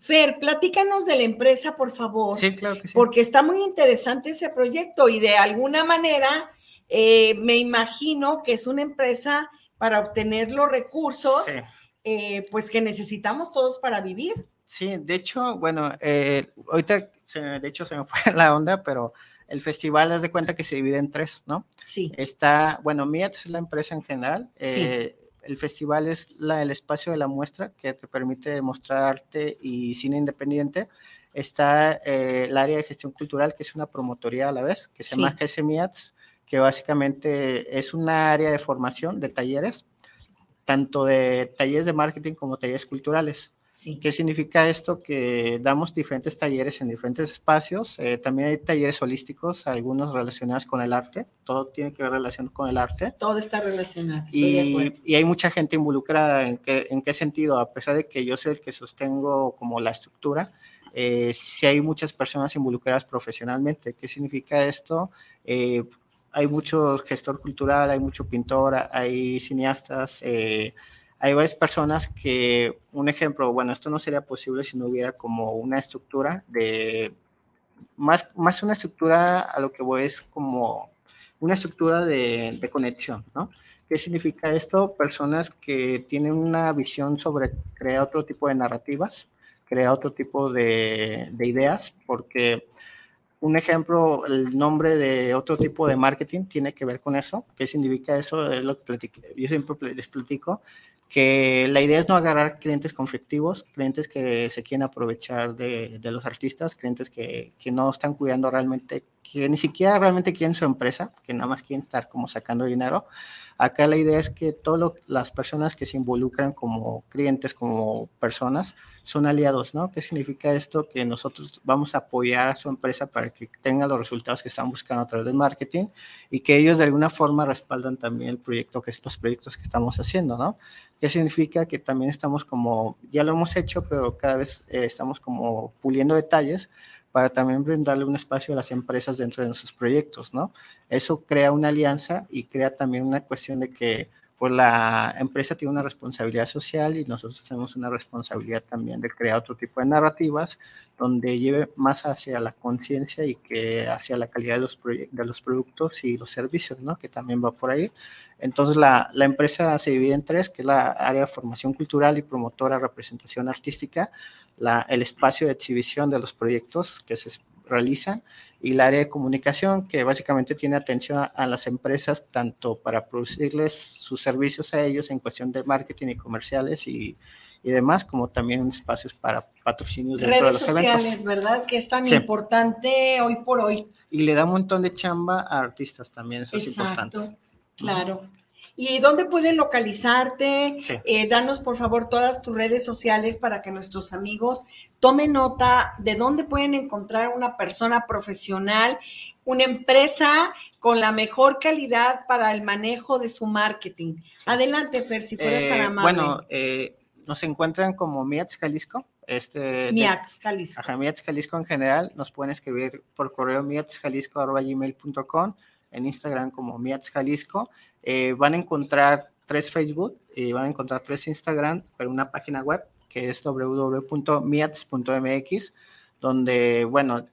Fer, 0.00 0.38
platícanos 0.38 1.04
de 1.04 1.16
la 1.16 1.22
empresa, 1.24 1.76
por 1.76 1.90
favor, 1.90 2.38
Sí, 2.38 2.54
claro 2.54 2.80
que 2.80 2.88
sí. 2.88 2.94
porque 2.94 3.20
está 3.20 3.42
muy 3.42 3.62
interesante 3.62 4.30
ese 4.30 4.48
proyecto 4.48 5.10
y 5.10 5.20
de 5.20 5.36
alguna 5.36 5.84
manera 5.84 6.50
eh, 6.88 7.34
me 7.38 7.56
imagino 7.56 8.42
que 8.42 8.54
es 8.54 8.66
una 8.66 8.80
empresa 8.80 9.50
para 9.78 10.00
obtener 10.00 10.50
los 10.50 10.70
recursos, 10.70 11.44
Sí. 11.46 11.60
eh, 12.04 12.46
pues 12.50 12.70
que 12.70 12.80
necesitamos 12.80 13.52
todos 13.52 13.78
para 13.78 14.00
vivir. 14.00 14.32
Sí, 14.64 14.96
de 14.98 15.14
hecho, 15.14 15.56
bueno, 15.58 15.92
eh, 16.00 16.50
ahorita, 16.70 17.10
se- 17.24 17.40
de 17.40 17.68
hecho, 17.68 17.84
se 17.84 17.96
me 17.96 18.04
fue 18.04 18.18
la 18.34 18.54
onda, 18.54 18.82
pero 18.82 19.12
el 19.48 19.60
festival, 19.60 20.10
haz 20.12 20.22
de 20.22 20.30
cuenta 20.32 20.56
que 20.56 20.64
se 20.64 20.74
divide 20.76 20.98
en 20.98 21.10
tres, 21.10 21.42
¿no? 21.46 21.66
Sí, 21.84 22.12
Está, 22.16 22.80
bueno, 22.82 23.06
MIAT 23.06 23.34
es 23.34 23.46
la 23.46 23.58
empresa 23.58 23.94
en 23.94 24.02
general. 24.02 24.50
Sí. 24.58 24.80
eh, 24.82 25.18
el 25.42 25.56
festival 25.58 26.08
es 26.08 26.40
la, 26.40 26.60
el 26.60 26.72
espacio 26.72 27.12
de 27.12 27.18
la 27.18 27.28
muestra 27.28 27.70
que 27.74 27.94
te 27.94 28.08
permite 28.08 28.60
mostrar 28.60 29.04
arte 29.04 29.56
y 29.60 29.94
cine 29.94 30.16
independiente. 30.16 30.88
Está 31.32 32.00
eh, 32.04 32.46
el 32.48 32.56
área 32.56 32.76
de 32.78 32.82
gestión 32.82 33.12
cultural, 33.12 33.54
que 33.54 33.62
es 33.62 33.72
una 33.76 33.86
promotoría 33.86 34.48
a 34.48 34.52
la 34.52 34.62
vez, 34.62 34.88
que 34.88 35.04
se 35.04 35.14
Sí. 35.14 35.20
llama 35.20 35.36
GS 35.38 35.62
MIATS, 35.62 36.15
que 36.46 36.58
básicamente 36.60 37.78
es 37.78 37.92
una 37.92 38.32
área 38.32 38.50
de 38.50 38.58
formación 38.58 39.20
de 39.20 39.28
talleres, 39.28 39.86
tanto 40.64 41.04
de 41.04 41.52
talleres 41.58 41.86
de 41.86 41.92
marketing 41.92 42.34
como 42.34 42.56
talleres 42.56 42.86
culturales. 42.86 43.52
sí. 43.72 43.98
¿Qué 44.00 44.10
significa 44.10 44.68
esto? 44.68 45.02
Que 45.02 45.58
damos 45.60 45.92
diferentes 45.92 46.38
talleres 46.38 46.80
en 46.80 46.88
diferentes 46.88 47.30
espacios. 47.32 47.98
eh, 47.98 48.16
también 48.16 48.48
hay 48.48 48.58
talleres 48.58 49.02
holísticos, 49.02 49.66
algunos 49.66 50.14
relacionados 50.14 50.64
con 50.64 50.80
el 50.80 50.92
arte. 50.92 51.26
Todo 51.44 51.66
tiene 51.66 51.92
que 51.92 52.02
ver 52.02 52.12
relación 52.12 52.48
con 52.48 52.70
el 52.70 52.78
arte. 52.78 53.12
Todo 53.18 53.36
está 53.38 53.60
relacionado. 53.60 54.24
Y, 54.32 54.94
y 55.04 55.14
hay 55.14 55.24
mucha 55.24 55.50
gente 55.50 55.76
involucrada. 55.76 56.48
¿En 56.48 56.56
qué, 56.58 56.86
¿En 56.90 57.02
qué 57.02 57.12
sentido? 57.12 57.58
A 57.58 57.72
pesar 57.72 57.96
de 57.96 58.06
que 58.06 58.24
yo 58.24 58.36
soy 58.36 58.52
el 58.52 58.60
que 58.60 58.72
sostengo 58.72 59.54
como 59.56 59.78
la 59.78 59.90
estructura, 59.90 60.52
eh, 60.94 61.32
sí 61.34 61.66
hay 61.66 61.82
muchas 61.82 62.14
personas 62.14 62.56
involucradas 62.56 63.04
profesionalmente. 63.04 63.92
¿Qué 63.92 64.08
significa 64.08 64.64
esto? 64.64 65.10
Eh, 65.44 65.84
hay 66.36 66.46
mucho 66.48 66.98
gestor 66.98 67.40
cultural, 67.40 67.88
hay 67.88 67.98
mucho 67.98 68.28
pintor, 68.28 68.76
hay 68.90 69.40
cineastas, 69.40 70.20
eh, 70.22 70.74
hay 71.18 71.32
varias 71.32 71.54
personas 71.54 72.08
que, 72.08 72.78
un 72.92 73.08
ejemplo, 73.08 73.54
bueno, 73.54 73.72
esto 73.72 73.88
no 73.88 73.98
sería 73.98 74.20
posible 74.20 74.62
si 74.62 74.76
no 74.76 74.84
hubiera 74.84 75.12
como 75.12 75.52
una 75.52 75.78
estructura 75.78 76.44
de, 76.46 77.14
más, 77.96 78.30
más 78.36 78.62
una 78.62 78.74
estructura 78.74 79.40
a 79.40 79.58
lo 79.60 79.72
que 79.72 79.82
voy 79.82 80.02
es 80.02 80.20
como 80.20 80.90
una 81.40 81.54
estructura 81.54 82.04
de, 82.04 82.58
de 82.60 82.68
conexión, 82.68 83.24
¿no? 83.34 83.50
¿Qué 83.88 83.96
significa 83.96 84.52
esto? 84.52 84.92
Personas 84.92 85.48
que 85.48 86.04
tienen 86.06 86.34
una 86.34 86.70
visión 86.74 87.18
sobre 87.18 87.52
crear 87.72 88.02
otro 88.02 88.26
tipo 88.26 88.46
de 88.48 88.56
narrativas, 88.56 89.26
crear 89.64 89.90
otro 89.90 90.12
tipo 90.12 90.52
de, 90.52 91.30
de 91.32 91.48
ideas, 91.48 91.94
porque 92.04 92.66
un 93.46 93.56
ejemplo, 93.56 94.26
el 94.26 94.56
nombre 94.56 94.96
de 94.96 95.34
otro 95.34 95.56
tipo 95.56 95.86
de 95.88 95.96
marketing 95.96 96.44
tiene 96.46 96.74
que 96.74 96.84
ver 96.84 97.00
con 97.00 97.16
eso. 97.16 97.46
¿Qué 97.56 97.66
significa 97.66 98.16
eso? 98.16 98.50
Es 98.52 98.62
lo 98.64 98.76
que 98.78 98.84
platico- 98.84 99.20
yo 99.36 99.48
siempre 99.48 99.94
les 99.94 100.08
platico 100.08 100.62
que 101.08 101.68
la 101.70 101.80
idea 101.80 102.00
es 102.00 102.08
no 102.08 102.16
agarrar 102.16 102.58
clientes 102.58 102.92
conflictivos, 102.92 103.62
clientes 103.72 104.08
que 104.08 104.50
se 104.50 104.64
quieren 104.64 104.82
aprovechar 104.82 105.54
de, 105.54 106.00
de 106.00 106.10
los 106.10 106.26
artistas, 106.26 106.74
clientes 106.74 107.10
que, 107.10 107.52
que 107.60 107.70
no 107.70 107.88
están 107.90 108.14
cuidando 108.14 108.50
realmente, 108.50 109.04
que 109.22 109.48
ni 109.48 109.56
siquiera 109.56 109.98
realmente 110.00 110.32
quieren 110.32 110.54
su 110.54 110.64
empresa, 110.64 111.14
que 111.22 111.32
nada 111.32 111.46
más 111.46 111.62
quieren 111.62 111.82
estar 111.84 112.08
como 112.08 112.26
sacando 112.26 112.64
dinero. 112.64 113.06
Acá 113.58 113.86
la 113.86 113.96
idea 113.96 114.18
es 114.18 114.28
que 114.28 114.52
todas 114.52 114.92
las 115.06 115.30
personas 115.30 115.76
que 115.76 115.86
se 115.86 115.96
involucran 115.96 116.52
como 116.52 117.04
clientes, 117.08 117.54
como 117.54 118.08
personas, 118.20 118.74
son 119.02 119.24
aliados, 119.24 119.74
¿no? 119.74 119.90
¿Qué 119.90 120.02
significa 120.02 120.52
esto? 120.52 120.88
Que 120.88 121.04
nosotros 121.04 121.60
vamos 121.64 121.94
a 121.94 121.98
apoyar 121.98 122.48
a 122.48 122.56
su 122.56 122.68
empresa 122.68 123.06
para 123.06 123.30
que 123.30 123.48
tenga 123.62 123.86
los 123.86 123.98
resultados 123.98 124.42
que 124.42 124.48
están 124.48 124.68
buscando 124.68 125.04
a 125.04 125.06
través 125.06 125.26
del 125.26 125.34
marketing 125.34 125.86
y 126.28 126.40
que 126.40 126.56
ellos 126.56 126.78
de 126.78 126.84
alguna 126.84 127.08
forma 127.08 127.46
respaldan 127.46 127.96
también 127.96 128.30
el 128.30 128.38
proyecto, 128.38 128.82
que 128.82 128.92
los 129.02 129.16
proyectos 129.16 129.56
que 129.56 129.62
estamos 129.62 129.98
haciendo, 129.98 130.36
¿no? 130.36 130.58
¿Qué 131.00 131.08
significa? 131.08 131.66
Que 131.66 131.78
también 131.78 132.10
estamos 132.10 132.44
como, 132.44 132.98
ya 133.10 133.24
lo 133.24 133.32
hemos 133.32 133.56
hecho, 133.56 133.84
pero 133.88 134.18
cada 134.18 134.36
vez 134.36 134.64
eh, 134.68 134.84
estamos 134.84 135.20
como 135.20 135.72
puliendo 135.80 136.14
detalles 136.14 136.68
para 137.16 137.30
también 137.30 137.64
brindarle 137.64 138.04
un 138.04 138.14
espacio 138.14 138.52
a 138.52 138.56
las 138.56 138.70
empresas 138.70 139.16
dentro 139.16 139.42
de 139.42 139.48
nuestros 139.48 139.72
proyectos, 139.72 140.34
¿no? 140.34 140.52
Eso 140.90 141.24
crea 141.24 141.50
una 141.50 141.68
alianza 141.68 142.26
y 142.28 142.44
crea 142.44 142.76
también 142.76 143.06
una 143.06 143.22
cuestión 143.22 143.58
de 143.58 143.70
que 143.70 144.10
pues 144.38 144.52
la 144.52 145.14
empresa 145.18 145.54
tiene 145.54 145.72
una 145.72 145.82
responsabilidad 145.82 146.44
social 146.44 146.96
y 146.96 147.04
nosotros 147.04 147.42
tenemos 147.42 147.74
una 147.76 147.88
responsabilidad 147.88 148.62
también 148.68 149.00
de 149.00 149.08
crear 149.08 149.38
otro 149.38 149.54
tipo 149.54 149.80
de 149.80 149.86
narrativas 149.86 150.58
donde 150.98 151.38
lleve 151.38 151.70
más 151.76 152.04
hacia 152.04 152.38
la 152.40 152.52
conciencia 152.52 153.24
y 153.24 153.36
que 153.36 153.88
hacia 153.88 154.16
la 154.16 154.28
calidad 154.28 154.56
de 154.56 154.60
los, 154.60 154.78
de 154.82 155.24
los 155.24 155.40
productos 155.40 156.04
y 156.04 156.18
los 156.18 156.30
servicios, 156.30 156.80
¿no? 156.80 156.96
Que 156.96 157.08
también 157.08 157.42
va 157.42 157.50
por 157.50 157.70
ahí. 157.70 157.90
Entonces 158.38 158.76
la, 158.76 159.10
la 159.12 159.24
empresa 159.24 159.78
se 159.78 159.90
divide 159.90 160.14
en 160.14 160.24
tres, 160.24 160.50
que 160.50 160.62
es 160.62 160.66
la 160.66 160.92
área 160.92 161.22
de 161.22 161.26
formación 161.26 161.72
cultural 161.72 162.18
y 162.18 162.22
promotora 162.22 162.78
representación 162.78 163.48
artística, 163.48 164.10
la, 164.58 164.84
el 164.88 165.02
espacio 165.02 165.46
de 165.46 165.54
exhibición 165.54 166.10
de 166.10 166.18
los 166.18 166.32
proyectos 166.32 167.02
que 167.06 167.16
se 167.16 167.30
realizan 167.68 168.22
y 168.66 168.72
el 168.72 168.80
área 168.80 168.98
de 168.98 169.08
comunicación 169.08 169.86
que 169.86 170.02
básicamente 170.02 170.54
tiene 170.56 170.74
atención 170.76 171.18
a, 171.18 171.24
a 171.24 171.46
las 171.46 171.66
empresas 171.68 172.26
tanto 172.30 172.74
para 172.80 173.06
producirles 173.06 173.72
sus 173.74 174.20
servicios 174.20 174.74
a 174.74 174.82
ellos 174.84 175.10
en 175.10 175.20
cuestión 175.20 175.52
de 175.52 175.62
marketing 175.62 176.08
y 176.08 176.16
comerciales 176.16 176.86
y, 176.88 177.16
y 177.62 177.70
demás, 177.70 178.04
como 178.04 178.28
también 178.28 178.66
espacios 178.68 179.14
para 179.14 179.46
patrocinios 179.62 180.20
dentro 180.20 180.40
Redes 180.40 180.60
de 180.60 180.66
los 180.66 180.76
sociales, 180.76 181.04
eventos. 181.06 181.24
¿verdad? 181.24 181.64
Que 181.64 181.76
es 181.76 181.88
tan 181.88 182.04
Sí. 182.04 182.14
importante 182.14 183.20
hoy 183.20 183.36
por 183.44 183.60
hoy. 183.60 183.86
Y 184.10 184.22
le 184.22 184.34
da 184.34 184.44
un 184.44 184.50
montón 184.52 184.82
de 184.82 184.92
chamba 184.92 185.42
a 185.48 185.58
artistas 185.60 186.10
también, 186.10 186.42
eso 186.42 186.56
es 186.56 186.66
importante. 186.66 187.18
Exacto, 187.18 187.38
claro. 187.76 188.28
¿Y 188.78 188.98
dónde 188.98 189.24
pueden 189.24 189.56
localizarte? 189.56 190.76
Sí. 190.80 190.98
Eh, 191.06 191.26
danos 191.28 191.60
por 191.60 191.76
favor 191.78 192.08
todas 192.10 192.42
tus 192.42 192.54
redes 192.54 192.84
sociales 192.84 193.38
para 193.38 193.62
que 193.62 193.70
nuestros 193.70 194.12
amigos 194.12 194.62
tomen 195.00 195.32
nota 195.32 195.94
de 195.98 196.14
dónde 196.14 196.44
pueden 196.44 196.74
encontrar 196.74 197.30
una 197.34 197.56
persona 197.56 198.06
profesional, 198.06 198.98
una 199.44 199.64
empresa 199.64 200.52
con 200.78 201.00
la 201.00 201.10
mejor 201.10 201.58
calidad 201.58 202.26
para 202.28 202.52
el 202.52 202.62
manejo 202.62 203.18
de 203.18 203.30
su 203.30 203.46
marketing. 203.46 204.16
Sí. 204.34 204.44
Adelante, 204.46 205.02
Fer, 205.02 205.22
si 205.22 205.36
fueras 205.38 205.66
tan 205.68 205.78
Eh, 205.78 205.82
amable. 205.82 206.12
bueno, 206.22 206.40
eh, 206.50 206.98
nos 207.26 207.42
encuentran 207.44 207.94
como 207.94 208.24
Miats 208.26 208.56
Jalisco. 208.58 209.06
Este, 209.26 209.90
Miax, 209.92 210.38
Jalisco. 210.40 210.80
Ajá, 210.80 210.96
Miats 210.96 211.22
Jalisco 211.22 211.56
en 211.56 211.64
general. 211.64 212.12
Nos 212.14 212.30
pueden 212.30 212.52
escribir 212.52 213.02
por 213.14 213.32
correo 213.32 213.62
miatsjalisco.gmail.com, 213.64 215.54
en 215.96 216.06
Instagram 216.06 216.50
como 216.50 216.78
Miats 216.78 217.10
Jalisco. 217.10 217.70
Eh, 218.02 218.34
van 218.36 218.52
a 218.54 218.58
encontrar 218.58 219.30
tres 219.46 219.70
Facebook 219.70 220.18
y 220.34 220.52
van 220.52 220.66
a 220.66 220.68
encontrar 220.68 221.02
tres 221.02 221.26
Instagram, 221.26 221.82
pero 221.96 222.10
una 222.10 222.30
página 222.30 222.62
web 222.62 222.82
que 223.08 223.30
es 223.30 223.42
www.miats.mx, 223.42 225.74
donde, 226.20 226.84
bueno, 226.84 227.26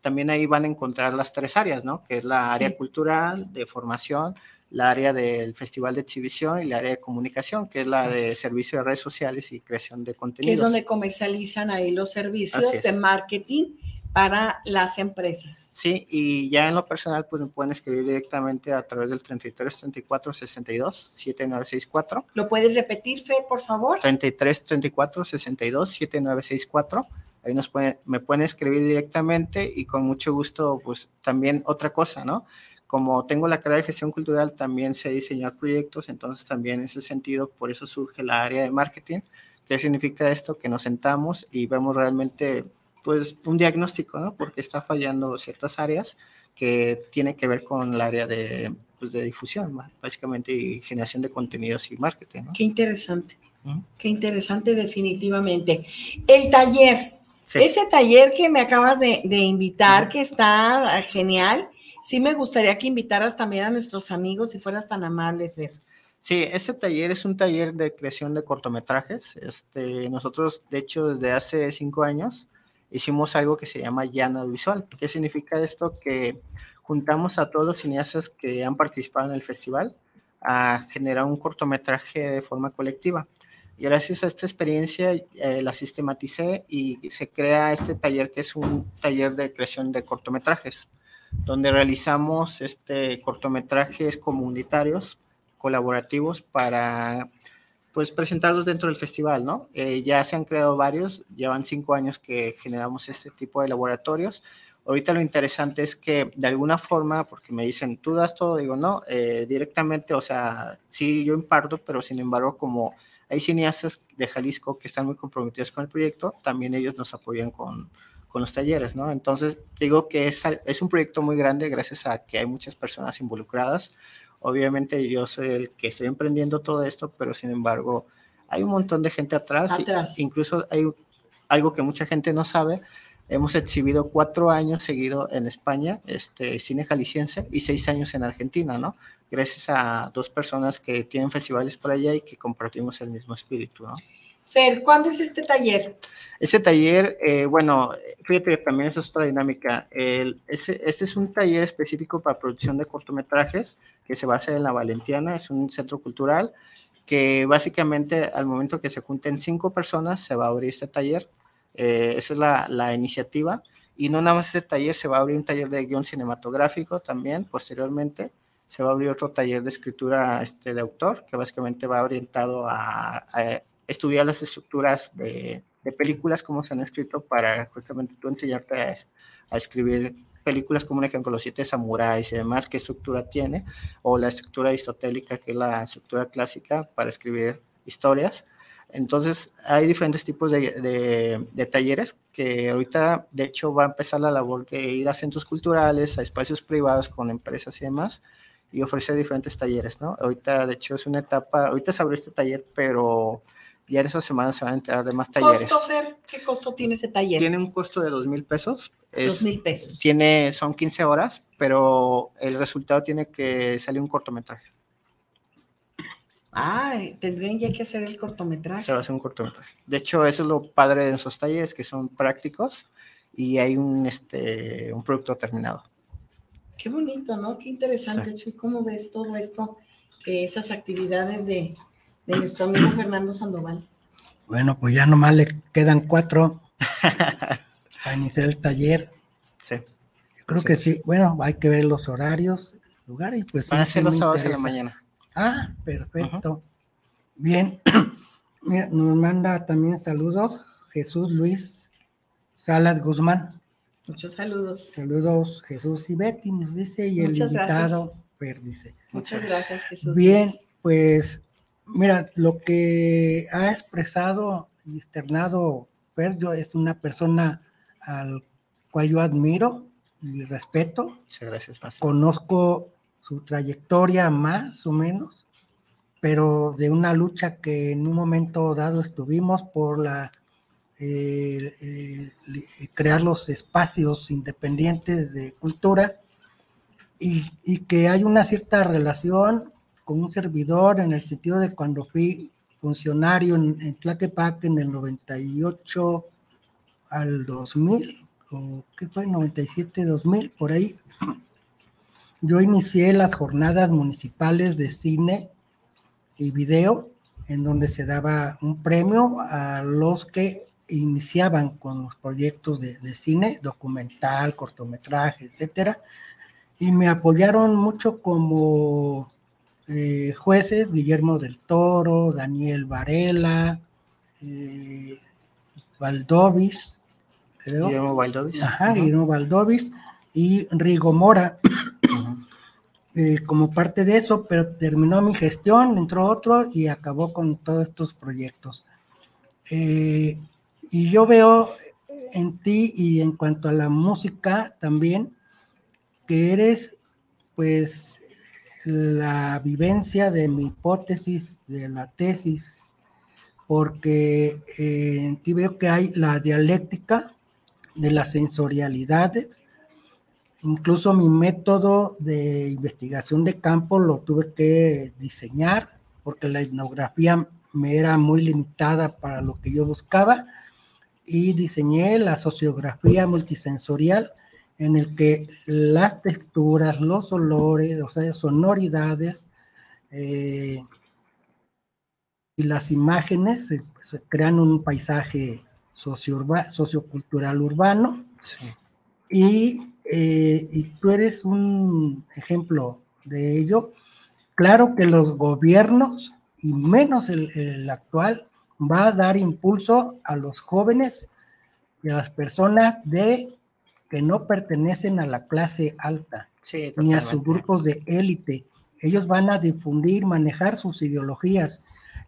también 0.00 0.30
ahí 0.30 0.46
van 0.46 0.64
a 0.64 0.68
encontrar 0.68 1.12
las 1.14 1.32
tres 1.32 1.56
áreas, 1.56 1.84
¿no? 1.84 2.02
Que 2.04 2.18
es 2.18 2.24
la 2.24 2.42
Sí. 2.44 2.50
área 2.54 2.76
cultural, 2.76 3.52
de 3.52 3.66
formación, 3.66 4.34
la 4.70 4.90
área 4.90 5.12
del 5.12 5.54
festival 5.54 5.94
de 5.94 6.00
exhibición 6.02 6.62
y 6.62 6.66
la 6.66 6.78
área 6.78 6.90
de 6.90 7.00
comunicación, 7.00 7.68
que 7.68 7.80
es 7.82 7.86
la 7.86 8.06
Sí. 8.08 8.14
de 8.14 8.34
servicio 8.34 8.78
de 8.78 8.84
redes 8.84 8.98
sociales 9.00 9.50
y 9.52 9.60
creación 9.60 10.04
de 10.04 10.12
que 10.12 10.18
contenidos. 10.18 10.54
es 10.54 10.60
donde 10.60 10.84
comercializan 10.84 11.70
ahí 11.70 11.90
los 11.92 12.10
servicios 12.12 12.82
de 12.82 12.92
marketing 12.92 13.74
para 14.12 14.60
las 14.64 14.98
empresas. 14.98 15.56
Sí, 15.56 16.06
y 16.10 16.50
ya 16.50 16.68
en 16.68 16.74
lo 16.74 16.86
personal, 16.86 17.26
pues 17.26 17.42
me 17.42 17.48
pueden 17.48 17.72
escribir 17.72 18.04
directamente 18.04 18.72
a 18.72 18.82
través 18.86 19.10
del 19.10 19.22
33 19.22 19.78
34 19.78 20.32
62 20.32 20.96
7964. 20.96 22.26
¿Lo 22.34 22.48
puedes 22.48 22.74
repetir, 22.74 23.22
Fer, 23.22 23.44
por 23.48 23.60
favor? 23.60 24.00
33 24.00 24.64
34 24.64 25.24
62 25.24 25.90
7964. 25.90 27.06
Ahí 27.44 27.54
nos 27.54 27.68
pueden, 27.68 27.98
me 28.04 28.20
pueden 28.20 28.42
escribir 28.42 28.82
directamente 28.82 29.70
y 29.74 29.84
con 29.84 30.02
mucho 30.02 30.32
gusto, 30.32 30.80
pues 30.84 31.08
también 31.22 31.62
otra 31.66 31.90
cosa, 31.92 32.24
¿no? 32.24 32.44
Como 32.86 33.26
tengo 33.26 33.46
la 33.48 33.60
carrera 33.60 33.78
de 33.78 33.82
gestión 33.84 34.10
cultural, 34.10 34.54
también 34.54 34.94
sé 34.94 35.10
diseñar 35.10 35.56
proyectos, 35.56 36.08
entonces 36.08 36.46
también 36.46 36.80
en 36.80 36.86
ese 36.86 37.02
sentido, 37.02 37.48
por 37.48 37.70
eso 37.70 37.86
surge 37.86 38.22
la 38.22 38.42
área 38.42 38.62
de 38.62 38.70
marketing. 38.70 39.20
¿Qué 39.68 39.78
significa 39.78 40.30
esto? 40.30 40.56
Que 40.56 40.70
nos 40.70 40.82
sentamos 40.82 41.46
y 41.50 41.66
vemos 41.66 41.94
realmente 41.94 42.64
pues 43.08 43.38
un 43.46 43.56
diagnóstico, 43.56 44.18
¿no? 44.18 44.34
Porque 44.34 44.60
está 44.60 44.82
fallando 44.82 45.38
ciertas 45.38 45.78
áreas 45.78 46.18
que 46.54 47.06
tiene 47.10 47.36
que 47.36 47.46
ver 47.46 47.64
con 47.64 47.94
el 47.94 48.00
área 48.02 48.26
de, 48.26 48.74
pues, 48.98 49.12
de 49.12 49.22
difusión, 49.22 49.74
básicamente, 50.02 50.52
y 50.52 50.82
generación 50.82 51.22
de 51.22 51.30
contenidos 51.30 51.90
y 51.90 51.96
marketing. 51.96 52.42
¿no? 52.42 52.52
Qué 52.52 52.64
interesante. 52.64 53.38
Qué 53.96 54.08
interesante 54.08 54.74
definitivamente. 54.74 55.86
El 56.26 56.50
taller, 56.50 57.14
ese 57.54 57.86
taller 57.86 58.30
que 58.36 58.50
me 58.50 58.60
acabas 58.60 59.00
de, 59.00 59.22
invitar, 59.24 60.10
que 60.10 60.20
está 60.20 61.00
genial, 61.00 61.66
sí 62.02 62.20
me 62.20 62.34
gustaría 62.34 62.76
que 62.76 62.88
invitaras 62.88 63.36
también 63.36 63.64
a 63.64 63.70
nuestros 63.70 64.10
amigos 64.10 64.50
si 64.50 64.58
fueras 64.58 64.86
tan 64.86 65.02
amable, 65.02 65.48
Fer. 65.48 65.70
Sí, 66.20 66.46
este 66.52 66.74
taller 66.74 67.10
es 67.10 67.24
un 67.24 67.38
taller 67.38 67.72
de 67.72 67.94
creación 67.94 68.34
de 68.34 68.44
cortometrajes. 68.44 69.34
Este, 69.38 70.10
nosotros, 70.10 70.64
de 70.68 70.76
hecho, 70.76 71.08
desde 71.08 71.32
hace 71.32 71.72
cinco 71.72 72.02
años, 72.02 72.48
hicimos 72.90 73.36
algo 73.36 73.56
que 73.56 73.66
se 73.66 73.80
llama 73.80 74.04
llano 74.04 74.46
visual. 74.46 74.86
¿Qué 74.98 75.08
significa 75.08 75.60
esto? 75.60 75.98
Que 76.00 76.40
juntamos 76.82 77.38
a 77.38 77.50
todos 77.50 77.66
los 77.66 77.78
cineastas 77.80 78.28
que 78.30 78.64
han 78.64 78.76
participado 78.76 79.28
en 79.28 79.34
el 79.34 79.42
festival 79.42 79.96
a 80.40 80.86
generar 80.90 81.24
un 81.24 81.36
cortometraje 81.36 82.30
de 82.30 82.42
forma 82.42 82.70
colectiva. 82.70 83.26
Y 83.76 83.84
gracias 83.84 84.24
a 84.24 84.26
esta 84.26 84.46
experiencia 84.46 85.12
eh, 85.12 85.62
la 85.62 85.72
sistematicé 85.72 86.64
y 86.68 86.98
se 87.10 87.28
crea 87.28 87.72
este 87.72 87.94
taller 87.94 88.32
que 88.32 88.40
es 88.40 88.56
un 88.56 88.90
taller 89.00 89.36
de 89.36 89.52
creación 89.52 89.92
de 89.92 90.04
cortometrajes, 90.04 90.88
donde 91.30 91.70
realizamos 91.70 92.60
este, 92.60 93.20
cortometrajes 93.20 94.16
comunitarios, 94.16 95.18
colaborativos 95.58 96.42
para 96.42 97.28
pues 97.92 98.10
presentarlos 98.10 98.64
dentro 98.64 98.88
del 98.88 98.96
festival, 98.96 99.44
¿no? 99.44 99.68
Eh, 99.72 100.02
ya 100.02 100.22
se 100.24 100.36
han 100.36 100.44
creado 100.44 100.76
varios, 100.76 101.24
llevan 101.34 101.64
cinco 101.64 101.94
años 101.94 102.18
que 102.18 102.54
generamos 102.60 103.08
este 103.08 103.30
tipo 103.30 103.62
de 103.62 103.68
laboratorios. 103.68 104.42
Ahorita 104.86 105.12
lo 105.12 105.20
interesante 105.20 105.82
es 105.82 105.96
que 105.96 106.30
de 106.34 106.48
alguna 106.48 106.78
forma, 106.78 107.24
porque 107.24 107.52
me 107.52 107.64
dicen, 107.64 107.98
tú 107.98 108.14
das 108.14 108.34
todo, 108.34 108.56
digo, 108.56 108.76
no, 108.76 109.02
eh, 109.06 109.46
directamente, 109.48 110.14
o 110.14 110.20
sea, 110.20 110.78
sí, 110.88 111.24
yo 111.24 111.34
imparto, 111.34 111.78
pero 111.78 112.00
sin 112.00 112.18
embargo, 112.20 112.56
como 112.56 112.94
hay 113.28 113.40
cineastas 113.40 114.02
de 114.16 114.26
Jalisco 114.26 114.78
que 114.78 114.88
están 114.88 115.06
muy 115.06 115.16
comprometidos 115.16 115.72
con 115.72 115.84
el 115.84 115.90
proyecto, 115.90 116.36
también 116.42 116.74
ellos 116.74 116.96
nos 116.96 117.12
apoyan 117.12 117.50
con, 117.50 117.90
con 118.28 118.42
los 118.42 118.52
talleres, 118.52 118.94
¿no? 118.94 119.10
Entonces, 119.10 119.58
digo 119.78 120.08
que 120.08 120.28
es, 120.28 120.42
es 120.64 120.82
un 120.82 120.88
proyecto 120.88 121.22
muy 121.22 121.36
grande 121.36 121.68
gracias 121.68 122.06
a 122.06 122.24
que 122.24 122.38
hay 122.38 122.46
muchas 122.46 122.74
personas 122.74 123.20
involucradas. 123.20 123.92
Obviamente 124.40 125.08
yo 125.08 125.26
soy 125.26 125.48
el 125.48 125.70
que 125.70 125.88
estoy 125.88 126.06
emprendiendo 126.06 126.60
todo 126.60 126.84
esto, 126.84 127.12
pero 127.16 127.34
sin 127.34 127.50
embargo 127.50 128.06
hay 128.48 128.62
un 128.62 128.70
montón 128.70 129.02
de 129.02 129.10
gente 129.10 129.36
atrás. 129.36 129.72
incluso 130.16 130.66
hay 130.70 130.84
algo 131.48 131.72
que 131.72 131.82
mucha 131.82 132.06
gente 132.06 132.32
no 132.32 132.44
sabe. 132.44 132.80
Hemos 133.28 133.54
exhibido 133.54 134.08
cuatro 134.08 134.50
años 134.50 134.82
seguido 134.82 135.28
en 135.30 135.46
España, 135.46 136.00
este, 136.06 136.58
cine 136.58 136.84
jalisciense, 136.84 137.46
y 137.50 137.60
seis 137.60 137.86
años 137.88 138.14
en 138.14 138.22
Argentina, 138.22 138.78
¿no? 138.78 138.96
Gracias 139.30 139.68
a 139.68 140.10
dos 140.14 140.30
personas 140.30 140.78
que 140.78 141.04
tienen 141.04 141.30
festivales 141.30 141.76
por 141.76 141.90
allá 141.90 142.14
y 142.14 142.22
que 142.22 142.38
compartimos 142.38 143.00
el 143.02 143.10
mismo 143.10 143.34
espíritu, 143.34 143.86
¿no? 143.86 143.94
Fer, 144.48 144.82
¿cuándo 144.82 145.10
es 145.10 145.20
este 145.20 145.42
taller? 145.42 145.98
Este 146.40 146.58
taller, 146.58 147.18
eh, 147.20 147.44
bueno, 147.44 147.90
fíjate 148.24 148.50
que 148.50 148.56
también 148.56 148.88
es 148.88 148.96
otra 148.96 149.26
dinámica. 149.26 149.86
El, 149.90 150.40
este 150.46 150.88
es 150.88 151.16
un 151.16 151.32
taller 151.34 151.62
específico 151.62 152.20
para 152.20 152.38
producción 152.38 152.78
de 152.78 152.86
cortometrajes 152.86 153.76
que 154.06 154.16
se 154.16 154.24
basa 154.24 154.56
en 154.56 154.62
La 154.62 154.72
Valentiana, 154.72 155.36
es 155.36 155.50
un 155.50 155.70
centro 155.70 155.98
cultural 155.98 156.54
que 157.04 157.46
básicamente 157.46 158.24
al 158.24 158.46
momento 158.46 158.80
que 158.80 158.90
se 158.90 159.00
junten 159.00 159.38
cinco 159.38 159.70
personas 159.70 160.20
se 160.20 160.34
va 160.34 160.46
a 160.46 160.48
abrir 160.48 160.70
este 160.70 160.86
taller. 160.86 161.28
Eh, 161.74 162.14
esa 162.16 162.34
es 162.34 162.38
la, 162.38 162.66
la, 162.68 162.92
iniciativa. 162.94 163.62
Y 163.96 164.10
no 164.10 164.20
nada 164.22 164.36
más 164.36 164.46
este 164.46 164.62
taller, 164.62 164.94
se 164.94 165.08
va 165.08 165.18
a 165.18 165.20
abrir 165.20 165.36
un 165.36 165.44
taller 165.44 165.68
de 165.68 165.86
guion 165.86 166.04
cinematográfico 166.04 167.00
también 167.00 167.44
posteriormente. 167.44 168.32
Se 168.66 168.82
va 168.82 168.90
a 168.90 168.92
abrir 168.92 169.08
otro 169.08 169.30
taller 169.30 169.62
de 169.62 169.70
escritura 169.70 170.42
este, 170.42 170.74
de 170.74 170.80
autor, 170.82 171.24
que 171.24 171.36
básicamente 171.36 171.86
va 171.86 172.02
orientado 172.02 172.68
a, 172.68 173.26
a 173.32 173.62
estudiar 173.88 174.26
las 174.26 174.42
estructuras 174.42 175.16
de, 175.16 175.64
de, 175.82 175.92
películas, 175.92 176.42
como 176.42 176.62
se 176.62 176.74
han 176.74 176.80
escrito, 176.80 177.20
para 177.20 177.66
justamente 177.66 178.14
tú 178.20 178.28
enseñarte 178.28 178.80
a, 178.80 178.94
a, 179.50 179.56
escribir 179.56 180.14
películas 180.44 180.84
como 180.84 180.98
un 180.98 181.04
ejemplo, 181.04 181.32
Los 181.32 181.42
Siete 181.42 181.64
Samuráis 181.64 182.30
y 182.32 182.36
demás, 182.36 182.68
qué 182.68 182.76
estructura 182.76 183.28
tiene, 183.28 183.64
o 184.02 184.18
la 184.18 184.28
estructura 184.28 184.68
aristotélica, 184.68 185.38
que 185.38 185.52
es 185.52 185.56
la 185.56 185.82
estructura 185.82 186.26
clásica 186.26 186.88
para 186.94 187.08
escribir 187.08 187.60
historias. 187.84 188.44
Entonces, 188.90 189.52
hay 189.64 189.86
diferentes 189.86 190.24
tipos 190.24 190.50
de, 190.50 190.70
de, 190.80 191.46
de, 191.52 191.66
talleres 191.66 192.16
que 192.32 192.70
ahorita, 192.70 193.26
de 193.30 193.44
hecho, 193.44 193.74
va 193.74 193.84
a 193.84 193.88
empezar 193.88 194.20
la 194.20 194.30
labor 194.30 194.66
de 194.66 194.80
ir 194.80 195.08
a 195.08 195.14
centros 195.14 195.44
culturales, 195.44 196.18
a 196.18 196.22
espacios 196.22 196.62
privados 196.62 197.08
con 197.08 197.30
empresas 197.30 197.80
y 197.82 197.84
demás, 197.84 198.22
y 198.72 198.82
ofrecer 198.82 199.16
diferentes 199.16 199.56
talleres, 199.56 200.00
¿no? 200.00 200.16
Ahorita, 200.20 200.66
de 200.66 200.74
hecho, 200.74 200.94
es 200.94 201.06
una 201.06 201.20
etapa, 201.20 201.68
ahorita 201.68 201.92
se 201.92 202.02
abrió 202.02 202.14
este 202.14 202.30
taller, 202.30 202.66
pero 202.74 203.42
ya 203.88 204.00
en 204.00 204.06
esa 204.06 204.20
semana 204.20 204.52
se 204.52 204.64
van 204.64 204.74
a 204.74 204.76
enterar 204.76 205.04
de 205.04 205.12
más 205.12 205.30
talleres. 205.30 205.70
¿Costo, 205.70 205.86
Fer? 205.86 206.16
¿Qué 206.26 206.42
costo 206.42 206.74
tiene 206.74 206.94
ese 206.94 207.08
taller? 207.08 207.38
Tiene 207.38 207.56
un 207.56 207.70
costo 207.70 208.00
de 208.00 208.10
dos 208.10 208.26
mil 208.26 208.44
pesos. 208.44 208.92
Dos 209.12 209.42
mil 209.42 209.60
pesos. 209.60 209.98
Tiene, 209.98 210.52
son 210.52 210.74
15 210.74 211.04
horas, 211.04 211.42
pero 211.56 212.32
el 212.40 212.54
resultado 212.54 213.02
tiene 213.02 213.28
que 213.28 213.78
salir 213.78 214.00
un 214.00 214.08
cortometraje. 214.08 214.72
Ah, 216.52 216.98
tendrían 217.20 217.58
ya 217.58 217.70
que 217.70 217.82
hacer 217.82 218.02
el 218.02 218.18
cortometraje. 218.18 218.82
Se 218.82 218.92
va 218.92 218.98
a 218.98 219.00
hacer 219.00 219.14
un 219.14 219.20
cortometraje. 219.20 219.76
De 219.86 219.96
hecho, 219.96 220.26
eso 220.26 220.42
es 220.42 220.48
lo 220.48 220.70
padre 220.72 221.06
de 221.06 221.14
esos 221.14 221.38
talleres, 221.38 221.72
que 221.72 221.84
son 221.84 222.08
prácticos 222.08 222.86
y 223.32 223.58
hay 223.58 223.76
un, 223.76 224.06
este, 224.06 224.92
un 224.92 225.02
producto 225.02 225.36
terminado. 225.36 225.84
Qué 226.76 226.88
bonito, 226.88 227.36
¿no? 227.36 227.58
Qué 227.58 227.68
interesante, 227.68 228.34
Chuy. 228.34 228.52
¿Cómo 228.52 228.82
ves 228.82 229.10
todo 229.10 229.36
esto? 229.36 229.76
Que 230.24 230.44
esas 230.44 230.70
actividades 230.70 231.46
de, 231.46 231.76
de 232.28 232.36
nuestro 232.36 232.66
amigo 232.66 232.92
Fernando 232.92 233.32
Sandoval. 233.32 233.82
Bueno, 234.46 234.78
pues 234.78 234.94
ya 234.94 235.06
nomás 235.06 235.34
le 235.34 235.48
quedan 235.72 236.00
cuatro 236.00 236.60
para 238.04 238.16
iniciar 238.16 238.46
el 238.48 238.58
taller. 238.58 239.10
Sí. 239.62 239.76
creo 240.44 240.62
que 240.62 240.76
sí. 240.76 241.00
Bueno, 241.06 241.38
hay 241.40 241.54
que 241.54 241.70
ver 241.70 241.86
los 241.86 242.08
horarios, 242.08 242.74
lugares, 243.06 243.46
pues. 243.50 243.68
Van 243.70 243.80
a 243.80 243.86
ser 243.86 244.04
los 244.04 244.18
sábados 244.18 244.42
de 244.42 244.50
la 244.50 244.58
mañana. 244.58 245.02
Ah, 245.34 245.70
perfecto. 245.84 246.62
Bien. 247.34 247.80
Mira, 248.62 248.88
nos 248.90 249.16
manda 249.16 249.64
también 249.64 249.98
saludos 249.98 250.60
Jesús 250.92 251.30
Luis 251.30 251.90
Salas 252.54 253.00
Guzmán. 253.00 253.58
Muchos 254.06 254.34
saludos. 254.34 254.90
Saludos 254.94 255.62
Jesús 255.62 256.10
y 256.10 256.14
Betty, 256.14 256.52
nos 256.52 256.74
dice, 256.74 257.06
y 257.06 257.20
el 257.20 257.34
invitado 257.34 258.14
Fer 258.38 258.60
dice. 258.60 258.94
Muchas 259.12 259.42
gracias, 259.44 259.84
Jesús. 259.84 260.14
Bien, 260.14 260.52
pues 260.82 261.42
Mira, 261.94 262.30
lo 262.34 262.58
que 262.58 263.46
ha 263.52 263.70
expresado 263.70 264.68
y 264.84 264.98
externado 264.98 265.88
Ferdio 266.14 266.52
es 266.52 266.74
una 266.74 267.00
persona 267.00 267.62
al 268.00 268.44
cual 268.90 269.08
yo 269.08 269.20
admiro 269.20 269.86
y 270.22 270.44
respeto. 270.44 271.10
Muchas 271.10 271.48
gracias, 271.48 271.98
Conozco 271.98 272.88
su 273.20 273.40
trayectoria 273.40 274.30
más 274.30 274.86
o 274.86 274.92
menos, 274.92 275.46
pero 276.20 276.74
de 276.76 276.90
una 276.90 277.12
lucha 277.14 277.56
que 277.56 277.92
en 277.92 278.06
un 278.06 278.14
momento 278.14 278.74
dado 278.74 279.00
estuvimos 279.00 279.62
por 279.62 279.98
la 279.98 280.32
eh, 280.98 281.72
eh, 281.80 282.30
crear 282.94 283.22
los 283.22 283.48
espacios 283.48 284.32
independientes 284.32 285.32
de 285.32 285.52
cultura 285.52 286.16
y, 287.20 287.44
y, 287.62 287.78
que 287.84 288.08
hay 288.08 288.24
una 288.24 288.42
cierta 288.42 288.82
relación 288.82 289.72
con 290.08 290.22
un 290.22 290.32
servidor 290.32 291.00
en 291.00 291.12
el 291.12 291.20
sentido 291.20 291.58
de 291.58 291.74
cuando 291.74 292.06
fui 292.06 292.50
funcionario 292.80 293.56
en, 293.56 293.76
en 293.82 293.98
en 294.62 294.78
el 294.78 294.90
98 294.90 296.24
al 297.10 297.44
2000, 297.44 298.16
o 298.52 298.84
qué 298.96 299.06
fue, 299.08 299.26
97, 299.26 300.06
2000, 300.06 300.50
por 300.52 300.72
ahí. 300.72 300.96
Yo 302.40 302.58
inicié 302.62 303.12
las 303.12 303.34
jornadas 303.34 303.90
municipales 303.90 304.78
de 304.78 304.88
cine 304.88 305.50
y 306.38 306.52
video, 306.52 307.10
en 307.46 307.62
donde 307.62 307.88
se 307.88 308.06
daba 308.06 308.56
un 308.62 308.82
premio 308.82 309.36
a 309.40 309.82
los 309.82 310.24
que 310.24 310.68
iniciaban 310.88 311.76
con 311.76 312.04
los 312.04 312.16
proyectos 312.16 312.80
de, 312.80 312.98
de 313.00 313.12
cine, 313.12 313.60
documental, 313.62 314.56
cortometraje, 314.56 315.44
etcétera, 315.44 316.00
y 316.78 316.92
me 316.92 317.08
apoyaron 317.08 317.76
mucho 317.76 318.22
como 318.22 319.28
eh, 319.88 320.34
jueces, 320.36 320.92
Guillermo 320.92 321.38
del 321.38 321.58
Toro, 321.58 322.32
Daniel 322.32 322.84
Varela, 322.84 323.80
eh, 324.42 325.18
Valdovis, 325.98 327.00
creo. 327.58 327.86
Guillermo 327.86 328.14
Valdovis. 328.14 328.62
Ajá. 328.62 328.92
Guillermo 328.92 329.26
Valdovis 329.26 329.90
y 330.34 330.68
Rigo 330.70 331.12
Mora 331.12 331.58
eh, 333.14 333.40
como 333.44 333.72
parte 333.72 334.04
de 334.04 334.16
eso, 334.16 334.46
pero 334.48 334.68
terminó 334.76 335.20
mi 335.22 335.34
gestión, 335.34 335.98
entró 335.98 336.26
otro 336.26 336.66
y 336.72 336.86
acabó 336.86 337.32
con 337.32 337.56
todos 337.56 337.88
estos 337.88 338.14
proyectos. 338.14 338.84
Eh, 339.70 340.38
y 340.90 341.10
yo 341.10 341.26
veo 341.26 341.70
en 342.32 342.58
ti 342.58 342.92
y 342.94 343.20
en 343.20 343.32
cuanto 343.32 343.68
a 343.68 343.72
la 343.72 343.88
música 343.88 344.76
también, 344.78 345.34
que 346.26 346.52
eres 346.52 346.94
pues 347.56 348.17
la 348.88 349.58
vivencia 349.58 350.30
de 350.30 350.48
mi 350.48 350.66
hipótesis 350.66 351.58
de 351.66 351.88
la 351.88 352.10
tesis, 352.10 352.80
porque 353.66 354.62
eh, 354.78 355.18
en 355.20 355.36
ti 355.42 355.52
veo 355.52 355.78
que 355.78 355.88
hay 355.88 356.12
la 356.14 356.40
dialéctica 356.40 357.34
de 357.94 358.10
las 358.10 358.32
sensorialidades, 358.32 359.60
Incluso 360.62 361.14
mi 361.14 361.28
método 361.28 362.16
de 362.18 362.68
investigación 362.70 363.44
de 363.44 363.60
campo 363.60 364.00
lo 364.00 364.18
tuve 364.18 364.52
que 364.54 365.12
diseñar 365.18 366.00
porque 366.24 366.48
la 366.48 366.60
etnografía 366.60 367.48
me 367.72 367.96
era 367.96 368.18
muy 368.18 368.42
limitada 368.42 369.16
para 369.16 369.40
lo 369.40 369.60
que 369.60 369.70
yo 369.70 369.86
buscaba 369.86 370.46
y 371.24 371.52
diseñé 371.52 372.18
la 372.18 372.34
sociografía 372.34 373.28
multisensorial 373.28 374.32
en 374.78 374.96
el 374.96 375.16
que 375.16 375.46
las 375.66 376.22
texturas, 376.22 377.00
los 377.00 377.32
olores, 377.32 378.00
o 378.02 378.08
sea, 378.08 378.32
sonoridades 378.32 379.48
eh, 380.10 380.82
y 382.56 382.62
las 382.62 382.90
imágenes 382.90 383.70
eh, 383.72 383.82
se 384.02 384.22
crean 384.22 384.58
un 384.58 384.82
paisaje 384.82 385.62
sociourba- 385.94 386.68
sociocultural 386.70 387.60
urbano 387.60 388.24
Sí. 388.40 388.66
y, 389.28 389.92
eh, 390.04 390.68
y 390.72 390.84
tú 391.00 391.10
eres 391.10 391.44
un 391.44 392.24
ejemplo 392.36 393.00
de 393.24 393.58
ello. 393.58 393.92
Claro 394.54 394.94
que 394.94 395.06
los 395.06 395.36
gobiernos, 395.36 396.34
y 396.60 396.72
menos 396.72 397.28
el, 397.30 397.50
el 397.58 397.90
actual, 397.90 398.46
va 398.80 399.08
a 399.08 399.12
dar 399.12 399.36
impulso 399.36 400.20
a 400.22 400.36
los 400.36 400.60
jóvenes 400.60 401.28
y 402.02 402.10
a 402.10 402.16
las 402.16 402.30
personas 402.30 402.98
de 403.04 403.57
que 404.08 404.22
no 404.22 404.46
pertenecen 404.46 405.20
a 405.20 405.26
la 405.26 405.46
clase 405.46 405.94
alta 405.98 406.48
Sí, 406.60 406.92
ni 406.96 407.14
a 407.14 407.20
sus 407.20 407.42
grupos 407.42 407.84
de 407.84 408.02
élite. 408.06 408.64
Ellos 409.00 409.26
van 409.26 409.48
a 409.50 409.58
difundir, 409.58 410.26
manejar 410.26 410.76
sus 410.76 411.02
ideologías 411.02 411.82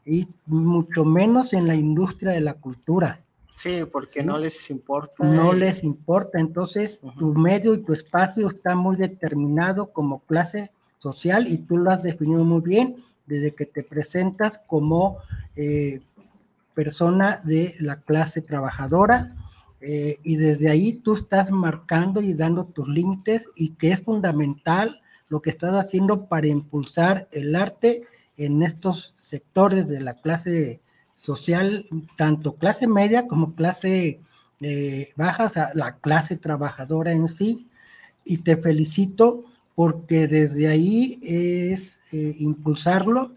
y 0.05 0.29
mucho 0.47 1.05
menos 1.05 1.53
en 1.53 1.67
la 1.67 1.75
industria 1.75 2.33
de 2.33 2.41
la 2.41 2.55
cultura. 2.55 3.21
Sí, 3.53 3.81
porque 3.91 4.21
Sí. 4.21 4.27
no 4.27 4.39
les 4.39 4.71
importa. 4.71 5.25
No 5.25 5.53
les 5.53 5.83
importa. 5.85 6.39
Entonces, 6.39 7.01
tu 7.19 7.35
medio 7.35 7.75
y 7.75 7.83
tu 7.83 7.93
espacio 7.93 8.49
está 8.49 8.77
muy 8.77 8.97
determinado 8.97 9.93
como 9.93 10.21
clase 10.21 10.71
social 10.99 11.49
y 11.49 11.59
tú 11.59 11.77
lo 11.77 11.91
has 11.91 12.03
definido 12.03 12.45
muy 12.45 12.61
bien 12.61 12.97
desde 13.27 13.55
que 13.55 13.67
te 13.67 13.83
presentas 13.83 14.59
como 14.67 15.19
eh, 15.57 16.01
persona 16.75 17.41
de 17.45 17.75
la 17.81 17.97
clase 18.01 18.41
trabajadora 18.43 19.35
eh, 19.81 20.19
y 20.23 20.37
desde 20.37 20.71
ahí 20.71 20.95
tú 20.95 21.15
estás 21.15 21.51
marcando 21.51 22.21
y 22.21 22.35
dando 22.35 22.67
tus 22.67 22.89
límites 22.89 23.49
y 23.55 23.71
que 23.71 23.93
es 23.93 24.03
fundamental 24.03 25.01
lo 25.29 25.41
que 25.41 25.51
estás 25.51 25.75
haciendo 25.75 26.27
para 26.27 26.49
impulsar 26.49 27.29
el 27.33 27.57
arte 27.57 28.03
en 28.37 28.63
estos 28.63 29.15
sectores 29.17 29.89
de 29.89 30.01
la 30.01 30.15
clase 30.15 30.81
social, 31.15 31.87
tanto 32.17 32.57
clase 32.57 32.87
media 32.87 33.27
como 33.27 33.55
clase 33.55 34.21
eh, 34.61 35.13
baja, 35.17 35.51
la 35.75 35.97
clase 35.99 36.37
trabajadora 36.37 37.13
en 37.13 37.29
sí. 37.29 37.69
Y 38.25 38.39
te 38.39 38.57
felicito 38.57 39.45
porque 39.75 40.27
desde 40.27 40.69
ahí 40.69 41.19
es 41.23 42.01
eh, 42.13 42.35
impulsarlo 42.39 43.35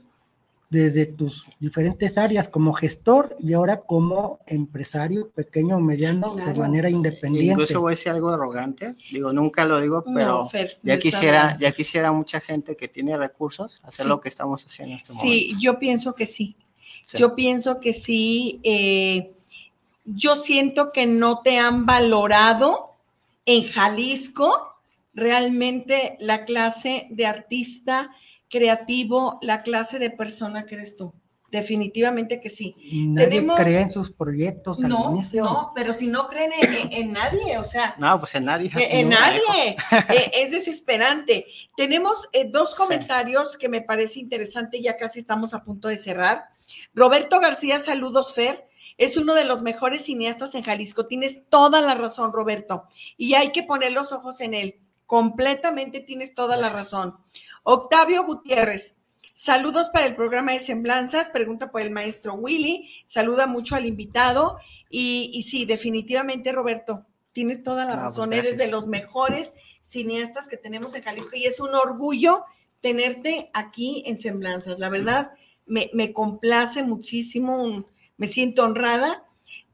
desde 0.73 1.05
tus 1.05 1.45
diferentes 1.59 2.17
áreas 2.17 2.49
como 2.49 2.73
gestor 2.73 3.35
y 3.39 3.53
ahora 3.53 3.81
como 3.81 4.39
empresario 4.47 5.29
pequeño 5.29 5.77
o 5.77 5.79
mediano 5.79 6.33
de 6.35 6.53
manera 6.55 6.89
independiente. 6.89 7.51
Incluso 7.51 7.79
voy 7.81 7.91
a 7.91 7.95
decir 7.95 8.11
algo 8.11 8.29
arrogante. 8.29 8.95
Digo, 9.11 9.31
nunca 9.31 9.65
lo 9.65 9.79
digo, 9.79 10.03
No, 10.07 10.13
pero 10.15 10.45
Fer, 10.47 10.77
ya 10.81 10.97
quisiera, 10.97 11.55
ya 11.59 11.71
quisiera 11.73 12.11
mucha 12.11 12.39
gente 12.39 12.75
que 12.75 12.87
tiene 12.87 13.15
recursos 13.17 13.79
hacer 13.83 14.03
Sí. 14.05 14.09
lo 14.09 14.19
que 14.19 14.29
estamos 14.29 14.65
haciendo 14.65 14.93
en 14.93 14.97
este 14.97 15.13
momento. 15.13 15.31
Sí, 15.31 15.55
yo 15.59 15.77
pienso 15.77 16.15
que 16.15 16.25
sí. 16.25 16.55
Sí. 17.05 17.17
Yo 17.19 17.35
pienso 17.35 17.79
que 17.79 17.93
sí. 17.93 18.59
eh, 18.63 19.31
yo 20.05 20.35
siento 20.35 20.91
que 20.91 21.05
no 21.05 21.39
te 21.43 21.59
han 21.59 21.85
valorado 21.85 22.93
en 23.45 23.63
Jalisco 23.63 24.73
realmente 25.13 26.17
la 26.19 26.43
clase 26.45 27.07
de 27.11 27.25
artista 27.27 28.09
creativo, 28.57 29.39
la 29.41 29.63
clase 29.63 29.97
de 29.99 30.11
persona 30.11 30.65
que 30.65 30.75
eres 30.75 30.95
tú. 30.95 31.11
Definitivamente 31.51 32.39
que 32.39 32.49
sí. 32.49 32.75
Nadie 33.09 33.27
tenemos- 33.29 33.59
cree 33.59 33.79
en 33.81 33.89
sus 33.91 34.11
proyectos 34.11 34.83
al 34.83 34.89
No, 34.89 35.11
inicio. 35.11 35.43
no, 35.43 35.71
pero 35.75 35.93
si 35.93 36.07
no 36.07 36.27
creen 36.27 36.51
en, 36.61 36.73
en- 36.73 36.93
en 36.93 37.11
nadie, 37.13 37.57
o 37.59 37.63
sea, 37.63 37.95
No, 37.99 38.19
pues 38.19 38.33
en 38.35 38.45
nadie. 38.45 38.71
En 38.75 39.09
nadie. 39.09 39.75
Eh, 40.09 40.31
es 40.35 40.51
desesperante. 40.51 41.45
Tenemos 41.77 42.27
eh, 42.33 42.45
dos 42.51 42.71
Sí. 42.71 42.75
comentarios 42.77 43.55
que 43.57 43.69
me 43.69 43.81
parece 43.81 44.19
interesante, 44.19 44.81
ya 44.81 44.97
casi 44.97 45.19
estamos 45.19 45.53
a 45.53 45.63
punto 45.63 45.87
de 45.89 45.97
cerrar. 45.97 46.45
Roberto 46.95 47.39
García, 47.39 47.77
saludos, 47.79 48.33
Fer. 48.33 48.67
Es 48.97 49.17
uno 49.17 49.33
de 49.35 49.45
los 49.45 49.61
mejores 49.63 50.03
cineastas 50.05 50.53
en 50.55 50.63
Jalisco. 50.63 51.07
Tienes 51.07 51.41
toda 51.49 51.81
la 51.81 51.95
razón, 51.95 52.31
Roberto. 52.31 52.83
Y 53.17 53.33
hay 53.33 53.51
que 53.51 53.63
poner 53.63 53.91
los 53.91 54.11
ojos 54.11 54.39
en 54.41 54.53
él. 54.53 54.79
Completamente 55.05 55.99
tienes 55.99 56.33
toda 56.33 56.57
la 56.57 56.69
razón. 56.69 57.17
Octavio 57.63 58.25
Gutiérrez. 58.25 58.97
Saludos 59.33 59.89
para 59.89 60.05
el 60.05 60.15
programa 60.15 60.51
de 60.51 60.59
Semblanzas. 60.59 61.29
Pregunta 61.29 61.71
por 61.71 61.81
el 61.81 61.91
maestro 61.91 62.35
Willy. 62.35 62.89
Saluda 63.05 63.47
mucho 63.47 63.75
al 63.75 63.85
invitado. 63.85 64.57
Y, 64.89 65.31
y 65.33 65.43
sí, 65.43 65.65
definitivamente, 65.65 66.51
Roberto, 66.51 67.05
tienes 67.31 67.63
toda 67.63 67.85
la 67.85 67.95
No, 67.95 68.01
pues, 68.01 68.11
razón. 68.11 68.33
Eres 68.33 68.57
de 68.57 68.67
los 68.67 68.87
mejores 68.87 69.55
cineastas 69.81 70.47
que 70.47 70.57
tenemos 70.57 70.93
en 70.93 71.03
Jalisco 71.03 71.35
y 71.35 71.45
es 71.45 71.59
un 71.59 71.73
orgullo 71.75 72.45
tenerte 72.79 73.49
aquí 73.53 74.03
en 74.05 74.17
Semblanzas. 74.17 74.79
La 74.79 74.89
verdad, 74.89 75.31
me, 75.65 75.89
me 75.93 76.13
complace 76.13 76.83
muchísimo, 76.83 77.85
me 78.17 78.27
siento 78.27 78.63
honrada 78.63 79.25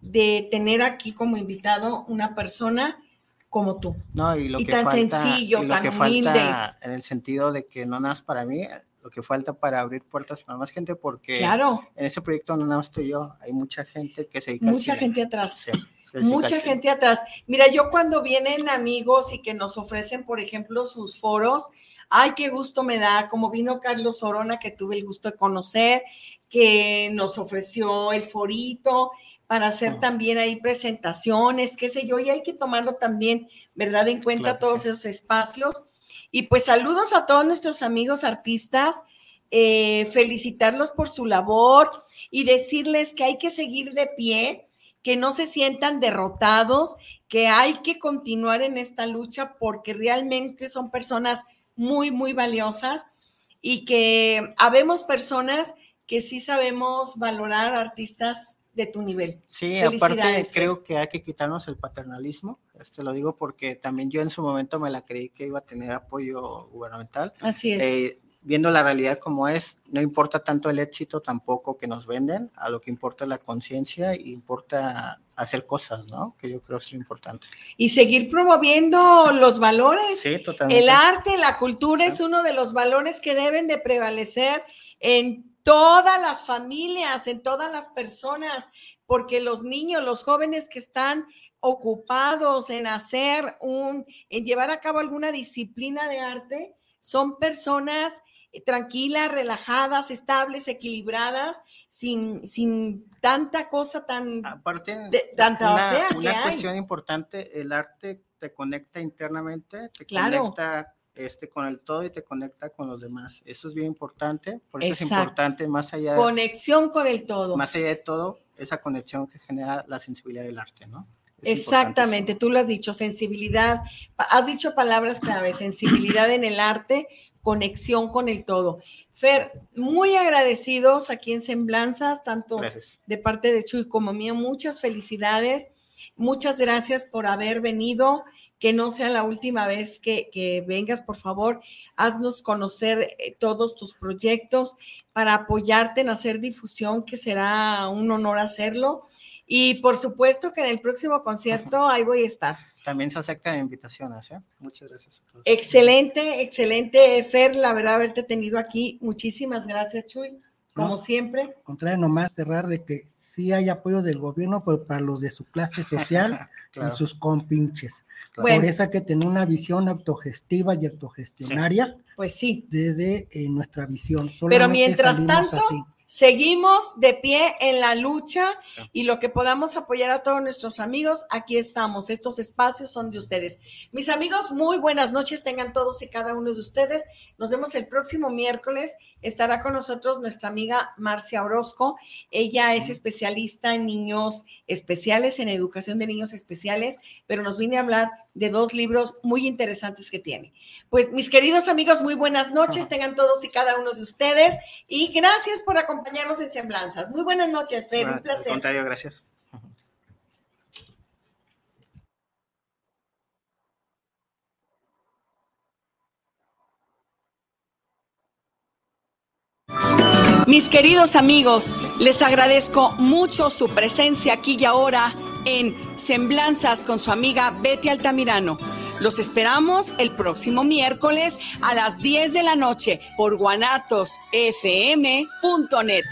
de 0.01 0.47
tener 0.49 0.82
aquí 0.82 1.13
como 1.13 1.38
invitado 1.38 2.05
una 2.07 2.36
persona 2.36 3.03
como 3.50 3.80
tú. 3.80 3.95
No, 4.14 4.36
y 4.36 4.50
lo 4.50 4.60
Y 4.60 4.66
que 4.66 4.72
tan 4.72 4.86
falta, 4.86 5.24
sencillo, 5.24 5.64
y 5.64 5.68
lo 5.68 5.74
tan 5.74 5.84
que 5.84 5.89
humilde. 5.89 6.30
falta 6.30 6.78
en 6.82 6.91
el 6.91 7.04
sentido 7.04 7.52
de 7.52 7.66
que 7.66 7.86
no 7.86 8.00
nada 8.00 8.14
más 8.14 8.22
para 8.22 8.45
mí, 8.45 8.68
lo 9.02 9.10
que 9.10 9.24
falta 9.24 9.54
para 9.54 9.80
abrir 9.82 10.04
puertas 10.04 10.43
para 10.43 10.58
más 10.58 10.72
gente, 10.72 10.95
porque 10.95 11.38
Claro, 11.38 11.82
en 11.95 12.06
ese 12.06 12.22
proyecto 12.22 12.56
no 12.58 12.66
nada 12.66 12.78
más 12.78 12.88
estoy 12.88 13.10
yo, 13.10 13.34
hay 13.41 13.52
mucha 13.52 13.86
gente 13.86 14.28
que 14.28 14.41
se 14.41 14.52
dedica 14.52 14.66
mucha 14.68 14.95
gente 14.95 15.24
atrás. 15.24 15.66
Sí, 15.66 15.72
Mucha 16.22 16.60
gente 16.60 16.89
atrás. 16.89 17.22
Mira, 17.45 17.68
yo 17.72 17.91
cuando 17.91 18.24
vienen 18.24 18.68
amigos 18.68 19.32
y 19.32 19.43
que 19.43 19.54
nos 19.54 19.78
ofrecen, 19.78 20.26
por 20.26 20.39
ejemplo, 20.39 20.84
sus 20.86 21.20
foros, 21.20 21.70
ay, 22.10 22.32
qué 22.36 22.50
gusto 22.50 22.82
me 22.82 22.97
da, 22.97 23.28
como 23.30 23.52
vino 23.52 23.80
Carlos 23.80 24.24
Orona, 24.24 24.58
que 24.58 24.72
tuve 24.72 24.97
el 24.97 25.06
gusto 25.06 25.30
de 25.30 25.38
conocer, 25.38 26.02
que 26.50 27.12
nos 27.14 27.38
ofreció 27.38 28.12
el 28.12 28.24
forito 28.24 29.12
para 29.50 29.70
hacer 29.70 29.93
Ujú. 29.93 30.02
también 30.02 30.38
ahí 30.38 30.58
presentaciones, 30.58 31.76
qué 31.76 31.89
sé 31.89 32.06
yo, 32.06 32.20
y 32.20 32.30
hay 32.30 32.43
que 32.43 32.54
tomarlo 32.54 32.97
también, 32.97 33.50
¿verdad? 33.74 34.08
En 34.08 34.22
cuenta 34.22 34.43
Claro 34.43 34.60
todos 34.60 34.84
sí. 34.84 34.89
esos 34.89 35.06
espacios. 35.06 35.74
Y 36.30 36.43
pues 36.43 36.66
saludos 36.66 37.14
a 37.14 37.26
todos 37.26 37.47
nuestros 37.47 37.82
amigos 37.82 38.24
artistas, 38.24 39.02
eh, 39.50 40.06
felicitarlos 40.14 40.91
por 40.91 41.10
su 41.10 41.26
labor 41.26 41.89
y 42.30 42.43
decirles 42.43 43.16
que 43.16 43.24
hay 43.24 43.39
que 43.39 43.50
seguir 43.50 43.93
de 43.93 44.06
pie, 44.16 44.68
que 45.02 45.18
no 45.18 45.34
se 45.34 45.47
sientan 45.47 46.00
derrotados, 46.00 46.95
que 47.28 47.47
hay 47.47 47.74
que 47.82 47.97
continuar 47.97 48.62
en 48.62 48.78
esta 48.78 49.08
lucha 49.08 49.56
porque 49.58 49.95
realmente 49.95 50.70
son 50.70 50.91
personas 50.91 51.45
muy, 51.76 52.12
muy 52.12 52.34
valiosas 52.34 53.08
y 53.64 53.84
que 53.86 54.54
habemos 54.60 55.02
personas 55.02 55.74
que 56.06 56.22
sí 56.22 56.39
sabemos 56.39 57.18
valorar 57.18 57.74
artistas 57.74 58.59
de 58.80 58.91
tu 58.91 59.01
nivel. 59.01 59.41
Sí, 59.45 59.80
aparte 59.80 60.45
creo 60.53 60.84
que 60.84 60.97
hay 60.97 61.07
que 61.07 61.21
quitarnos 61.21 61.67
el 61.67 61.77
paternalismo. 61.77 62.59
Este 62.80 63.03
lo 63.03 63.11
digo 63.11 63.36
porque 63.36 63.75
también 63.75 64.09
yo 64.09 64.21
en 64.21 64.30
su 64.30 64.41
momento 64.41 64.80
me 64.80 64.89
la 64.89 65.05
creí 65.05 65.30
que 65.30 65.45
iba 65.45 65.59
a 65.59 65.65
tener 65.65 65.91
apoyo 65.91 66.67
gubernamental. 66.71 67.34
Así 67.41 67.73
es. 67.73 67.80
Eh, 67.82 68.19
viendo 68.41 68.71
la 68.71 68.84
realidad 68.84 69.19
como 69.19 69.47
es, 69.47 69.82
no 69.91 70.01
importa 70.01 70.43
tanto 70.43 70.69
el 70.69 70.80
éxito 70.80 71.21
tampoco 71.21 71.77
que 71.77 71.88
nos 71.88 72.07
venden, 72.07 72.49
a 72.55 72.69
lo 72.69 72.80
que 72.80 72.89
importa 72.89 73.25
la 73.25 73.38
conciencia 73.38 74.15
y 74.15 74.32
importa 74.32 75.21
hacer 75.36 75.65
cosas, 75.65 76.07
¿no? 76.07 76.36
Que 76.38 76.49
yo 76.49 76.61
creo 76.61 76.77
es 76.77 76.91
lo 76.91 76.97
importante. 76.97 77.47
Y 77.75 77.89
seguir 77.89 78.30
promoviendo 78.30 79.32
los 79.34 79.59
valores. 79.59 80.19
Sí, 80.19 80.39
totalmente. 80.39 80.84
El 80.84 80.89
arte, 80.89 81.38
la 81.38 81.57
cultura 81.57 82.05
es 82.05 82.19
uno 82.21 82.43
de 82.43 82.53
los 82.53 82.71
valores 82.71 83.19
que 83.19 83.36
deben 83.36 83.67
de 83.67 83.77
prevalecer 83.77 84.63
en 84.99 85.49
todas 85.64 86.22
las 86.22 86.45
familias, 86.45 87.28
en 87.28 87.41
todas 87.43 87.72
las 87.72 87.89
personas, 87.89 88.70
porque 89.05 89.39
los 89.41 89.62
niños, 89.64 90.03
los 90.03 90.24
jóvenes 90.24 90.68
que 90.70 90.80
están 90.80 91.26
ocupados 91.60 92.70
en 92.70 92.88
hacer 92.88 93.57
un, 93.62 94.05
en 94.30 94.43
llevar 94.45 94.72
a 94.72 94.80
cabo 94.80 94.99
alguna 94.99 95.32
disciplina 95.32 96.07
de 96.07 96.20
arte, 96.20 96.76
son 96.99 97.38
personas 97.38 98.22
eh, 98.51 98.62
tranquilas, 98.64 99.32
relajadas, 99.32 100.10
estables, 100.12 100.68
equilibradas, 100.68 101.62
sin, 101.89 102.47
sin 102.47 103.10
tanta 103.22 103.70
cosa 103.70 104.05
tan... 104.05 104.45
Aparte, 104.45 104.95
de- 105.12 105.32
tanta 105.38 105.72
una, 105.74 105.91
que 106.12 106.18
una 106.18 106.32
hay. 106.32 106.43
cuestión 106.43 106.76
importante, 106.76 107.60
el 107.60 107.72
arte 107.72 108.24
te 108.38 108.53
conecta 108.53 108.99
internamente, 108.99 109.89
te 109.89 110.05
Claro. 110.05 110.39
conecta 110.43 110.95
este, 111.20 111.49
con 111.49 111.65
el 111.65 111.82
todo 111.82 112.03
y 112.03 112.09
te 112.09 112.24
conecta 112.24 112.70
con 112.70 112.88
los 112.88 113.01
demás. 113.01 113.41
Eso 113.45 113.67
es 113.67 113.74
bien 113.74 113.88
importante, 113.88 114.61
por 114.72 114.84
eso 114.84 114.93
es 114.93 115.01
importante 115.01 115.67
más 115.67 115.93
allá, 115.93 116.15
Conexión 116.15 116.89
con 116.89 117.07
el 117.07 117.26
todo. 117.26 117.57
más 117.57 117.76
allá 117.76 117.88
de 117.88 117.97
todo, 117.97 118.39
esa 118.57 118.82
conexión 118.82 119.28
que 119.28 119.38
genera 119.38 119.84
la 119.88 119.99
sensibilidad 119.99 120.43
del 120.43 120.59
arte, 120.59 120.88
¿no? 120.88 121.07
Es 121.41 121.59
Exactamente, 121.59 122.36
tú 122.36 122.49
lo 122.49 122.59
has 122.59 122.67
dicho, 122.67 122.93
sensibilidad, 122.93 123.82
has 124.17 124.45
dicho 124.45 124.76
palabras 124.76 125.20
clave, 125.20 125.53
sensibilidad 125.53 126.30
en 126.32 126.43
el 126.43 126.59
arte, 126.59 127.07
conexión 127.41 128.09
con 128.09 128.30
el 128.30 128.45
todo. 128.45 128.80
Fer, 129.13 129.51
muy 129.76 130.15
agradecidos 130.15 131.09
aquí 131.09 131.34
en 131.34 131.41
Semblanzas, 131.41 132.24
tanto 132.24 132.57
Gracias. 132.57 132.99
de 133.05 133.17
parte 133.17 133.51
de 133.53 133.63
Chuy 133.63 133.88
como 133.88 134.13
mío, 134.13 134.36
muchas 134.36 134.82
felicidades, 134.82 135.70
muchas 136.15 136.57
gracias 136.57 137.05
por 137.05 137.26
haber 137.28 137.61
venido, 137.61 138.24
que 138.60 138.74
no 138.74 138.91
sea 138.91 139.10
la 139.10 139.24
última 139.24 139.66
vez 139.68 139.99
que, 139.99 140.30
que 140.32 140.64
vengas, 140.68 141.01
por 141.01 141.16
favor, 141.16 141.62
haznos 141.95 142.41
conocer 142.41 143.16
eh, 143.18 143.36
todos 143.39 143.76
tus 143.76 143.93
proyectos 143.93 144.76
para 145.14 145.34
apoyarte 145.34 146.01
en 146.01 146.10
hacer 146.10 146.39
difusión, 146.39 147.03
que 147.03 147.18
será 147.18 147.88
un 147.89 148.12
honor 148.12 148.38
hacerlo. 148.38 149.03
Y 149.47 149.76
por 149.76 149.97
supuesto 149.97 150.51
que 150.51 150.62
en 150.62 150.68
el 150.68 150.80
próximo 150.80 151.24
concierto 151.24 151.88
ahí 151.88 152.03
voy 152.03 152.24
a 152.24 152.28
estar. 152.28 152.57
También 152.86 153.12
se 153.12 153.20
aceptan 153.20 153.60
invitaciones, 153.60 154.30
¿eh? 154.32 154.39
Muchas 154.60 154.89
gracias 154.89 155.20
a 155.22 155.32
todos. 155.32 155.41
Excelente, 155.45 156.41
excelente, 156.41 157.24
Fer, 157.24 157.55
la 157.55 157.74
verdad, 157.74 157.95
haberte 157.95 158.24
tenido 158.24 158.57
aquí. 158.60 158.97
Muchísimas 159.01 159.68
gracias, 159.68 160.05
Chuy, 160.07 160.39
como 160.74 160.89
No. 160.89 160.97
siempre. 160.97 161.55
Contrario, 161.64 161.97
nomás 161.97 162.34
cerrar 162.34 162.68
de 162.68 162.84
que 162.84 163.09
sí 163.34 163.51
hay 163.51 163.69
apoyo 163.69 164.01
del 164.01 164.19
gobierno, 164.19 164.63
pero 164.63 164.84
para 164.84 165.01
los 165.01 165.19
de 165.19 165.32
su 165.32 165.45
clase 165.45 165.84
social 165.84 166.47
Claro, 166.71 166.93
y 166.93 166.97
sus 166.97 167.15
compinches. 167.15 168.03
claro. 168.34 168.41
Bueno. 168.43 168.57
Por 168.57 168.65
eso 168.65 168.84
hay 168.84 168.89
que 168.91 169.01
tener 169.01 169.27
una 169.27 169.43
visión 169.45 169.89
autogestiva 169.89 170.75
y 170.75 170.86
autogestionaria 170.86 171.97
Pues 172.15 172.36
sí, 172.36 172.67
desde 172.69 173.27
eh, 173.32 173.49
nuestra 173.49 173.88
visión. 173.88 174.27
Pero 174.27 174.38
Solamente 174.38 174.71
mientras 174.71 175.15
salimos 175.15 175.36
tanto, 175.49 175.65
así. 175.65 175.84
Seguimos 176.10 176.99
de 176.99 177.14
pie 177.14 177.53
en 177.60 177.80
la 177.80 177.93
lucha 177.93 178.60
y 178.91 179.03
lo 179.03 179.20
que 179.20 179.30
podamos 179.30 179.78
apoyar 179.78 180.10
a 180.10 180.24
todos 180.24 180.41
nuestros 180.41 180.80
amigos, 180.80 181.24
aquí 181.30 181.55
estamos. 181.55 182.10
Estos 182.10 182.39
espacios 182.39 182.89
son 182.89 183.12
de 183.12 183.20
ustedes. 183.20 183.60
Mis 183.91 184.10
amigos, 184.10 184.49
muy 184.49 184.80
buenas 184.80 185.12
noches 185.12 185.43
tengan 185.43 185.72
todos 185.72 186.01
y 186.01 186.10
cada 186.10 186.34
uno 186.34 186.51
de 186.51 186.60
ustedes. 186.62 187.03
Nos 187.38 187.51
vemos 187.51 187.76
el 187.76 187.88
próximo 187.88 188.32
miércoles. 188.32 188.95
Estará 189.22 189.62
con 189.62 189.74
nosotros 189.74 190.20
nuestra 190.20 190.49
amiga 190.49 190.95
Marcia 190.97 191.43
Orozco. 191.43 191.95
Ella 192.32 192.74
es 192.74 192.89
especialista 192.89 193.76
en 193.76 193.86
niños 193.86 194.45
especiales, 194.66 195.38
en 195.38 195.47
educación 195.47 195.99
de 195.99 196.07
niños 196.07 196.34
especiales, 196.34 196.97
pero 197.28 197.43
nos 197.43 197.60
viene 197.60 197.78
a 197.78 197.82
hablar 197.82 198.10
de 198.34 198.49
dos 198.49 198.73
libros 198.73 199.15
muy 199.23 199.47
interesantes 199.47 200.11
que 200.11 200.19
tiene. 200.19 200.53
Pues 200.89 201.11
mis 201.11 201.30
queridos 201.30 201.67
amigos, 201.67 202.01
muy 202.01 202.15
buenas 202.15 202.51
noches 202.51 202.88
tengan 202.88 203.15
todos 203.15 203.43
y 203.43 203.49
cada 203.49 203.77
uno 203.77 203.91
de 203.91 204.01
ustedes 204.01 204.55
y 204.88 205.11
gracias 205.13 205.61
por 205.61 205.77
acompañarnos 205.77 206.39
en 206.39 206.51
Semblanzas. 206.51 207.09
Muy 207.11 207.23
buenas 207.23 207.49
noches, 207.49 207.88
Fer, 207.89 208.07
un 208.07 208.13
Al 208.15 208.21
placer. 208.21 208.51
contrario, 208.51 208.84
gracias. 208.86 209.23
Mis 220.47 220.67
queridos 220.67 221.15
amigos, 221.15 221.86
les 221.99 222.23
agradezco 222.23 222.91
mucho 222.97 223.51
su 223.51 223.69
presencia 223.69 224.34
aquí 224.34 224.57
y 224.59 224.65
ahora 224.65 225.13
en 225.50 225.76
Semblanzas 225.97 226.86
con 226.86 227.00
su 227.00 227.12
amiga 227.12 227.52
Betty 227.62 227.89
Altamirano. 227.89 228.60
Los 229.00 229.18
esperamos 229.18 229.95
el 229.97 230.12
próximo 230.12 230.64
miércoles 230.64 231.39
a 231.62 231.74
las 231.74 231.97
10 231.97 232.34
de 232.34 232.43
la 232.43 232.56
noche 232.56 233.02
por 233.18 233.38
guanatosfm.net. 233.38 236.06